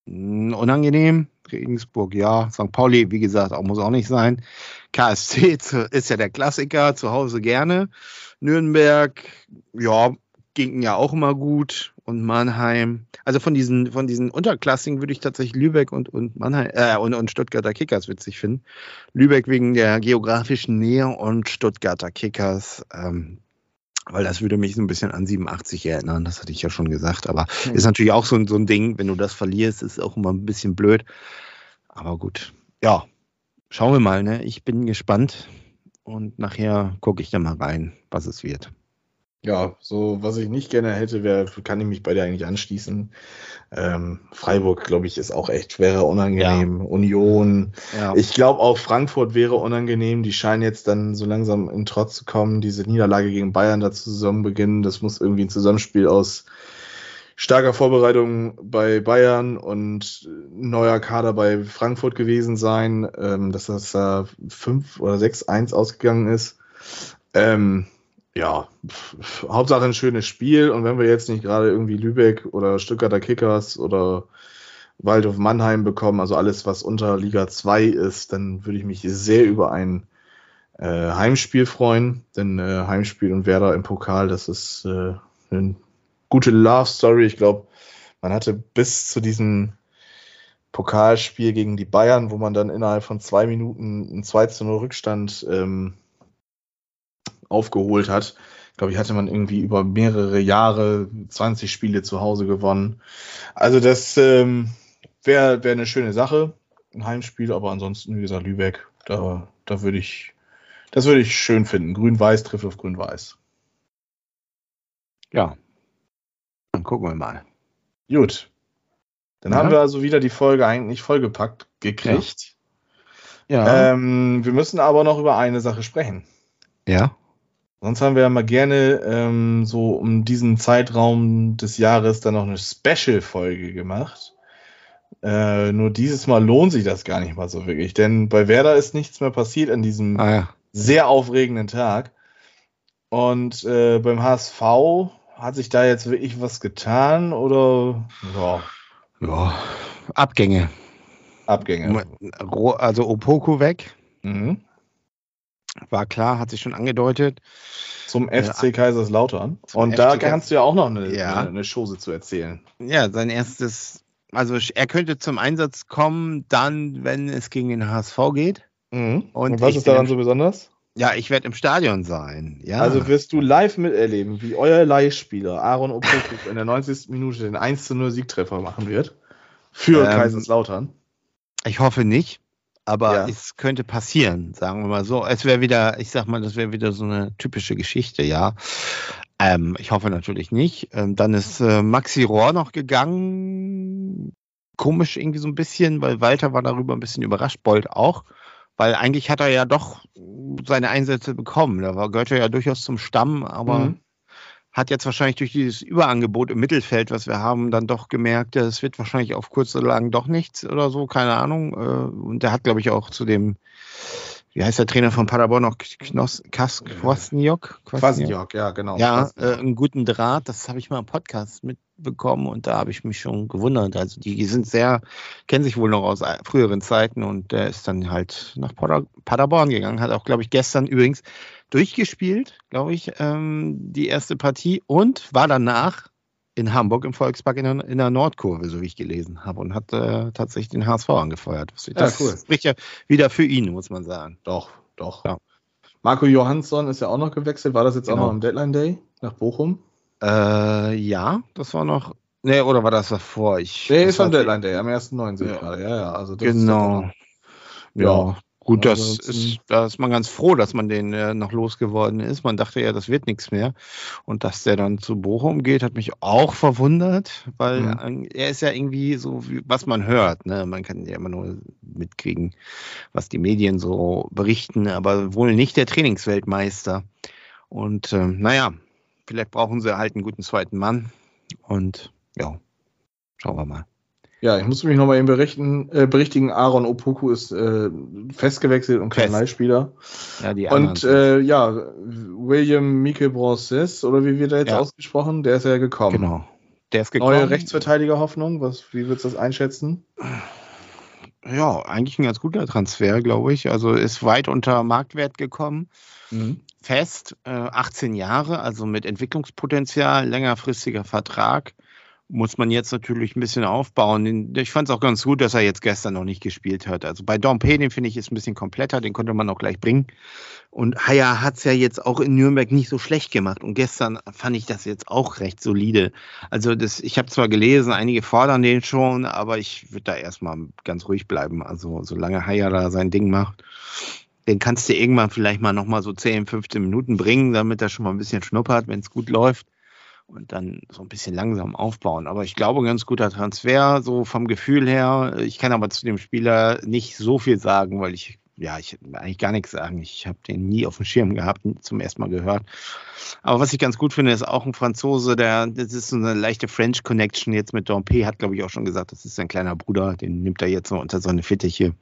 hm, 0.07 0.53
unangenehm. 0.53 1.27
Regensburg, 1.51 2.13
ja. 2.13 2.49
St. 2.51 2.71
Pauli, 2.71 3.09
wie 3.11 3.19
gesagt, 3.19 3.53
auch, 3.53 3.63
muss 3.63 3.79
auch 3.79 3.89
nicht 3.89 4.07
sein. 4.07 4.41
KSC 4.91 5.57
ist 5.91 6.09
ja 6.09 6.17
der 6.17 6.29
Klassiker, 6.29 6.95
zu 6.95 7.11
Hause 7.11 7.41
gerne. 7.41 7.89
Nürnberg, 8.39 9.21
ja, 9.73 10.13
ging 10.53 10.81
ja 10.81 10.95
auch 10.95 11.13
immer 11.13 11.35
gut. 11.35 11.93
Und 12.09 12.23
Mannheim. 12.23 13.05
Also 13.23 13.39
von 13.39 13.53
diesen, 13.53 13.91
von 13.91 14.07
diesen 14.07 14.31
Unterklassigen 14.31 14.99
würde 14.99 15.13
ich 15.13 15.19
tatsächlich 15.19 15.55
Lübeck 15.55 15.91
und, 15.91 16.09
und 16.09 16.39
Mannheim 16.39 16.71
äh, 16.73 16.97
und, 16.97 17.13
und 17.13 17.29
Stuttgarter 17.29 17.71
Kickers 17.71 18.07
witzig 18.07 18.39
finden. 18.39 18.63
Lübeck 19.13 19.47
wegen 19.47 19.75
der 19.75 19.99
geografischen 19.99 20.79
Nähe 20.79 21.07
und 21.07 21.49
Stuttgarter 21.49 22.09
Kickers. 22.09 22.83
Ähm, 22.91 23.41
weil 24.07 24.23
das 24.23 24.41
würde 24.41 24.57
mich 24.57 24.73
so 24.73 24.81
ein 24.81 24.87
bisschen 24.87 25.11
an 25.11 25.27
87 25.27 25.85
erinnern, 25.85 26.25
das 26.25 26.41
hatte 26.41 26.51
ich 26.51 26.63
ja 26.63 26.71
schon 26.71 26.89
gesagt. 26.89 27.29
Aber 27.29 27.45
mhm. 27.67 27.75
ist 27.75 27.85
natürlich 27.85 28.11
auch 28.11 28.25
so 28.25 28.37
ein, 28.37 28.47
so 28.47 28.55
ein 28.55 28.65
Ding, 28.65 28.97
wenn 28.97 29.05
du 29.05 29.13
das 29.13 29.33
verlierst, 29.33 29.83
ist 29.83 30.01
auch 30.01 30.17
immer 30.17 30.33
ein 30.33 30.47
bisschen 30.47 30.75
blöd. 30.75 31.05
Aber 31.89 32.17
gut, 32.17 32.55
ja, 32.83 33.05
schauen 33.69 33.93
wir 33.93 33.99
mal. 33.99 34.23
Ne? 34.23 34.43
Ich 34.43 34.63
bin 34.63 34.87
gespannt 34.87 35.47
und 36.01 36.39
nachher 36.39 36.97
gucke 37.01 37.21
ich 37.21 37.29
da 37.29 37.37
mal 37.37 37.53
rein, 37.53 37.93
was 38.09 38.25
es 38.25 38.43
wird. 38.43 38.71
Ja, 39.41 39.77
so 39.79 40.17
was 40.21 40.35
ich 40.35 40.49
nicht 40.49 40.69
gerne 40.69 40.91
hätte, 40.91 41.23
wäre, 41.23 41.45
kann 41.63 41.79
ich 41.79 41.87
mich 41.87 42.03
bei 42.03 42.13
dir 42.13 42.23
eigentlich 42.23 42.45
anschließen. 42.45 43.11
Ähm, 43.71 44.19
Freiburg, 44.33 44.83
glaube 44.83 45.07
ich, 45.07 45.17
ist 45.17 45.31
auch 45.31 45.49
echt 45.49 45.73
schwerer, 45.73 46.05
unangenehm. 46.05 46.79
Ja. 46.79 46.85
Union. 46.85 47.71
Ja. 47.97 48.13
Ich 48.15 48.33
glaube 48.33 48.59
auch 48.59 48.77
Frankfurt 48.77 49.35
wäre 49.35 49.55
unangenehm. 49.55 50.23
Die 50.23 50.33
scheinen 50.33 50.61
jetzt 50.61 50.89
dann 50.89 51.15
so 51.15 51.25
langsam 51.25 51.69
in 51.69 51.85
Trotz 51.85 52.15
zu 52.15 52.25
kommen. 52.25 52.59
Diese 52.59 52.83
Niederlage 52.83 53.31
gegen 53.31 53.53
Bayern 53.53 53.79
da 53.79 53.91
zusammen 53.91 54.43
beginnen. 54.43 54.81
Das 54.81 55.01
muss 55.01 55.21
irgendwie 55.21 55.45
ein 55.45 55.49
Zusammenspiel 55.49 56.07
aus 56.07 56.43
starker 57.37 57.73
Vorbereitung 57.73 58.57
bei 58.61 58.99
Bayern 58.99 59.55
und 59.55 60.29
neuer 60.51 60.99
Kader 60.99 61.31
bei 61.31 61.63
Frankfurt 61.63 62.15
gewesen 62.15 62.57
sein, 62.57 63.07
ähm, 63.17 63.53
dass 63.53 63.67
das 63.67 63.93
da 63.93 64.23
äh, 64.23 64.49
5 64.49 64.99
oder 64.99 65.13
6-1 65.13 65.73
ausgegangen 65.73 66.27
ist. 66.27 66.57
Ähm, 67.33 67.87
ja, 68.39 68.69
Hauptsache 69.47 69.83
ein 69.83 69.93
schönes 69.93 70.25
Spiel. 70.25 70.69
Und 70.71 70.85
wenn 70.85 70.97
wir 70.97 71.05
jetzt 71.05 71.29
nicht 71.29 71.43
gerade 71.43 71.69
irgendwie 71.69 71.97
Lübeck 71.97 72.45
oder 72.51 72.79
Stuttgarter 72.79 73.19
Kickers 73.19 73.77
oder 73.77 74.23
Waldhof 74.97 75.37
Mannheim 75.37 75.83
bekommen, 75.83 76.21
also 76.21 76.35
alles, 76.35 76.65
was 76.65 76.81
unter 76.81 77.17
Liga 77.17 77.47
2 77.47 77.83
ist, 77.83 78.31
dann 78.31 78.65
würde 78.65 78.79
ich 78.79 78.85
mich 78.85 79.01
sehr 79.01 79.45
über 79.45 79.71
ein 79.71 80.07
äh, 80.77 80.85
Heimspiel 80.85 81.65
freuen. 81.65 82.23
Denn 82.37 82.59
äh, 82.59 82.85
Heimspiel 82.87 83.33
und 83.33 83.45
Werder 83.45 83.73
im 83.73 83.83
Pokal, 83.83 84.29
das 84.29 84.47
ist 84.47 84.85
äh, 84.85 85.15
eine 85.51 85.75
gute 86.29 86.51
Love 86.51 86.87
Story. 86.87 87.25
Ich 87.25 87.35
glaube, 87.35 87.67
man 88.21 88.31
hatte 88.31 88.53
bis 88.53 89.09
zu 89.09 89.19
diesem 89.19 89.73
Pokalspiel 90.71 91.51
gegen 91.51 91.75
die 91.75 91.85
Bayern, 91.85 92.31
wo 92.31 92.37
man 92.37 92.53
dann 92.53 92.69
innerhalb 92.69 93.03
von 93.03 93.19
zwei 93.19 93.47
Minuten 93.47 94.07
einen 94.09 94.23
2 94.23 94.47
zu 94.47 94.63
0 94.63 94.77
Rückstand 94.77 95.45
ähm, 95.49 95.95
aufgeholt 97.49 98.09
hat. 98.09 98.35
Glaube 98.77 98.93
ich, 98.93 98.97
hatte 98.97 99.13
man 99.13 99.27
irgendwie 99.27 99.59
über 99.59 99.83
mehrere 99.83 100.39
Jahre 100.39 101.09
20 101.27 101.71
Spiele 101.71 102.01
zu 102.01 102.21
Hause 102.21 102.45
gewonnen. 102.45 103.01
Also 103.53 103.81
das 103.81 104.15
ähm, 104.15 104.69
wäre 105.23 105.63
wär 105.63 105.73
eine 105.73 105.85
schöne 105.85 106.13
Sache, 106.13 106.53
ein 106.93 107.05
Heimspiel, 107.05 107.51
aber 107.51 107.71
ansonsten, 107.71 108.15
wie 108.15 108.21
gesagt, 108.21 108.45
Lübeck, 108.45 108.87
da, 109.05 109.47
da 109.65 109.81
würde 109.81 109.97
ich, 109.97 110.33
das 110.91 111.05
würde 111.05 111.21
ich 111.21 111.37
schön 111.37 111.65
finden. 111.65 111.93
Grün-Weiß 111.93 112.43
trifft 112.43 112.65
auf 112.65 112.77
Grün-Weiß. 112.77 113.37
Ja, 115.31 115.57
dann 116.71 116.83
gucken 116.83 117.09
wir 117.09 117.15
mal. 117.15 117.43
Gut. 118.09 118.49
Dann 119.41 119.51
ja. 119.51 119.57
haben 119.57 119.71
wir 119.71 119.79
also 119.79 120.01
wieder 120.01 120.19
die 120.19 120.29
Folge 120.29 120.65
eigentlich 120.65 121.01
vollgepackt 121.01 121.67
gekriegt. 121.79 122.55
Ja. 123.47 123.65
ja. 123.65 123.93
Ähm, 123.93 124.45
wir 124.45 124.53
müssen 124.53 124.79
aber 124.79 125.03
noch 125.03 125.19
über 125.19 125.37
eine 125.37 125.61
Sache 125.61 125.83
sprechen. 125.83 126.23
Ja. 126.87 127.15
Sonst 127.81 128.01
haben 128.01 128.15
wir 128.15 128.23
ja 128.23 128.29
mal 128.29 128.43
gerne 128.43 129.01
ähm, 129.05 129.65
so 129.65 129.91
um 129.91 130.25
diesen 130.25 130.57
Zeitraum 130.57 131.55
des 131.55 131.77
Jahres 131.77 132.19
dann 132.19 132.33
noch 132.33 132.43
eine 132.43 132.57
Special-Folge 132.57 133.73
gemacht. 133.73 134.33
Äh, 135.23 135.71
nur 135.71 135.89
dieses 135.89 136.27
Mal 136.27 136.43
lohnt 136.43 136.71
sich 136.71 136.83
das 136.83 137.03
gar 137.03 137.19
nicht 137.21 137.35
mal 137.35 137.49
so 137.49 137.65
wirklich, 137.67 137.93
denn 137.93 138.29
bei 138.29 138.47
Werder 138.47 138.75
ist 138.75 138.93
nichts 138.93 139.21
mehr 139.21 139.31
passiert 139.31 139.69
an 139.69 139.81
diesem 139.81 140.19
ah, 140.19 140.31
ja. 140.31 140.49
sehr 140.73 141.07
aufregenden 141.07 141.67
Tag. 141.67 142.11
Und 143.09 143.63
äh, 143.63 143.99
beim 143.99 144.21
HSV 144.21 144.61
hat 145.35 145.55
sich 145.55 145.69
da 145.69 145.85
jetzt 145.85 146.09
wirklich 146.09 146.41
was 146.41 146.59
getan 146.59 147.33
oder 147.33 148.05
ja. 148.35 148.61
ja. 149.21 149.53
Abgänge. 150.13 150.69
Abgänge. 151.45 152.05
Also 152.77 153.07
Opoko 153.07 153.59
weg. 153.59 153.95
Mhm. 154.21 154.61
War 155.89 156.05
klar, 156.05 156.39
hat 156.39 156.49
sich 156.49 156.61
schon 156.61 156.73
angedeutet. 156.73 157.41
Zum 158.07 158.27
FC 158.29 158.63
äh, 158.63 158.71
Kaiserslautern. 158.71 159.59
Und 159.73 159.91
FC 159.91 159.97
da 159.97 160.17
kannst 160.17 160.49
du 160.49 160.55
ja 160.55 160.61
auch 160.61 160.73
noch 160.73 160.87
eine, 160.87 161.15
ja. 161.15 161.35
eine, 161.37 161.49
eine 161.49 161.63
Chose 161.63 161.97
zu 161.97 162.11
erzählen. 162.11 162.59
Ja, 162.79 163.09
sein 163.09 163.29
erstes, 163.29 164.03
also 164.31 164.57
er 164.73 164.87
könnte 164.87 165.17
zum 165.17 165.37
Einsatz 165.37 165.87
kommen, 165.87 166.45
dann, 166.49 167.03
wenn 167.03 167.29
es 167.29 167.49
gegen 167.49 167.69
den 167.69 167.89
HSV 167.89 168.17
geht. 168.33 168.63
Mhm. 168.91 169.29
Und, 169.33 169.53
Und, 169.53 169.61
was 169.61 169.75
ist 169.75 169.87
daran 169.87 170.07
so 170.07 170.15
besonders? 170.15 170.69
Ja, 170.95 171.13
ich 171.13 171.29
werde 171.29 171.47
im 171.47 171.53
Stadion 171.53 172.03
sein. 172.03 172.59
Ja. 172.63 172.81
Also 172.81 173.07
wirst 173.07 173.31
du 173.31 173.39
live 173.39 173.77
miterleben, 173.77 174.41
wie 174.41 174.55
euer 174.55 174.85
Leihspieler 174.85 175.61
Aaron 175.61 175.91
Opoku 175.91 176.49
in 176.49 176.55
der 176.55 176.65
90. 176.65 177.09
Minute 177.09 177.43
den 177.43 177.55
1 177.55 177.89
0 177.89 178.11
Siegtreffer 178.11 178.59
machen 178.59 178.87
wird. 178.89 179.15
Für 179.71 180.03
ähm, 180.03 180.17
Kaiserslautern. 180.17 180.89
Ich 181.63 181.79
hoffe 181.79 182.03
nicht 182.03 182.41
aber 182.89 183.13
ja. 183.13 183.27
es 183.27 183.55
könnte 183.55 183.83
passieren, 183.83 184.53
sagen 184.55 184.81
wir 184.81 184.87
mal 184.87 185.05
so. 185.05 185.23
Es 185.23 185.45
wäre 185.45 185.61
wieder, 185.61 185.99
ich 185.99 186.09
sag 186.09 186.25
mal, 186.27 186.41
das 186.41 186.55
wäre 186.55 186.73
wieder 186.73 186.91
so 186.91 187.03
eine 187.03 187.35
typische 187.37 187.75
Geschichte, 187.75 188.23
ja. 188.23 188.55
Ähm, 189.37 189.77
ich 189.79 189.91
hoffe 189.91 190.09
natürlich 190.09 190.51
nicht. 190.51 190.89
Ähm, 190.93 191.15
dann 191.15 191.35
ist 191.35 191.59
äh, 191.59 191.83
Maxi 191.83 192.23
Rohr 192.23 192.51
noch 192.51 192.71
gegangen. 192.71 194.33
Komisch 194.75 195.17
irgendwie 195.17 195.39
so 195.39 195.47
ein 195.47 195.55
bisschen, 195.55 196.01
weil 196.01 196.19
Walter 196.19 196.51
war 196.51 196.63
darüber 196.63 196.95
ein 196.95 196.99
bisschen 196.99 197.21
überrascht, 197.21 197.61
Bolt 197.61 197.91
auch. 197.91 198.25
Weil 198.75 198.95
eigentlich 198.95 199.29
hat 199.29 199.39
er 199.39 199.49
ja 199.49 199.65
doch 199.65 200.03
seine 200.65 200.89
Einsätze 200.89 201.35
bekommen. 201.35 201.81
Da 201.81 201.95
war, 201.95 202.09
gehört 202.09 202.31
er 202.31 202.39
ja 202.39 202.49
durchaus 202.49 202.81
zum 202.81 202.97
Stamm, 202.97 203.45
aber 203.45 203.79
mhm 203.79 203.99
hat 204.71 204.89
jetzt 204.89 205.05
wahrscheinlich 205.05 205.37
durch 205.37 205.51
dieses 205.51 205.81
Überangebot 205.81 206.51
im 206.51 206.59
Mittelfeld, 206.59 207.11
was 207.11 207.27
wir 207.27 207.39
haben, 207.39 207.71
dann 207.71 207.87
doch 207.87 208.07
gemerkt, 208.07 208.55
es 208.55 208.81
wird 208.81 208.99
wahrscheinlich 208.99 209.35
auf 209.35 209.49
kurz 209.49 209.75
oder 209.75 209.87
lang 209.87 210.11
doch 210.11 210.27
nichts 210.27 210.65
oder 210.65 210.89
so, 210.89 211.07
keine 211.07 211.35
Ahnung. 211.35 211.73
Äh, 211.73 211.75
und 211.75 212.43
der 212.43 212.51
hat, 212.51 212.63
glaube 212.63 212.79
ich, 212.79 212.89
auch 212.89 213.09
zu 213.09 213.25
dem, 213.25 213.55
wie 214.53 214.63
heißt 214.63 214.79
der 214.79 214.85
Trainer 214.85 215.11
von 215.11 215.25
Paderborn 215.25 215.63
noch, 215.63 215.77
Knos, 215.77 216.43
Kas, 216.51 216.83
Kwasniok? 216.83 217.81
Kwasniok, 217.85 218.53
ja, 218.53 218.71
genau. 218.71 218.97
Ja, 218.97 219.29
äh, 219.37 219.53
einen 219.53 219.75
guten 219.75 220.05
Draht, 220.05 220.47
das 220.49 220.69
habe 220.69 220.79
ich 220.79 220.89
mal 220.89 220.99
im 220.99 221.05
Podcast 221.05 221.63
mitbekommen 221.99 222.47
und 222.47 222.67
da 222.67 222.77
habe 222.77 222.91
ich 222.91 223.03
mich 223.03 223.19
schon 223.19 223.47
gewundert. 223.47 223.95
Also 223.95 224.19
die 224.19 224.43
sind 224.45 224.65
sehr, 224.65 225.01
kennen 225.47 225.63
sich 225.63 225.77
wohl 225.77 225.89
noch 225.89 226.03
aus 226.03 226.21
früheren 226.43 226.81
Zeiten 226.81 227.23
und 227.23 227.51
der 227.51 227.67
ist 227.67 227.87
dann 227.87 228.09
halt 228.09 228.53
nach 228.55 228.73
Paderborn 229.25 229.69
gegangen, 229.69 230.01
hat 230.01 230.11
auch, 230.11 230.23
glaube 230.23 230.41
ich, 230.41 230.49
gestern 230.49 230.87
übrigens 230.87 231.21
durchgespielt, 231.69 232.57
glaube 232.69 232.93
ich, 232.93 233.11
ähm, 233.19 233.75
die 233.77 234.07
erste 234.07 234.35
Partie 234.35 234.81
und 234.87 235.33
war 235.33 235.47
danach 235.47 236.07
in 236.55 236.73
Hamburg 236.73 237.05
im 237.05 237.13
Volkspark 237.13 237.57
in 237.57 237.63
der, 237.63 237.85
in 237.87 237.97
der 237.99 238.09
Nordkurve, 238.09 238.67
so 238.67 238.81
wie 238.81 238.85
ich 238.85 238.95
gelesen 238.95 239.45
habe, 239.45 239.59
und 239.59 239.73
hat 239.73 239.93
äh, 239.93 240.31
tatsächlich 240.31 240.69
den 240.69 240.87
HSV 240.87 241.09
angefeuert. 241.09 241.71
Das 241.73 241.87
ja, 241.87 242.11
cool. 242.19 242.35
spricht 242.37 242.63
ja 242.63 242.73
wieder 243.07 243.29
für 243.29 243.45
ihn, 243.45 243.71
muss 243.71 243.89
man 243.89 244.03
sagen. 244.03 244.39
Doch, 244.43 244.69
doch. 244.97 245.23
Ja. 245.23 245.37
Marco 246.01 246.25
Johansson 246.25 246.87
ist 246.87 247.01
ja 247.01 247.07
auch 247.07 247.17
noch 247.17 247.31
gewechselt. 247.31 247.73
War 247.73 247.83
das 247.83 247.95
jetzt 247.95 248.07
genau. 248.07 248.17
auch 248.17 248.25
noch 248.25 248.31
am 248.31 248.41
Deadline 248.41 248.73
Day 248.73 248.97
nach 249.21 249.33
Bochum? 249.33 249.79
Äh, 250.21 250.95
ja, 250.95 251.41
das 251.53 251.73
war 251.73 251.85
noch. 251.85 252.15
Nee, 252.41 252.61
oder 252.61 252.83
war 252.83 252.91
das 252.91 253.09
davor? 253.09 253.59
Ich, 253.59 253.89
nee, 253.89 254.05
ist 254.05 254.19
am 254.19 254.31
Deadline 254.31 254.61
Day, 254.61 254.75
am 254.75 254.87
1.9. 254.87 255.45
Ja. 255.45 255.77
ja, 255.77 255.97
ja. 255.97 256.11
Also 256.13 256.37
genau. 256.37 257.09
Ja, 257.95 258.37
Gut, 258.69 258.85
das 258.85 259.17
ist, 259.17 259.61
da 259.65 259.87
ist 259.87 259.97
man 259.97 260.11
ganz 260.11 260.27
froh, 260.27 260.53
dass 260.53 260.75
man 260.75 260.89
den 260.89 261.11
äh, 261.11 261.33
noch 261.33 261.51
losgeworden 261.51 262.19
ist. 262.19 262.43
Man 262.43 262.55
dachte 262.55 262.79
ja, 262.81 262.93
das 262.93 263.09
wird 263.09 263.25
nichts 263.25 263.49
mehr. 263.49 263.73
Und 264.25 264.43
dass 264.43 264.61
der 264.61 264.75
dann 264.75 264.99
zu 264.99 265.15
Bochum 265.15 265.63
geht, 265.63 265.81
hat 265.81 265.95
mich 265.95 266.11
auch 266.19 266.53
verwundert, 266.53 267.49
weil 267.57 267.81
mhm. 267.81 268.27
er 268.31 268.49
ist 268.49 268.61
ja 268.61 268.71
irgendwie 268.71 269.15
so, 269.15 269.49
wie, 269.49 269.63
was 269.65 269.87
man 269.87 270.05
hört. 270.05 270.45
Ne? 270.45 270.67
Man 270.67 270.83
kann 270.83 271.03
ja 271.07 271.15
immer 271.15 271.29
nur 271.29 271.57
mitkriegen, 271.81 272.53
was 273.11 273.27
die 273.27 273.39
Medien 273.39 273.79
so 273.79 274.27
berichten, 274.29 274.87
aber 274.87 275.33
wohl 275.33 275.55
nicht 275.55 275.75
der 275.75 275.87
Trainingsweltmeister. 275.87 277.03
Und 277.69 278.13
äh, 278.13 278.27
naja, 278.27 278.73
vielleicht 279.29 279.51
brauchen 279.51 279.79
sie 279.79 279.95
halt 279.95 280.15
einen 280.15 280.23
guten 280.23 280.41
zweiten 280.41 280.77
Mann. 280.77 281.11
Und 281.61 282.11
ja, 282.35 282.59
schauen 283.37 283.55
wir 283.55 283.65
mal. 283.65 283.85
Ja, 284.41 284.57
ich 284.57 284.65
muss 284.65 284.83
mich 284.83 284.97
nochmal 284.97 285.17
eben 285.17 285.27
berichten, 285.27 285.89
äh, 285.91 286.07
berichtigen. 286.07 286.49
Aaron 286.49 286.85
Opoku 286.85 287.29
ist 287.29 287.51
äh, 287.51 287.89
festgewechselt 288.33 289.01
und 289.01 289.09
kein. 289.09 289.31
Leihspieler. 289.31 289.91
Ja, 290.41 290.53
die 290.53 290.67
und 290.67 291.03
äh, 291.03 291.39
ja, 291.39 291.91
William 292.05 293.03
Mike 293.03 293.29
Bronces, 293.29 294.03
oder 294.03 294.25
wie 294.25 294.39
wird 294.39 294.53
er 294.53 294.59
jetzt 294.59 294.69
ja. 294.69 294.79
ausgesprochen? 294.79 295.43
Der 295.43 295.57
ist 295.57 295.65
ja 295.65 295.77
gekommen. 295.77 296.21
Genau. 296.21 296.47
Der 296.93 297.01
ist 297.01 297.11
gekommen. 297.11 297.33
Neue 297.33 297.49
Rechtsverteidiger 297.49 298.17
Hoffnung, 298.17 298.61
was, 298.61 298.93
wie 298.93 299.07
würdest 299.07 299.25
du 299.25 299.29
das 299.29 299.37
einschätzen? 299.37 300.05
ja, 301.45 301.81
eigentlich 301.85 302.17
ein 302.17 302.23
ganz 302.23 302.39
guter 302.39 302.65
Transfer, 302.65 303.21
glaube 303.21 303.53
ich. 303.53 303.69
Also 303.69 303.91
ist 303.91 304.23
weit 304.23 304.47
unter 304.47 304.83
Marktwert 304.83 305.37
gekommen. 305.37 305.89
Mhm. 306.31 306.61
Fest, 306.81 307.35
äh, 307.43 307.49
18 307.49 308.13
Jahre, 308.13 308.59
also 308.59 308.85
mit 308.85 309.05
Entwicklungspotenzial, 309.05 310.27
längerfristiger 310.27 311.03
Vertrag 311.03 311.73
muss 312.29 312.59
man 312.59 312.69
jetzt 312.69 312.91
natürlich 312.91 313.35
ein 313.35 313.39
bisschen 313.39 313.63
aufbauen. 313.63 314.53
Ich 314.55 314.71
fand 314.71 314.87
es 314.87 314.95
auch 314.95 314.99
ganz 314.99 315.23
gut, 315.23 315.41
dass 315.41 315.55
er 315.55 315.61
jetzt 315.61 315.81
gestern 315.81 316.13
noch 316.13 316.23
nicht 316.23 316.43
gespielt 316.43 316.85
hat. 316.85 317.03
Also 317.03 317.23
bei 317.23 317.39
Dompe, 317.39 317.75
den 317.79 317.89
finde 317.89 318.07
ich, 318.07 318.17
ist 318.17 318.31
ein 318.31 318.35
bisschen 318.35 318.53
kompletter, 318.53 319.01
den 319.01 319.13
konnte 319.13 319.33
man 319.33 319.49
auch 319.49 319.57
gleich 319.57 319.79
bringen. 319.79 320.05
Und 320.69 321.07
Haya 321.07 321.41
hat 321.41 321.57
es 321.57 321.63
ja 321.63 321.71
jetzt 321.71 322.05
auch 322.05 322.19
in 322.19 322.35
Nürnberg 322.35 322.71
nicht 322.71 322.87
so 322.87 322.99
schlecht 322.99 323.31
gemacht. 323.31 323.63
Und 323.63 323.73
gestern 323.73 324.19
fand 324.31 324.55
ich 324.55 324.67
das 324.67 324.85
jetzt 324.85 325.07
auch 325.07 325.39
recht 325.39 325.59
solide. 325.59 326.11
Also 326.51 326.75
das, 326.75 326.99
ich 326.99 327.17
habe 327.17 327.29
zwar 327.29 327.49
gelesen, 327.49 327.91
einige 327.91 328.21
fordern 328.21 328.61
den 328.61 328.83
schon, 328.83 329.25
aber 329.25 329.57
ich 329.57 329.91
würde 329.91 330.03
da 330.03 330.15
erstmal 330.15 330.57
ganz 330.83 331.07
ruhig 331.07 331.27
bleiben. 331.27 331.63
Also 331.63 332.03
solange 332.03 332.45
Haya 332.45 332.69
da 332.69 332.91
sein 332.91 333.09
Ding 333.09 333.31
macht, 333.31 333.63
den 334.49 334.57
kannst 334.57 334.89
du 334.89 334.93
irgendwann 334.93 335.29
vielleicht 335.29 335.61
mal 335.61 335.73
nochmal 335.73 336.01
so 336.01 336.11
10, 336.11 336.47
15 336.47 336.81
Minuten 336.81 337.17
bringen, 337.17 337.53
damit 337.53 337.83
er 337.83 337.89
schon 337.89 338.03
mal 338.03 338.09
ein 338.09 338.17
bisschen 338.17 338.41
schnuppert, 338.41 338.87
wenn 338.87 338.99
es 338.99 339.11
gut 339.11 339.29
läuft 339.29 339.67
und 340.25 340.51
dann 340.51 340.81
so 340.89 341.03
ein 341.03 341.07
bisschen 341.07 341.35
langsam 341.35 341.75
aufbauen. 341.75 342.25
Aber 342.25 342.43
ich 342.43 342.55
glaube, 342.55 342.83
ganz 342.83 343.05
guter 343.05 343.29
Transfer, 343.29 344.01
so 344.01 344.25
vom 344.25 344.47
Gefühl 344.47 344.89
her. 344.89 345.35
Ich 345.37 345.59
kann 345.59 345.71
aber 345.71 345.91
zu 345.91 346.03
dem 346.03 346.17
Spieler 346.17 346.79
nicht 346.83 347.15
so 347.15 347.37
viel 347.37 347.59
sagen, 347.59 348.01
weil 348.01 348.15
ich, 348.15 348.39
ja, 348.57 348.79
ich 348.79 348.97
eigentlich 349.13 349.37
gar 349.37 349.51
nichts 349.51 349.69
sagen. 349.69 350.01
Ich 350.01 350.25
habe 350.25 350.39
den 350.47 350.67
nie 350.67 350.87
auf 350.87 350.97
dem 350.97 351.05
Schirm 351.05 351.35
gehabt, 351.35 351.61
zum 351.81 351.99
ersten 351.99 352.21
Mal 352.21 352.29
gehört. 352.29 352.63
Aber 353.43 353.59
was 353.59 353.71
ich 353.71 353.77
ganz 353.77 353.99
gut 353.99 354.13
finde, 354.13 354.31
ist 354.31 354.47
auch 354.47 354.65
ein 354.65 354.73
Franzose, 354.73 355.35
der, 355.35 355.67
das 355.67 355.93
ist 355.93 356.09
so 356.09 356.15
eine 356.15 356.33
leichte 356.33 356.67
French 356.67 357.03
Connection 357.03 357.53
jetzt 357.53 357.73
mit 357.73 357.87
Dompe, 357.87 358.25
hat, 358.25 358.39
glaube 358.39 358.55
ich, 358.55 358.63
auch 358.63 358.71
schon 358.71 358.85
gesagt, 358.85 359.11
das 359.11 359.25
ist 359.25 359.35
sein 359.35 359.47
kleiner 359.47 359.75
Bruder, 359.75 360.15
den 360.15 360.41
nimmt 360.41 360.63
er 360.63 360.69
jetzt 360.69 360.89
so 360.89 360.99
unter 360.99 361.21
seine 361.21 361.43
Fittiche. 361.43 361.93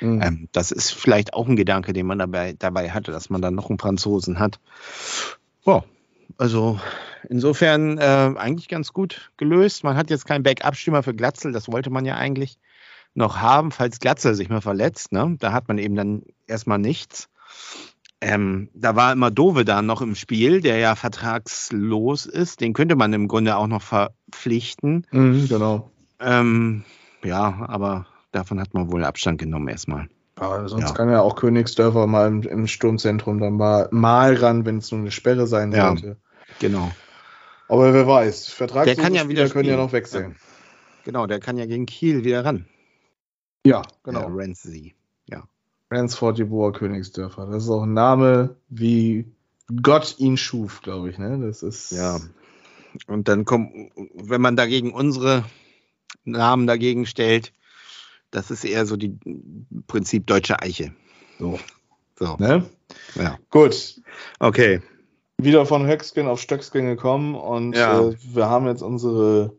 Mhm. 0.00 0.22
Ähm, 0.22 0.48
das 0.52 0.70
ist 0.70 0.92
vielleicht 0.92 1.34
auch 1.34 1.48
ein 1.48 1.56
Gedanke, 1.56 1.92
den 1.92 2.06
man 2.06 2.18
dabei, 2.18 2.54
dabei 2.58 2.90
hatte, 2.90 3.12
dass 3.12 3.30
man 3.30 3.42
dann 3.42 3.54
noch 3.54 3.70
einen 3.70 3.78
Franzosen 3.78 4.38
hat. 4.38 4.60
Boah, 5.64 5.84
also 6.38 6.78
insofern 7.28 7.98
äh, 7.98 8.34
eigentlich 8.36 8.68
ganz 8.68 8.92
gut 8.92 9.30
gelöst. 9.36 9.84
Man 9.84 9.96
hat 9.96 10.10
jetzt 10.10 10.26
keinen 10.26 10.42
Backup-Stürmer 10.42 11.02
für 11.02 11.14
Glatzel, 11.14 11.52
das 11.52 11.68
wollte 11.68 11.90
man 11.90 12.04
ja 12.04 12.16
eigentlich 12.16 12.58
noch 13.14 13.38
haben, 13.38 13.70
falls 13.70 14.00
Glatzel 14.00 14.34
sich 14.34 14.48
mal 14.48 14.60
verletzt. 14.60 15.12
Ne? 15.12 15.36
Da 15.38 15.52
hat 15.52 15.68
man 15.68 15.78
eben 15.78 15.94
dann 15.94 16.22
erstmal 16.46 16.78
nichts. 16.78 17.28
Ähm, 18.20 18.70
da 18.74 18.96
war 18.96 19.12
immer 19.12 19.30
Dove 19.30 19.64
da 19.64 19.82
noch 19.82 20.00
im 20.00 20.14
Spiel, 20.14 20.60
der 20.60 20.78
ja 20.78 20.94
vertragslos 20.96 22.26
ist. 22.26 22.60
Den 22.60 22.72
könnte 22.72 22.96
man 22.96 23.12
im 23.12 23.28
Grunde 23.28 23.56
auch 23.56 23.66
noch 23.66 23.82
verpflichten. 23.82 25.06
Mhm, 25.10 25.48
genau. 25.48 25.90
Ähm, 26.20 26.84
ja, 27.22 27.66
aber 27.68 28.06
davon 28.34 28.60
hat 28.60 28.74
man 28.74 28.90
wohl 28.90 29.04
Abstand 29.04 29.38
genommen 29.38 29.68
erstmal. 29.68 30.08
Aber 30.36 30.68
sonst 30.68 30.88
ja. 30.88 30.92
kann 30.92 31.10
ja 31.10 31.20
auch 31.20 31.36
Königsdörfer 31.36 32.06
mal 32.06 32.26
im, 32.26 32.42
im 32.42 32.66
Sturmzentrum 32.66 33.38
dann 33.38 33.54
mal, 33.54 33.88
mal 33.92 34.34
ran, 34.34 34.66
wenn 34.66 34.78
es 34.78 34.90
nur 34.90 35.00
eine 35.00 35.10
Sperre 35.10 35.46
sein 35.46 35.72
sollte. 35.72 36.06
Ja, 36.06 36.16
genau. 36.58 36.90
Aber 37.68 37.94
wer 37.94 38.06
weiß, 38.06 38.48
Vertrag 38.48 38.84
der 38.84 38.96
kann 38.96 39.14
ja 39.14 39.28
wieder 39.28 39.48
können 39.48 39.68
ja 39.68 39.76
noch 39.76 39.92
wechseln. 39.92 40.36
Genau, 41.04 41.26
der 41.26 41.38
kann 41.38 41.56
ja 41.56 41.66
gegen 41.66 41.86
Kiel 41.86 42.24
wieder 42.24 42.44
ran. 42.44 42.66
Ja, 43.64 43.82
genau. 44.02 44.28
Ja, 44.28 44.34
Renzi. 44.34 44.94
Ja. 45.26 45.44
Ransford 45.90 46.38
Jeboa 46.38 46.72
Königsdörfer. 46.72 47.46
Das 47.46 47.64
ist 47.64 47.70
auch 47.70 47.84
ein 47.84 47.94
Name, 47.94 48.56
wie 48.68 49.26
Gott 49.82 50.16
ihn 50.18 50.36
schuf, 50.36 50.82
glaube 50.82 51.10
ich. 51.10 51.18
Ne? 51.18 51.38
Das 51.40 51.62
ist. 51.62 51.92
Ja. 51.92 52.20
Und 53.06 53.28
dann 53.28 53.44
kommt, 53.44 53.72
wenn 54.14 54.40
man 54.40 54.56
dagegen 54.56 54.92
unsere 54.92 55.44
Namen 56.24 56.66
dagegen 56.66 57.06
stellt, 57.06 57.52
das 58.34 58.50
ist 58.50 58.64
eher 58.64 58.84
so 58.84 58.96
die 58.96 59.16
Prinzip 59.86 60.26
deutsche 60.26 60.60
Eiche. 60.60 60.92
So. 61.38 61.58
So. 62.18 62.36
Ne? 62.38 62.64
Ja. 63.14 63.38
Gut. 63.50 64.00
Okay. 64.40 64.80
Wieder 65.38 65.66
von 65.66 65.86
Höckskin 65.86 66.26
auf 66.26 66.40
Stöckskin 66.40 66.86
gekommen 66.86 67.34
und 67.34 67.76
ja. 67.76 68.08
äh, 68.08 68.16
wir 68.34 68.48
haben 68.48 68.66
jetzt 68.66 68.82
unsere 68.82 69.56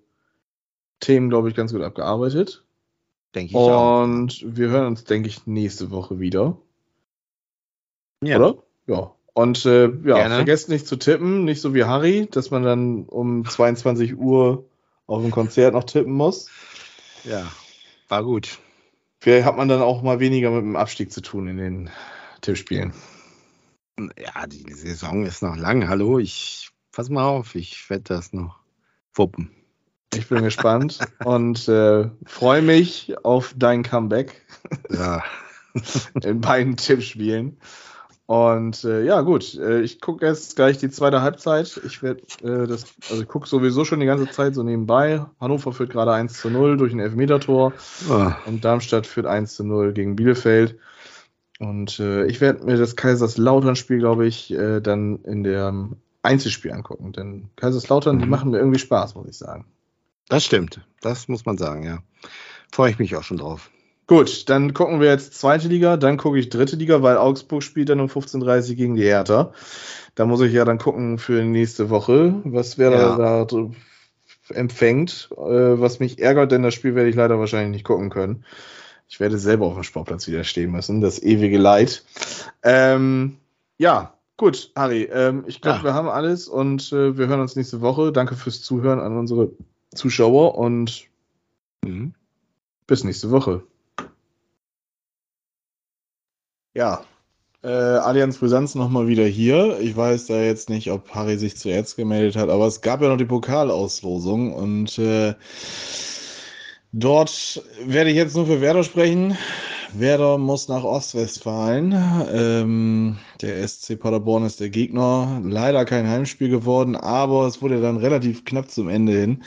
Themen, 0.99 1.29
glaube 1.29 1.49
ich, 1.49 1.55
ganz 1.55 1.73
gut 1.73 1.81
abgearbeitet. 1.81 2.63
Denke 3.33 3.51
ich 3.51 3.55
und 3.55 3.71
auch. 3.71 4.03
Und 4.03 4.43
wir 4.45 4.69
hören 4.69 4.87
uns, 4.87 5.03
denke 5.03 5.29
ich, 5.29 5.45
nächste 5.47 5.91
Woche 5.91 6.19
wieder. 6.19 6.57
Ja. 8.23 8.37
Oder? 8.37 8.63
Ja. 8.87 9.11
Und 9.33 9.65
äh, 9.65 9.87
ja, 9.87 10.15
Gerne. 10.15 10.35
vergesst 10.35 10.69
nicht 10.69 10.87
zu 10.87 10.95
tippen, 10.95 11.43
nicht 11.43 11.59
so 11.59 11.73
wie 11.73 11.83
Harry, 11.83 12.27
dass 12.31 12.51
man 12.51 12.63
dann 12.63 13.03
um 13.03 13.45
22 13.45 14.17
Uhr 14.17 14.65
auf 15.07 15.23
ein 15.23 15.31
Konzert 15.31 15.73
noch 15.73 15.83
tippen 15.83 16.13
muss. 16.13 16.49
Ja, 17.25 17.45
war 18.07 18.23
gut. 18.23 18.59
Vielleicht 19.25 19.47
hat 19.47 19.57
man 19.57 19.67
dann 19.67 19.81
auch 19.81 20.03
mal 20.03 20.19
weniger 20.19 20.51
mit 20.51 20.61
dem 20.61 20.75
Abstieg 20.75 21.11
zu 21.11 21.19
tun 21.19 21.47
in 21.47 21.57
den 21.57 21.89
Tippspielen. 22.41 22.93
Ja, 23.97 24.45
die 24.45 24.71
Saison 24.71 25.25
ist 25.25 25.41
noch 25.41 25.57
lang. 25.57 25.89
Hallo, 25.89 26.19
ich 26.19 26.69
pass 26.91 27.09
mal 27.09 27.23
auf, 27.23 27.55
ich 27.55 27.89
werde 27.89 28.03
das 28.03 28.33
noch 28.33 28.59
wuppen. 29.15 29.49
Ich 30.13 30.29
bin 30.29 30.43
gespannt 30.43 30.99
und 31.23 31.67
äh, 31.67 32.07
freue 32.27 32.61
mich 32.61 33.15
auf 33.23 33.55
dein 33.57 33.81
Comeback. 33.81 34.45
Ja. 34.91 35.23
in 36.23 36.39
beiden 36.39 36.77
Tippspielen. 36.77 37.57
Und 38.27 38.83
äh, 38.83 39.03
ja, 39.03 39.21
gut, 39.21 39.53
äh, 39.55 39.81
ich 39.81 40.01
gucke 40.01 40.25
jetzt 40.25 40.55
gleich 40.55 40.79
die 40.79 40.89
zweite 40.89 41.21
Halbzeit. 41.21 41.79
Ich 41.85 42.01
werde 42.01 42.21
äh, 42.43 42.65
das, 42.65 42.85
also 43.09 43.21
ich 43.21 43.27
gucke 43.27 43.47
sowieso 43.47 43.85
schon 43.85 43.99
die 43.99 44.07
ganze 44.07 44.29
Zeit 44.31 44.55
so 44.55 44.63
nebenbei. 44.63 45.23
Hannover 45.39 45.73
führt 45.73 45.91
gerade 45.91 46.11
1 46.11 46.41
zu 46.41 46.49
0 46.49 46.77
durch 46.77 46.91
ein 46.91 46.99
Elfmetertor 46.99 47.73
oh. 48.09 48.31
und 48.47 48.65
Darmstadt 48.65 49.05
führt 49.05 49.27
1 49.27 49.55
zu 49.55 49.63
0 49.63 49.93
gegen 49.93 50.15
Bielefeld. 50.15 50.79
Und 51.59 51.99
äh, 51.99 52.25
ich 52.25 52.41
werde 52.41 52.65
mir 52.65 52.77
das 52.77 52.95
Kaiserslautern-Spiel, 52.95 53.99
glaube 53.99 54.25
ich, 54.25 54.51
äh, 54.51 54.81
dann 54.81 55.19
in 55.23 55.43
dem 55.43 55.97
Einzelspiel 56.23 56.71
angucken. 56.71 57.13
Denn 57.13 57.49
Kaiserslautern, 57.55 58.17
mhm. 58.17 58.21
die 58.21 58.27
machen 58.27 58.51
mir 58.51 58.57
irgendwie 58.57 58.79
Spaß, 58.79 59.13
muss 59.15 59.27
ich 59.27 59.37
sagen. 59.37 59.65
Das 60.27 60.43
stimmt, 60.43 60.81
das 61.01 61.27
muss 61.27 61.45
man 61.45 61.57
sagen, 61.57 61.83
ja. 61.83 61.99
Freue 62.71 62.89
ich 62.89 62.97
mich 62.97 63.15
auch 63.15 63.23
schon 63.23 63.37
drauf. 63.37 63.69
Gut, 64.07 64.49
dann 64.49 64.73
gucken 64.73 64.99
wir 64.99 65.09
jetzt 65.09 65.33
zweite 65.33 65.67
Liga, 65.67 65.97
dann 65.97 66.17
gucke 66.17 66.37
ich 66.37 66.49
dritte 66.49 66.75
Liga, 66.75 67.01
weil 67.01 67.17
Augsburg 67.17 67.63
spielt 67.63 67.89
dann 67.89 67.99
um 67.99 68.07
15.30 68.07 68.69
Uhr 68.69 68.75
gegen 68.75 68.95
die 68.95 69.03
Hertha. 69.03 69.51
Da 70.13 70.25
muss 70.25 70.41
ich 70.41 70.53
ja 70.53 70.63
dann 70.63 70.77
gucken 70.77 71.17
für 71.17 71.43
nächste 71.43 71.89
Woche, 71.89 72.35
was 72.43 72.77
wer 72.77 72.91
ja. 72.91 73.17
da, 73.17 73.45
da 73.45 73.69
empfängt. 74.49 75.29
Äh, 75.31 75.79
was 75.79 75.99
mich 75.99 76.19
ärgert, 76.19 76.51
denn 76.51 76.61
das 76.61 76.75
Spiel 76.75 76.93
werde 76.93 77.09
ich 77.09 77.15
leider 77.15 77.39
wahrscheinlich 77.39 77.71
nicht 77.71 77.85
gucken 77.85 78.11
können. 78.11 78.45
Ich 79.07 79.19
werde 79.19 79.37
selber 79.39 79.65
auf 79.65 79.73
dem 79.73 79.83
Sportplatz 79.83 80.27
wieder 80.27 80.43
stehen 80.43 80.71
müssen, 80.71 81.01
das 81.01 81.21
ewige 81.21 81.57
Leid. 81.57 82.03
Ähm, 82.63 83.37
ja, 83.77 84.13
gut, 84.37 84.71
Harry, 84.75 85.03
ähm, 85.11 85.43
ich 85.47 85.61
glaube, 85.61 85.79
ja. 85.79 85.83
wir 85.85 85.93
haben 85.95 86.09
alles 86.09 86.47
und 86.47 86.91
äh, 86.91 87.17
wir 87.17 87.27
hören 87.27 87.41
uns 87.41 87.55
nächste 87.55 87.81
Woche. 87.81 88.11
Danke 88.11 88.35
fürs 88.35 88.61
Zuhören 88.61 88.99
an 88.99 89.17
unsere 89.17 89.51
Zuschauer 89.93 90.57
und 90.57 91.05
mhm. 91.83 92.13
bis 92.87 93.03
nächste 93.03 93.31
Woche. 93.31 93.63
Ja, 96.75 97.05
äh, 97.63 97.69
Allianz 97.69 98.37
Brisanz 98.37 98.75
nochmal 98.75 99.07
wieder 99.07 99.25
hier. 99.25 99.79
Ich 99.79 99.95
weiß 99.95 100.27
da 100.27 100.41
jetzt 100.41 100.69
nicht, 100.69 100.91
ob 100.91 101.09
Harry 101.15 101.37
sich 101.37 101.55
zuerst 101.55 101.95
gemeldet 101.95 102.35
hat, 102.35 102.49
aber 102.49 102.67
es 102.67 102.81
gab 102.81 103.01
ja 103.01 103.07
noch 103.07 103.17
die 103.17 103.23
Pokalauslosung 103.23 104.53
und 104.53 104.99
äh, 104.99 105.33
dort 106.91 107.63
werde 107.85 108.09
ich 108.09 108.17
jetzt 108.17 108.35
nur 108.35 108.45
für 108.45 108.59
Werder 108.59 108.83
sprechen. 108.83 109.37
Werder 109.99 110.37
muss 110.37 110.67
nach 110.67 110.83
Ostwestfalen. 110.83 111.95
Ähm, 112.31 113.17
der 113.41 113.67
SC 113.67 113.99
Paderborn 113.99 114.45
ist 114.45 114.59
der 114.59 114.69
Gegner. 114.69 115.41
Leider 115.43 115.85
kein 115.85 116.07
Heimspiel 116.07 116.49
geworden, 116.49 116.95
aber 116.95 117.47
es 117.47 117.61
wurde 117.61 117.81
dann 117.81 117.97
relativ 117.97 118.45
knapp 118.45 118.69
zum 118.69 118.89
Ende 118.89 119.13
hin 119.13 119.43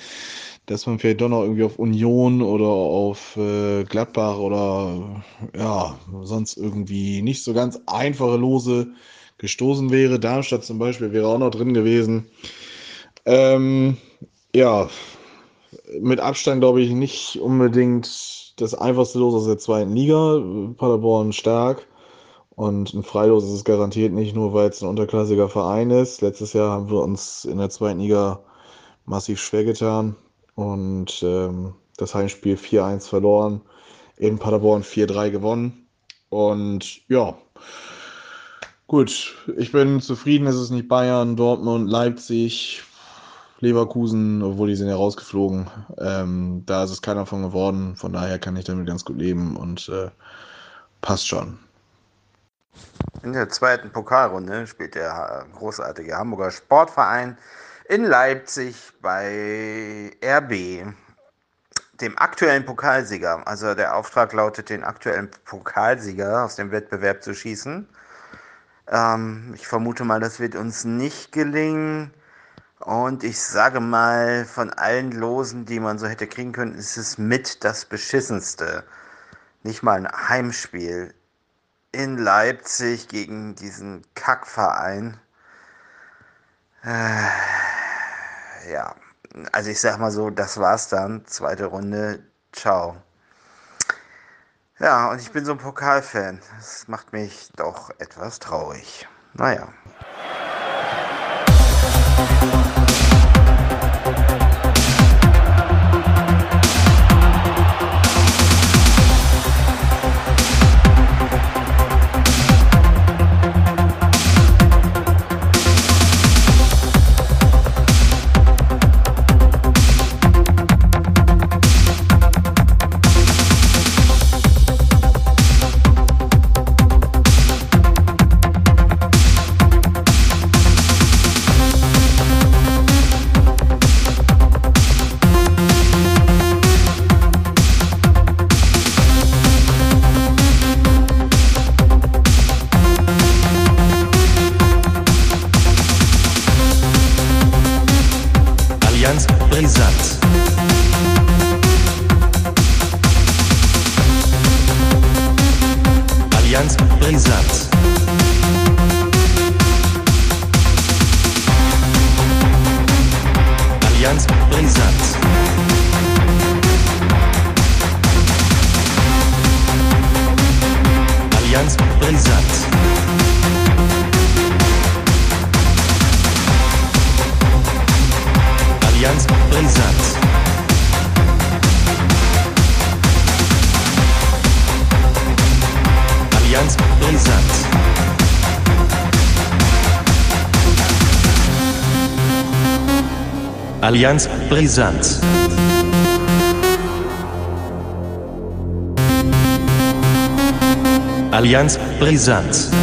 dass 0.68 0.86
man 0.86 0.99
vielleicht 0.99 1.22
doch 1.22 1.30
noch 1.30 1.42
irgendwie 1.42 1.62
auf 1.62 1.78
Union 1.78 2.42
oder 2.42 2.66
auf 2.66 3.36
äh, 3.38 3.84
Gladbach 3.84 4.36
oder 4.38 5.22
ja, 5.57 5.99
sonst 6.22 6.59
irgendwie 6.59 7.22
nicht 7.22 7.42
so 7.42 7.55
ganz 7.55 7.80
einfache 7.86 8.36
Lose 8.36 8.88
gestoßen 9.38 9.90
wäre. 9.90 10.20
Darmstadt 10.20 10.64
zum 10.64 10.78
Beispiel 10.78 11.12
wäre 11.12 11.28
auch 11.28 11.38
noch 11.38 11.51
drin 11.51 11.72
gewesen. 11.72 12.26
Ähm, 13.24 13.96
ja, 14.55 14.90
mit 16.01 16.20
Abstand 16.20 16.61
glaube 16.61 16.82
ich 16.82 16.90
nicht 16.90 17.36
unbedingt 17.40 18.47
das 18.61 18.74
einfachste 18.74 19.18
Los 19.18 19.34
aus 19.34 19.46
der 19.46 19.59
zweiten 19.59 19.94
Liga. 19.94 20.42
Paderborn 20.76 21.32
stark. 21.32 21.86
Und 22.50 22.92
ein 22.92 23.04
Freilos 23.04 23.44
ist 23.44 23.52
es 23.52 23.64
garantiert 23.64 24.12
nicht, 24.12 24.34
nur 24.34 24.52
weil 24.52 24.68
es 24.68 24.82
ein 24.82 24.88
unterklassiger 24.88 25.48
Verein 25.48 25.90
ist. 25.90 26.22
Letztes 26.22 26.52
Jahr 26.52 26.72
haben 26.72 26.90
wir 26.90 27.00
uns 27.00 27.44
in 27.44 27.59
der 27.59 27.70
zweiten 27.70 28.00
Liga 28.00 28.40
massiv 29.06 29.40
schwer 29.40 29.64
getan 29.64 30.16
und 30.56 31.22
ähm, 31.22 31.74
das 31.96 32.14
Heimspiel 32.14 32.56
4-1 32.56 33.09
verloren, 33.09 33.61
in 34.16 34.38
Paderborn 34.38 34.82
4-3 34.82 35.30
gewonnen. 35.30 35.86
Und 36.30 37.09
ja, 37.09 37.38
gut, 38.88 39.36
ich 39.56 39.70
bin 39.70 40.00
zufrieden, 40.00 40.48
es 40.48 40.56
ist 40.56 40.70
nicht 40.70 40.88
Bayern, 40.88 41.36
Dortmund, 41.36 41.88
Leipzig. 41.88 42.82
Leverkusen, 43.61 44.42
obwohl 44.42 44.68
die 44.68 44.76
sind 44.76 44.88
ja 44.88 44.96
rausgeflogen. 44.96 45.68
Ähm, 45.98 46.62
da 46.66 46.84
ist 46.84 46.90
es 46.90 47.02
keiner 47.02 47.26
von 47.26 47.42
geworden. 47.42 47.96
Von 47.96 48.12
daher 48.12 48.38
kann 48.38 48.56
ich 48.56 48.64
damit 48.64 48.86
ganz 48.86 49.04
gut 49.04 49.18
leben 49.18 49.56
und 49.56 49.88
äh, 49.88 50.11
passt 51.00 51.26
schon. 51.26 51.59
In 53.22 53.32
der 53.32 53.48
zweiten 53.48 53.90
Pokalrunde 53.90 54.66
spielt 54.66 54.94
der 54.94 55.44
großartige 55.54 56.16
Hamburger 56.16 56.50
Sportverein 56.50 57.36
in 57.88 58.04
Leipzig 58.04 58.76
bei 59.00 60.12
RB, 60.22 60.94
dem 62.00 62.18
aktuellen 62.18 62.64
Pokalsieger. 62.64 63.46
Also 63.46 63.74
der 63.74 63.96
Auftrag 63.96 64.32
lautet, 64.32 64.70
den 64.70 64.84
aktuellen 64.84 65.30
Pokalsieger 65.46 66.44
aus 66.44 66.56
dem 66.56 66.70
Wettbewerb 66.70 67.22
zu 67.22 67.34
schießen. 67.34 67.88
Ähm, 68.90 69.52
ich 69.56 69.66
vermute 69.66 70.04
mal, 70.04 70.20
das 70.20 70.38
wird 70.38 70.54
uns 70.54 70.84
nicht 70.84 71.32
gelingen. 71.32 72.12
Und 72.89 73.22
ich 73.22 73.39
sage 73.39 73.80
mal, 73.80 74.47
von 74.47 74.72
allen 74.72 75.12
Losen, 75.12 75.66
die 75.66 75.78
man 75.78 75.99
so 75.99 76.07
hätte 76.07 76.26
kriegen 76.26 76.53
können, 76.53 76.72
ist 76.74 76.97
es 76.97 77.18
mit 77.18 77.62
das 77.62 77.84
beschissenste. 77.84 78.82
Nicht 79.62 79.82
mal 79.82 79.99
ein 79.99 80.09
Heimspiel 80.11 81.12
in 81.93 82.16
Leipzig 82.16 83.09
gegen 83.09 83.55
diesen 83.57 84.07
Kackverein. 84.14 85.20
Äh, 86.82 87.28
ja, 88.72 88.95
also 89.53 89.68
ich 89.68 89.82
sag 89.82 89.99
mal 89.99 90.11
so, 90.11 90.30
das 90.30 90.59
war's 90.59 90.89
dann. 90.89 91.26
Zweite 91.26 91.66
Runde. 91.66 92.24
Ciao. 92.53 92.97
Ja, 94.78 95.11
und 95.11 95.20
ich 95.20 95.30
bin 95.30 95.45
so 95.45 95.53
ein 95.53 95.59
Pokalfan. 95.59 96.41
Das 96.57 96.89
macht 96.89 97.12
mich 97.12 97.51
doch 97.55 97.91
etwas 97.99 98.39
traurig. 98.39 99.07
Naja. 99.34 99.68
Allianz 193.89 194.28
Brisant. 194.51 195.18
Allianz 201.32 201.78
Brisant. 201.99 202.78